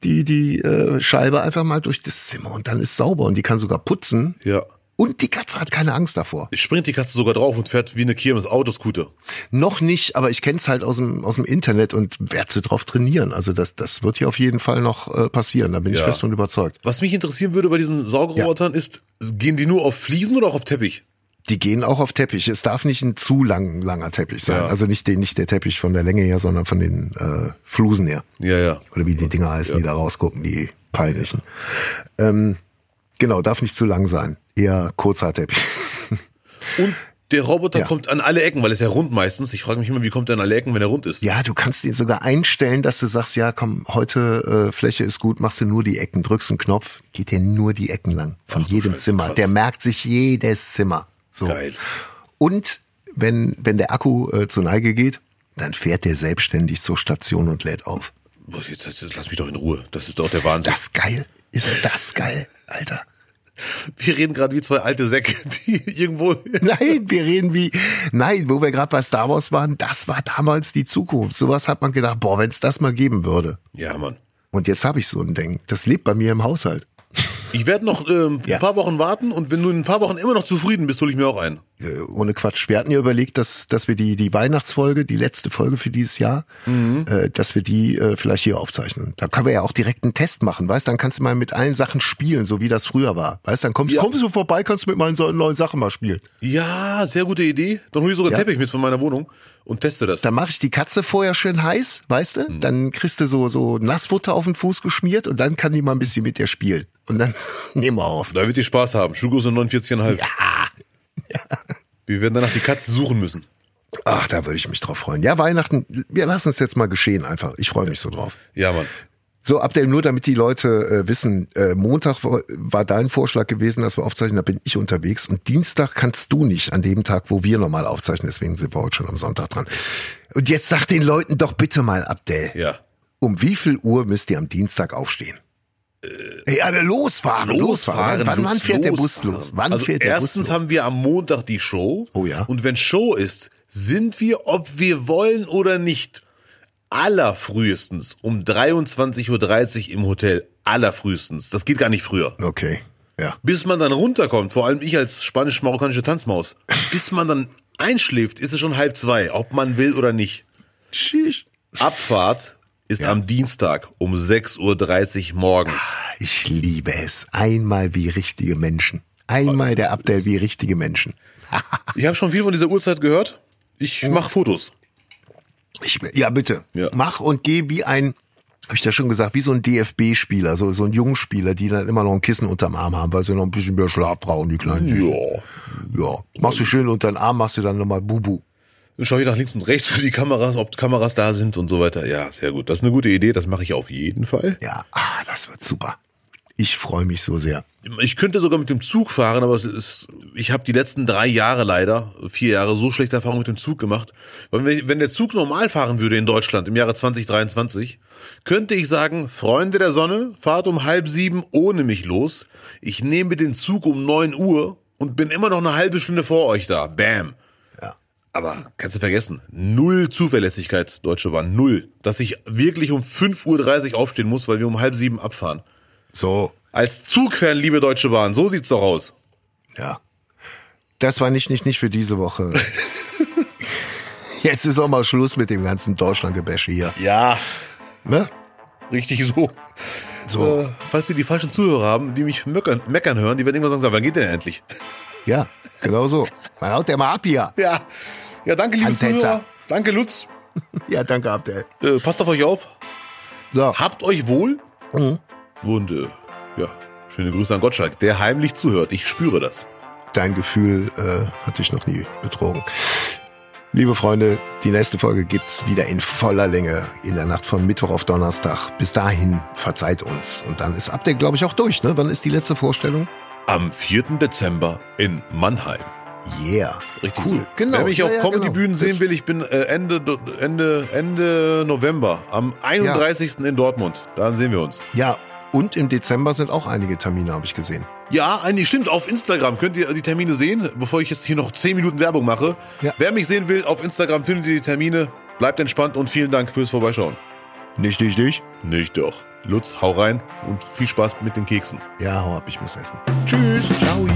die, 0.04 0.24
die 0.24 0.58
äh, 0.58 1.00
Scheibe 1.00 1.40
einfach 1.42 1.64
mal 1.64 1.80
durch 1.80 2.02
das 2.02 2.26
Zimmer 2.26 2.50
und 2.52 2.68
dann 2.68 2.80
ist 2.80 2.96
sauber 2.96 3.24
und 3.24 3.34
die 3.34 3.42
kann 3.42 3.56
sogar 3.58 3.78
putzen. 3.78 4.34
Ja. 4.44 4.62
Und 4.96 5.22
die 5.22 5.28
Katze 5.28 5.58
hat 5.58 5.70
keine 5.70 5.94
Angst 5.94 6.18
davor. 6.18 6.48
Springt 6.52 6.86
die 6.86 6.92
Katze 6.92 7.14
sogar 7.14 7.32
drauf 7.32 7.56
und 7.56 7.70
fährt 7.70 7.96
wie 7.96 8.02
eine 8.02 8.14
Kirmes 8.14 8.44
Autoscooter. 8.46 9.08
Noch 9.50 9.80
nicht, 9.80 10.16
aber 10.16 10.28
ich 10.30 10.42
kenne 10.42 10.58
es 10.58 10.68
halt 10.68 10.84
aus 10.84 10.96
dem, 10.96 11.24
aus 11.24 11.36
dem 11.36 11.44
Internet 11.46 11.94
und 11.94 12.16
werde 12.20 12.52
sie 12.52 12.60
drauf 12.60 12.84
trainieren. 12.84 13.32
Also 13.32 13.54
das, 13.54 13.74
das 13.74 14.02
wird 14.02 14.18
hier 14.18 14.28
auf 14.28 14.38
jeden 14.38 14.60
Fall 14.60 14.82
noch 14.82 15.12
äh, 15.12 15.28
passieren, 15.30 15.72
da 15.72 15.80
bin 15.80 15.94
ich 15.94 15.98
Ja. 16.00 16.04
fest 16.04 16.20
von 16.20 16.30
überzeugt. 16.32 16.78
Was 16.84 17.00
mich 17.00 17.14
interessieren 17.14 17.54
würde 17.54 17.70
bei 17.70 17.78
diesen 17.78 18.06
Saugrobotern 18.06 18.74
ist, 18.74 19.00
gehen 19.18 19.56
die 19.56 19.66
nur 19.66 19.82
auf 19.82 19.94
Fliesen 19.96 20.36
oder 20.36 20.48
auch 20.48 20.54
auf 20.54 20.64
Teppich? 20.64 21.04
Die 21.48 21.58
gehen 21.58 21.82
auch 21.82 21.98
auf 21.98 22.12
Teppich. 22.12 22.46
Es 22.48 22.62
darf 22.62 22.84
nicht 22.84 23.02
ein 23.02 23.16
zu 23.16 23.42
lang, 23.42 23.82
langer 23.82 24.10
Teppich 24.12 24.44
sein. 24.44 24.58
Ja. 24.58 24.66
Also 24.66 24.86
nicht, 24.86 25.06
den, 25.08 25.18
nicht 25.20 25.38
der 25.38 25.46
Teppich 25.46 25.80
von 25.80 25.92
der 25.92 26.02
Länge 26.04 26.22
her, 26.22 26.38
sondern 26.38 26.66
von 26.66 26.78
den 26.78 27.10
äh, 27.18 27.50
Flusen 27.64 28.06
her. 28.06 28.22
Ja, 28.38 28.58
ja. 28.58 28.80
Oder 28.94 29.06
wie 29.06 29.16
die 29.16 29.28
Dinger 29.28 29.50
heißen, 29.50 29.76
die 29.76 29.82
da 29.82 29.92
rausgucken, 29.92 30.42
die 30.44 30.68
peinlichen. 30.92 31.42
Ähm, 32.18 32.56
genau, 33.18 33.42
darf 33.42 33.60
nicht 33.62 33.76
zu 33.76 33.86
lang 33.86 34.06
sein. 34.06 34.36
Eher 34.54 34.92
kurzer 34.96 35.32
Teppich. 35.32 35.58
Und 36.78 36.94
der 37.32 37.42
Roboter 37.42 37.80
Ja. 37.80 37.86
kommt 37.86 38.08
an 38.08 38.20
alle 38.20 38.42
Ecken, 38.42 38.62
weil 38.62 38.70
er 38.70 38.74
ist 38.74 38.80
ja 38.80 38.88
rund 38.88 39.10
meistens. 39.10 39.52
Ich 39.54 39.62
frage 39.62 39.80
mich 39.80 39.88
immer, 39.88 40.02
wie 40.02 40.10
kommt 40.10 40.28
er 40.28 40.34
an 40.34 40.40
alle 40.40 40.54
Ecken, 40.54 40.74
wenn 40.74 40.82
er 40.82 40.88
rund 40.88 41.06
ist? 41.06 41.22
ja, 41.22 41.42
du 41.42 41.54
kannst 41.54 41.82
ihn 41.84 41.94
sogar 41.94 42.22
einstellen, 42.22 42.82
dass 42.82 43.00
du 43.00 43.06
sagst, 43.06 43.34
ja, 43.36 43.52
komm, 43.52 43.84
heute 43.88 44.68
äh, 44.68 44.72
Fläche 44.72 45.02
ist 45.04 45.18
gut, 45.18 45.40
machst 45.40 45.60
du 45.60 45.64
nur 45.64 45.82
die 45.82 45.98
Ecken, 45.98 46.22
drückst 46.22 46.50
einen 46.50 46.58
Knopf, 46.58 47.00
geht 47.12 47.30
dir 47.30 47.40
nur 47.40 47.72
die 47.72 47.88
Ecken 47.90 48.12
lang. 48.12 48.36
Von 48.46 48.62
Ach 48.66 48.68
jedem 48.70 48.92
Scheiße, 48.92 49.02
Zimmer. 49.04 49.26
krass. 49.28 49.34
Der 49.36 49.48
merkt 49.48 49.82
sich 49.82 50.04
jedes 50.04 50.72
Zimmer. 50.72 51.08
So. 51.32 51.46
Geil. 51.46 51.74
Und 52.38 52.80
wenn, 53.14 53.56
wenn 53.58 53.78
der 53.78 53.92
Akku 53.92 54.30
äh, 54.30 54.48
zur 54.48 54.64
Neige 54.64 54.94
geht, 54.94 55.20
dann 55.56 55.74
fährt 55.74 56.04
der 56.04 56.14
selbstständig 56.14 56.80
zur 56.80 56.96
Station 56.96 57.48
und 57.48 57.64
lädt 57.64 57.86
auf. 57.86 58.12
Jetzt, 58.68 58.86
jetzt, 58.86 59.14
lass 59.14 59.28
mich 59.28 59.36
doch 59.36 59.48
in 59.48 59.56
Ruhe. 59.56 59.84
Das 59.90 60.08
ist 60.08 60.18
doch 60.18 60.28
der 60.30 60.40
Ist 60.40 60.46
Wahnsinn. 60.46 60.72
das 60.72 60.92
geil? 60.92 61.26
Ist 61.52 61.84
das 61.84 62.14
geil, 62.14 62.46
Alter? 62.66 63.02
Wir 63.96 64.16
reden 64.16 64.34
gerade 64.34 64.56
wie 64.56 64.62
zwei 64.62 64.78
alte 64.78 65.08
Säcke, 65.08 65.34
die 65.66 65.76
irgendwo. 66.00 66.34
Nein, 66.60 67.04
wir 67.08 67.24
reden 67.24 67.54
wie, 67.54 67.70
nein, 68.10 68.48
wo 68.48 68.62
wir 68.62 68.70
gerade 68.70 68.90
bei 68.90 69.02
Star 69.02 69.28
Wars 69.28 69.52
waren, 69.52 69.76
das 69.78 70.08
war 70.08 70.22
damals 70.22 70.72
die 70.72 70.84
Zukunft. 70.84 71.36
Sowas 71.36 71.68
hat 71.68 71.82
man 71.82 71.92
gedacht, 71.92 72.20
boah, 72.20 72.38
wenn 72.38 72.50
es 72.50 72.60
das 72.60 72.80
mal 72.80 72.92
geben 72.92 73.24
würde. 73.24 73.58
Ja, 73.74 73.96
Mann. 73.98 74.16
Und 74.50 74.68
jetzt 74.68 74.84
habe 74.84 75.00
ich 75.00 75.06
so 75.06 75.20
ein 75.20 75.34
Ding. 75.34 75.60
Das 75.66 75.86
lebt 75.86 76.04
bei 76.04 76.14
mir 76.14 76.32
im 76.32 76.42
Haushalt. 76.42 76.86
Ich 77.52 77.66
werde 77.66 77.84
noch 77.84 78.08
Ja. 78.08 78.26
ein 78.26 78.40
paar 78.60 78.76
Wochen 78.76 78.98
warten 78.98 79.30
und 79.32 79.50
wenn 79.50 79.62
du 79.62 79.70
in 79.70 79.80
ein 79.80 79.84
paar 79.84 80.00
Wochen 80.00 80.16
immer 80.16 80.34
noch 80.34 80.44
zufrieden 80.44 80.86
bist, 80.86 81.00
hole 81.00 81.10
ich 81.10 81.16
mir 81.16 81.26
auch 81.26 81.36
einen. 81.38 81.60
Äh, 81.80 82.00
ohne 82.00 82.32
Quatsch. 82.32 82.68
Wir 82.68 82.78
hatten 82.78 82.90
ja 82.90 82.98
überlegt, 82.98 83.36
dass, 83.38 83.66
dass 83.66 83.88
wir 83.88 83.96
die, 83.96 84.14
die 84.16 84.32
Weihnachtsfolge, 84.32 85.04
die 85.04 85.16
letzte 85.16 85.50
Folge 85.50 85.76
für 85.76 85.90
dieses 85.90 86.18
Jahr, 86.18 86.46
äh, 86.66 87.28
dass 87.30 87.54
wir 87.54 87.62
die 87.62 87.96
äh, 87.98 88.16
vielleicht 88.16 88.44
hier 88.44 88.58
aufzeichnen. 88.58 89.14
Da 89.16 89.28
können 89.28 89.46
wir 89.46 89.52
ja 89.52 89.62
auch 89.62 89.72
direkt 89.72 90.04
einen 90.04 90.14
Test 90.14 90.42
machen, 90.42 90.68
weißt? 90.68 90.86
Dann 90.88 90.96
kannst 90.96 91.18
du 91.18 91.22
mal 91.24 91.34
mit 91.34 91.52
allen 91.52 91.74
Sachen 91.74 92.00
spielen, 92.00 92.46
so 92.46 92.60
wie 92.60 92.68
das 92.68 92.86
früher 92.86 93.16
war. 93.16 93.40
Weißt? 93.44 93.64
Dann 93.64 93.74
kommst, 93.74 93.94
Ja. 93.94 94.00
kommst 94.02 94.22
du 94.22 94.28
vorbei, 94.28 94.62
kannst 94.62 94.86
du 94.86 94.90
mit 94.90 94.98
meinen 94.98 95.16
neuen 95.36 95.54
Sachen 95.56 95.80
mal 95.80 95.90
spielen. 95.90 96.20
Ja, 96.40 97.06
sehr 97.06 97.24
gute 97.24 97.42
Idee. 97.42 97.80
Dann 97.90 98.02
hole 98.02 98.12
ich 98.12 98.16
sogar 98.16 98.30
einen 98.32 98.38
Ja. 98.38 98.44
Teppich 98.44 98.58
mit 98.58 98.70
von 98.70 98.80
meiner 98.80 99.00
Wohnung 99.00 99.28
und 99.64 99.80
teste 99.80 100.06
das. 100.06 100.20
Dann 100.20 100.34
mache 100.34 100.50
ich 100.50 100.58
die 100.60 100.70
Katze 100.70 101.02
vorher 101.02 101.34
schön 101.34 101.62
heiß, 101.62 102.04
weißt 102.08 102.36
du? 102.36 102.46
Dann 102.60 102.92
kriegst 102.92 103.20
du 103.20 103.26
so, 103.26 103.48
so 103.48 103.78
Nassfutter 103.78 104.34
auf 104.34 104.44
den 104.44 104.54
Fuß 104.54 104.82
geschmiert 104.82 105.26
und 105.26 105.38
dann 105.40 105.56
kann 105.56 105.72
die 105.72 105.82
mal 105.82 105.92
ein 105.92 105.98
bisschen 105.98 106.22
mit 106.22 106.38
dir 106.38 106.46
spielen. 106.46 106.86
Und 107.08 107.18
dann 107.18 107.34
nehmen 107.74 107.96
wir 107.98 108.04
auf. 108.04 108.32
Da 108.32 108.46
wird 108.46 108.56
ihr 108.56 108.64
Spaß 108.64 108.94
haben. 108.94 109.14
Schuhgröße 109.14 109.48
49,5. 109.48 110.18
Wir 112.06 112.20
werden 112.20 112.34
danach 112.34 112.52
die 112.52 112.60
Katze 112.60 112.90
suchen 112.90 113.20
müssen. 113.20 113.44
Ach, 114.04 114.26
da 114.26 114.44
würde 114.44 114.56
ich 114.56 114.68
mich 114.68 114.80
drauf 114.80 114.98
freuen. 114.98 115.22
Ja, 115.22 115.38
Weihnachten, 115.38 115.86
wir 116.08 116.26
lassen 116.26 116.48
es 116.48 116.58
jetzt 116.58 116.76
mal 116.76 116.86
geschehen 116.86 117.24
einfach. 117.24 117.54
Ich 117.58 117.68
freue 117.68 117.86
mich 117.88 118.00
so 118.00 118.10
drauf. 118.10 118.36
Ja, 118.54 118.72
Mann. 118.72 118.86
So, 119.44 119.60
Abdel, 119.60 119.86
nur 119.86 120.02
damit 120.02 120.26
die 120.26 120.34
Leute 120.34 120.68
äh, 121.04 121.08
wissen, 121.08 121.48
äh, 121.54 121.74
Montag 121.74 122.22
war, 122.24 122.42
war 122.48 122.84
dein 122.84 123.08
Vorschlag 123.08 123.46
gewesen, 123.46 123.82
dass 123.82 123.96
wir 123.98 124.04
aufzeichnen, 124.04 124.36
da 124.36 124.42
bin 124.42 124.60
ich 124.64 124.76
unterwegs 124.76 125.26
und 125.26 125.46
Dienstag 125.48 125.94
kannst 125.94 126.32
du 126.32 126.44
nicht 126.44 126.72
an 126.72 126.80
dem 126.82 127.02
Tag, 127.04 127.24
wo 127.28 127.42
wir 127.44 127.58
normal 127.58 127.86
aufzeichnen, 127.86 128.28
deswegen 128.28 128.56
sind 128.56 128.74
wir 128.74 128.82
heute 128.82 128.96
schon 128.96 129.08
am 129.08 129.16
Sonntag 129.16 129.48
dran. 129.50 129.66
Und 130.34 130.48
jetzt 130.48 130.68
sag 130.68 130.86
den 130.86 131.02
Leuten 131.02 131.38
doch 131.38 131.52
bitte 131.54 131.82
mal, 131.82 132.04
Abdel, 132.04 132.50
Ja. 132.54 132.78
um 133.18 133.42
wie 133.42 133.56
viel 133.56 133.78
Uhr 133.78 134.04
müsst 134.06 134.30
ihr 134.30 134.38
am 134.38 134.48
Dienstag 134.48 134.92
aufstehen? 134.92 135.38
Äh, 136.02 136.56
ja, 136.56 136.68
losfahren, 136.68 137.56
losfahren. 137.56 138.26
Wann, 138.26 138.44
wann 138.44 138.54
Lutz, 138.54 138.62
fährt 138.62 138.84
der 138.84 138.90
Bus 138.90 139.22
losfahren. 139.22 139.34
los? 139.34 139.52
Wann 139.54 139.72
also 139.72 139.84
fährt 139.84 140.02
der 140.02 140.14
Bus 140.14 140.22
erstens 140.24 140.48
los? 140.48 140.54
haben 140.54 140.70
wir 140.70 140.84
am 140.84 140.94
Montag 140.94 141.42
die 141.42 141.60
Show. 141.60 142.08
Oh 142.12 142.26
ja. 142.26 142.42
Und 142.42 142.64
wenn 142.64 142.76
Show 142.76 143.14
ist, 143.14 143.50
sind 143.68 144.20
wir, 144.20 144.46
ob 144.46 144.68
wir 144.76 145.06
wollen 145.06 145.44
oder 145.46 145.78
nicht, 145.78 146.22
allerfrühestens 146.90 148.16
um 148.20 148.40
23.30 148.42 149.88
Uhr 149.88 149.94
im 149.94 150.06
Hotel. 150.06 150.46
Allerfrühestens. 150.64 151.50
Das 151.50 151.64
geht 151.64 151.78
gar 151.78 151.88
nicht 151.88 152.02
früher. 152.02 152.36
Okay, 152.40 152.80
ja. 153.18 153.36
Bis 153.42 153.64
man 153.64 153.78
dann 153.78 153.92
runterkommt, 153.92 154.52
vor 154.52 154.66
allem 154.66 154.80
ich 154.82 154.96
als 154.96 155.24
spanisch-marokkanische 155.24 156.02
Tanzmaus, 156.02 156.56
bis 156.90 157.12
man 157.12 157.28
dann 157.28 157.48
einschläft, 157.78 158.38
ist 158.38 158.52
es 158.52 158.60
schon 158.60 158.76
halb 158.76 158.96
zwei, 158.96 159.32
ob 159.32 159.52
man 159.52 159.76
will 159.76 159.94
oder 159.94 160.12
nicht. 160.12 160.44
Tschüss. 160.90 161.44
Abfahrt 161.78 162.56
ist 162.92 163.06
am 163.06 163.26
Dienstag 163.26 163.88
um 163.98 164.14
6.30 164.14 165.32
Uhr 165.32 165.40
morgens. 165.40 165.96
Ich 166.18 166.48
liebe 166.48 166.92
es. 166.94 167.26
Einmal 167.32 167.94
wie 167.94 168.10
richtige 168.10 168.54
Menschen. 168.54 169.00
Einmal 169.26 169.74
der 169.74 169.92
Abdel 169.92 170.24
wie 170.24 170.36
richtige 170.36 170.76
Menschen. 170.76 171.14
Ich 171.94 172.06
habe 172.06 172.14
schon 172.14 172.32
viel 172.32 172.42
von 172.42 172.52
dieser 172.52 172.68
Uhrzeit 172.68 173.02
gehört. 173.02 173.38
Ich 173.78 174.08
mache 174.08 174.30
Fotos. 174.30 174.72
Ich, 175.82 176.00
ja, 176.14 176.30
bitte. 176.30 176.64
Ja. 176.72 176.88
Mach 176.94 177.20
und 177.20 177.44
geh 177.44 177.68
wie 177.68 177.84
ein, 177.84 178.14
habe 178.64 178.76
ich 178.76 178.84
ja 178.84 178.92
schon 178.92 179.10
gesagt, 179.10 179.34
wie 179.34 179.42
so 179.42 179.52
ein 179.52 179.60
DFB-Spieler, 179.60 180.56
so, 180.56 180.72
so 180.72 180.84
ein 180.84 180.92
Jungspieler, 180.92 181.54
die 181.54 181.68
dann 181.68 181.88
immer 181.88 182.04
noch 182.04 182.12
ein 182.12 182.22
Kissen 182.22 182.46
unterm 182.46 182.74
Arm 182.74 182.96
haben, 182.96 183.12
weil 183.12 183.24
sie 183.24 183.34
noch 183.34 183.42
ein 183.42 183.50
bisschen 183.50 183.74
mehr 183.74 183.90
Schlaf 183.90 184.20
brauchen, 184.20 184.48
die 184.48 184.56
kleinen 184.56 184.88
Süßen. 184.88 185.12
Ja. 185.12 186.02
Ja. 186.02 186.18
Machst 186.40 186.60
du 186.60 186.64
schön 186.64 186.88
unter 186.88 187.08
den 187.10 187.18
Arm, 187.18 187.36
machst 187.36 187.58
du 187.58 187.62
dann 187.62 187.76
nochmal 187.76 188.00
Bubu. 188.00 188.40
Dann 189.02 189.06
schaue 189.08 189.22
ich 189.22 189.26
nach 189.26 189.36
links 189.36 189.56
und 189.56 189.62
rechts 189.62 189.88
für 189.88 190.00
die 190.00 190.12
Kameras, 190.12 190.54
ob 190.54 190.76
Kameras 190.76 191.16
da 191.16 191.34
sind 191.34 191.56
und 191.56 191.68
so 191.68 191.80
weiter. 191.80 192.06
Ja, 192.06 192.30
sehr 192.30 192.52
gut. 192.52 192.70
Das 192.70 192.78
ist 192.78 192.82
eine 192.84 192.92
gute 192.92 193.08
Idee, 193.08 193.32
das 193.32 193.48
mache 193.48 193.64
ich 193.64 193.72
auf 193.72 193.90
jeden 193.90 194.24
Fall. 194.24 194.56
Ja, 194.62 194.84
ah, 194.92 195.24
das 195.26 195.48
wird 195.48 195.64
super. 195.64 195.96
Ich 196.56 196.76
freue 196.76 197.04
mich 197.04 197.20
so 197.22 197.36
sehr. 197.36 197.64
Ich 197.98 198.14
könnte 198.14 198.38
sogar 198.38 198.60
mit 198.60 198.70
dem 198.70 198.80
Zug 198.80 199.10
fahren, 199.10 199.42
aber 199.42 199.56
es 199.56 199.64
ist, 199.64 200.06
ich 200.36 200.52
habe 200.52 200.62
die 200.62 200.70
letzten 200.70 201.04
drei 201.04 201.26
Jahre 201.26 201.64
leider, 201.64 202.14
vier 202.30 202.50
Jahre, 202.50 202.76
so 202.76 202.92
schlechte 202.92 203.16
Erfahrungen 203.16 203.40
mit 203.40 203.48
dem 203.48 203.56
Zug 203.56 203.80
gemacht. 203.80 204.12
Weil 204.52 204.64
wenn, 204.64 204.86
wenn 204.88 205.00
der 205.00 205.10
Zug 205.10 205.34
normal 205.34 205.68
fahren 205.68 205.98
würde 205.98 206.16
in 206.16 206.24
Deutschland 206.24 206.68
im 206.68 206.76
Jahre 206.76 206.94
2023, 206.94 207.98
könnte 208.44 208.76
ich 208.76 208.86
sagen, 208.86 209.28
Freunde 209.28 209.80
der 209.80 209.90
Sonne, 209.90 210.32
fahrt 210.40 210.68
um 210.68 210.84
halb 210.84 211.08
sieben 211.08 211.42
ohne 211.50 211.82
mich 211.82 212.04
los. 212.04 212.46
Ich 212.80 213.02
nehme 213.02 213.34
den 213.34 213.54
Zug 213.54 213.84
um 213.84 214.06
neun 214.06 214.32
Uhr 214.32 214.78
und 214.98 215.16
bin 215.16 215.30
immer 215.30 215.48
noch 215.48 215.58
eine 215.58 215.74
halbe 215.74 215.98
Stunde 215.98 216.22
vor 216.22 216.46
euch 216.46 216.68
da. 216.68 216.86
Bam. 216.86 217.34
Aber 218.34 218.72
kannst 218.78 218.96
du 218.96 219.00
vergessen, 219.00 219.42
null 219.50 220.08
Zuverlässigkeit, 220.08 221.04
Deutsche 221.04 221.30
Bahn, 221.30 221.54
null. 221.54 221.88
Dass 222.02 222.18
ich 222.20 222.38
wirklich 222.46 222.90
um 222.90 223.02
5.30 223.02 223.92
Uhr 223.92 223.98
aufstehen 223.98 224.28
muss, 224.28 224.48
weil 224.48 224.58
wir 224.58 224.66
um 224.66 224.80
halb 224.80 224.94
sieben 224.94 225.20
abfahren. 225.20 225.62
So, 226.12 226.52
Als 226.72 227.04
Zugfan, 227.04 227.58
liebe 227.58 227.80
Deutsche 227.80 228.08
Bahn, 228.08 228.32
so 228.34 228.48
sieht's 228.48 228.68
doch 228.68 228.82
aus. 228.82 229.12
ja. 229.76 230.00
Das 230.98 231.20
war 231.20 231.30
nicht, 231.30 231.50
nicht, 231.50 231.66
nicht 231.66 231.80
für 231.80 231.90
diese 231.90 232.16
Woche. 232.16 232.52
Jetzt 234.42 234.64
ist 234.66 234.78
auch 234.78 234.86
mal 234.88 235.02
Schluss 235.02 235.36
mit 235.36 235.50
dem 235.50 235.64
ganzen 235.64 235.96
Deutschlandgebäsche 235.96 236.70
hier. 236.72 236.94
Ja, 237.00 237.36
Ne? 238.04 238.28
richtig 238.92 239.24
so. 239.26 239.50
So. 240.26 240.60
Äh, 240.60 240.68
falls 240.90 241.08
wir 241.08 241.16
die 241.16 241.24
falschen 241.24 241.50
Zuhörer 241.50 241.86
haben, 241.86 242.14
die 242.14 242.22
mich 242.22 242.46
meckern, 242.46 242.80
meckern 242.86 243.18
hören, 243.18 243.36
die 243.36 243.44
werden 243.44 243.56
irgendwann 243.56 243.80
sagen, 243.80 243.92
wann 243.92 244.02
geht 244.02 244.14
denn 244.16 244.28
endlich? 244.28 244.62
Ja, 245.26 245.46
genau 245.80 246.06
so. 246.06 246.26
Man 246.60 246.72
haut 246.72 246.86
der 246.88 246.96
mal 246.96 247.14
ab 247.14 247.22
hier. 247.24 247.52
Ja. 247.56 247.80
Ja, 248.44 248.56
danke, 248.56 248.76
liebe. 248.76 248.94
Zuhörer. 248.94 249.44
Danke, 249.68 249.90
Lutz. 249.90 250.26
Ja, 250.88 251.04
danke, 251.04 251.30
Abdel. 251.30 251.64
Äh, 251.82 251.98
passt 251.98 252.20
auf 252.20 252.28
euch 252.28 252.44
auf. 252.44 252.68
So. 253.52 253.74
Habt 253.74 254.02
euch 254.02 254.26
wohl. 254.26 254.58
Mhm. 254.92 255.18
Und 255.62 255.90
äh, 255.90 256.08
ja, 256.56 256.68
schöne 257.08 257.30
Grüße 257.30 257.54
an 257.54 257.60
Gottschalk, 257.60 257.98
der 258.00 258.18
heimlich 258.18 258.54
zuhört. 258.54 258.92
Ich 258.92 259.06
spüre 259.06 259.40
das. 259.40 259.66
Dein 260.12 260.34
Gefühl 260.34 260.90
äh, 260.98 261.26
hat 261.46 261.58
dich 261.58 261.72
noch 261.72 261.86
nie 261.86 262.04
betrogen. 262.22 262.62
Liebe 263.74 263.94
Freunde, 263.94 264.36
die 264.64 264.70
nächste 264.70 264.98
Folge 264.98 265.24
gibt's 265.24 265.64
wieder 265.66 265.86
in 265.86 266.02
voller 266.02 266.46
Länge 266.46 266.86
in 267.04 267.14
der 267.14 267.24
Nacht 267.24 267.46
von 267.46 267.66
Mittwoch 267.66 267.88
auf 267.88 268.04
Donnerstag. 268.04 268.76
Bis 268.76 268.92
dahin 268.92 269.40
verzeiht 269.54 270.02
uns. 270.02 270.44
Und 270.46 270.60
dann 270.60 270.76
ist 270.76 270.90
Update, 270.90 271.18
glaube 271.18 271.36
ich, 271.36 271.44
auch 271.46 271.54
durch. 271.54 271.82
Ne? 271.82 271.96
Wann 271.96 272.10
ist 272.10 272.26
die 272.26 272.30
letzte 272.30 272.54
Vorstellung? 272.54 273.08
Am 273.46 273.72
4. 273.72 274.02
Dezember 274.18 274.78
in 274.98 275.22
Mannheim. 275.30 275.80
Yeah. 276.44 276.78
Richtig 277.02 277.24
cool. 277.26 277.38
so. 277.40 277.46
Genau. 277.56 277.78
Wer 277.78 277.84
mich 277.84 277.98
Ja, 277.98 278.06
auf 278.06 278.12
ja, 278.12 278.20
Comedy-Bühnen 278.20 278.76
genau. 278.76 278.78
sehen 278.78 279.00
will, 279.00 279.12
ich 279.12 279.24
bin 279.24 279.40
äh, 279.42 279.62
Ende, 279.64 280.00
Ende, 280.40 280.88
Ende 280.92 281.64
November, 281.66 282.22
am 282.30 282.54
31. 282.62 283.38
in 283.40 283.56
Dortmund. 283.56 284.08
Da 284.14 284.32
sehen 284.32 284.52
wir 284.52 284.60
uns. 284.60 284.80
Ja, 284.94 285.16
und 285.52 285.76
im 285.76 285.88
Dezember 285.88 286.32
sind 286.34 286.50
auch 286.50 286.66
einige 286.66 286.96
Termine, 286.96 287.32
habe 287.32 287.44
ich 287.44 287.54
gesehen. 287.54 287.84
Ja, 288.10 288.40
eigentlich 288.42 288.68
stimmt. 288.68 288.88
Auf 288.88 289.08
Instagram 289.08 289.58
könnt 289.58 289.76
ihr 289.76 289.92
die 289.92 290.02
Termine 290.02 290.34
sehen, 290.34 290.68
bevor 290.76 291.00
ich 291.00 291.10
jetzt 291.10 291.24
hier 291.24 291.36
noch 291.36 291.50
10 291.50 291.76
Minuten 291.76 291.98
Werbung 292.00 292.24
mache. 292.24 292.56
Ja. 292.80 292.92
Wer 292.98 293.12
mich 293.12 293.26
sehen 293.26 293.48
will, 293.48 293.64
auf 293.64 293.82
Instagram 293.82 294.24
findet 294.24 294.46
ihr 294.46 294.54
die 294.54 294.60
Termine. 294.60 295.08
Bleibt 295.38 295.60
entspannt 295.60 295.96
und 295.96 296.08
vielen 296.08 296.30
Dank 296.30 296.50
fürs 296.50 296.70
Vorbeischauen. 296.70 297.16
Nicht, 297.76 298.00
nicht, 298.00 298.18
nicht. 298.18 298.42
Nicht 298.62 298.96
doch. 298.96 299.22
Lutz, 299.44 299.76
hau 299.80 299.92
rein 299.92 300.22
und 300.46 300.62
viel 300.62 300.86
Spaß 300.86 301.16
mit 301.22 301.36
den 301.36 301.46
Keksen. 301.46 301.80
Ja, 302.00 302.22
hau 302.24 302.36
ab, 302.36 302.44
ich 302.46 302.60
muss 302.60 302.76
essen. 302.76 302.98
Tschüss. 303.26 303.68
Ciao. 303.78 304.06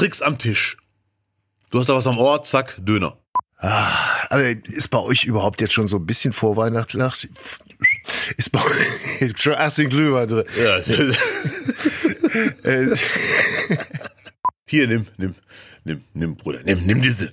Tricks 0.00 0.22
am 0.22 0.38
Tisch. 0.38 0.78
Du 1.68 1.78
hast 1.78 1.90
da 1.90 1.94
was 1.94 2.06
am 2.06 2.16
Ohr, 2.16 2.42
zack, 2.42 2.74
Döner. 2.78 3.18
Aber 3.58 4.48
ist 4.48 4.88
bei 4.88 4.98
euch 4.98 5.26
überhaupt 5.26 5.60
jetzt 5.60 5.74
schon 5.74 5.88
so 5.88 5.98
ein 5.98 6.06
bisschen 6.06 6.32
vorweihnachtlich? 6.32 7.28
Ist 8.38 8.50
bei 8.50 8.60
euch 8.64 9.32
schon 9.36 9.52
erst 9.52 9.76
den 9.76 9.90
Glühwein 9.90 10.26
drin? 10.26 10.44
Ja. 10.58 10.78
Äh, 12.62 12.96
Hier, 14.66 14.86
nimm, 14.86 15.06
nimm, 15.18 15.34
nimm, 15.84 16.04
nimm, 16.14 16.36
Bruder, 16.36 16.60
nimm, 16.62 16.86
nimm 16.86 17.02
diese. 17.02 17.32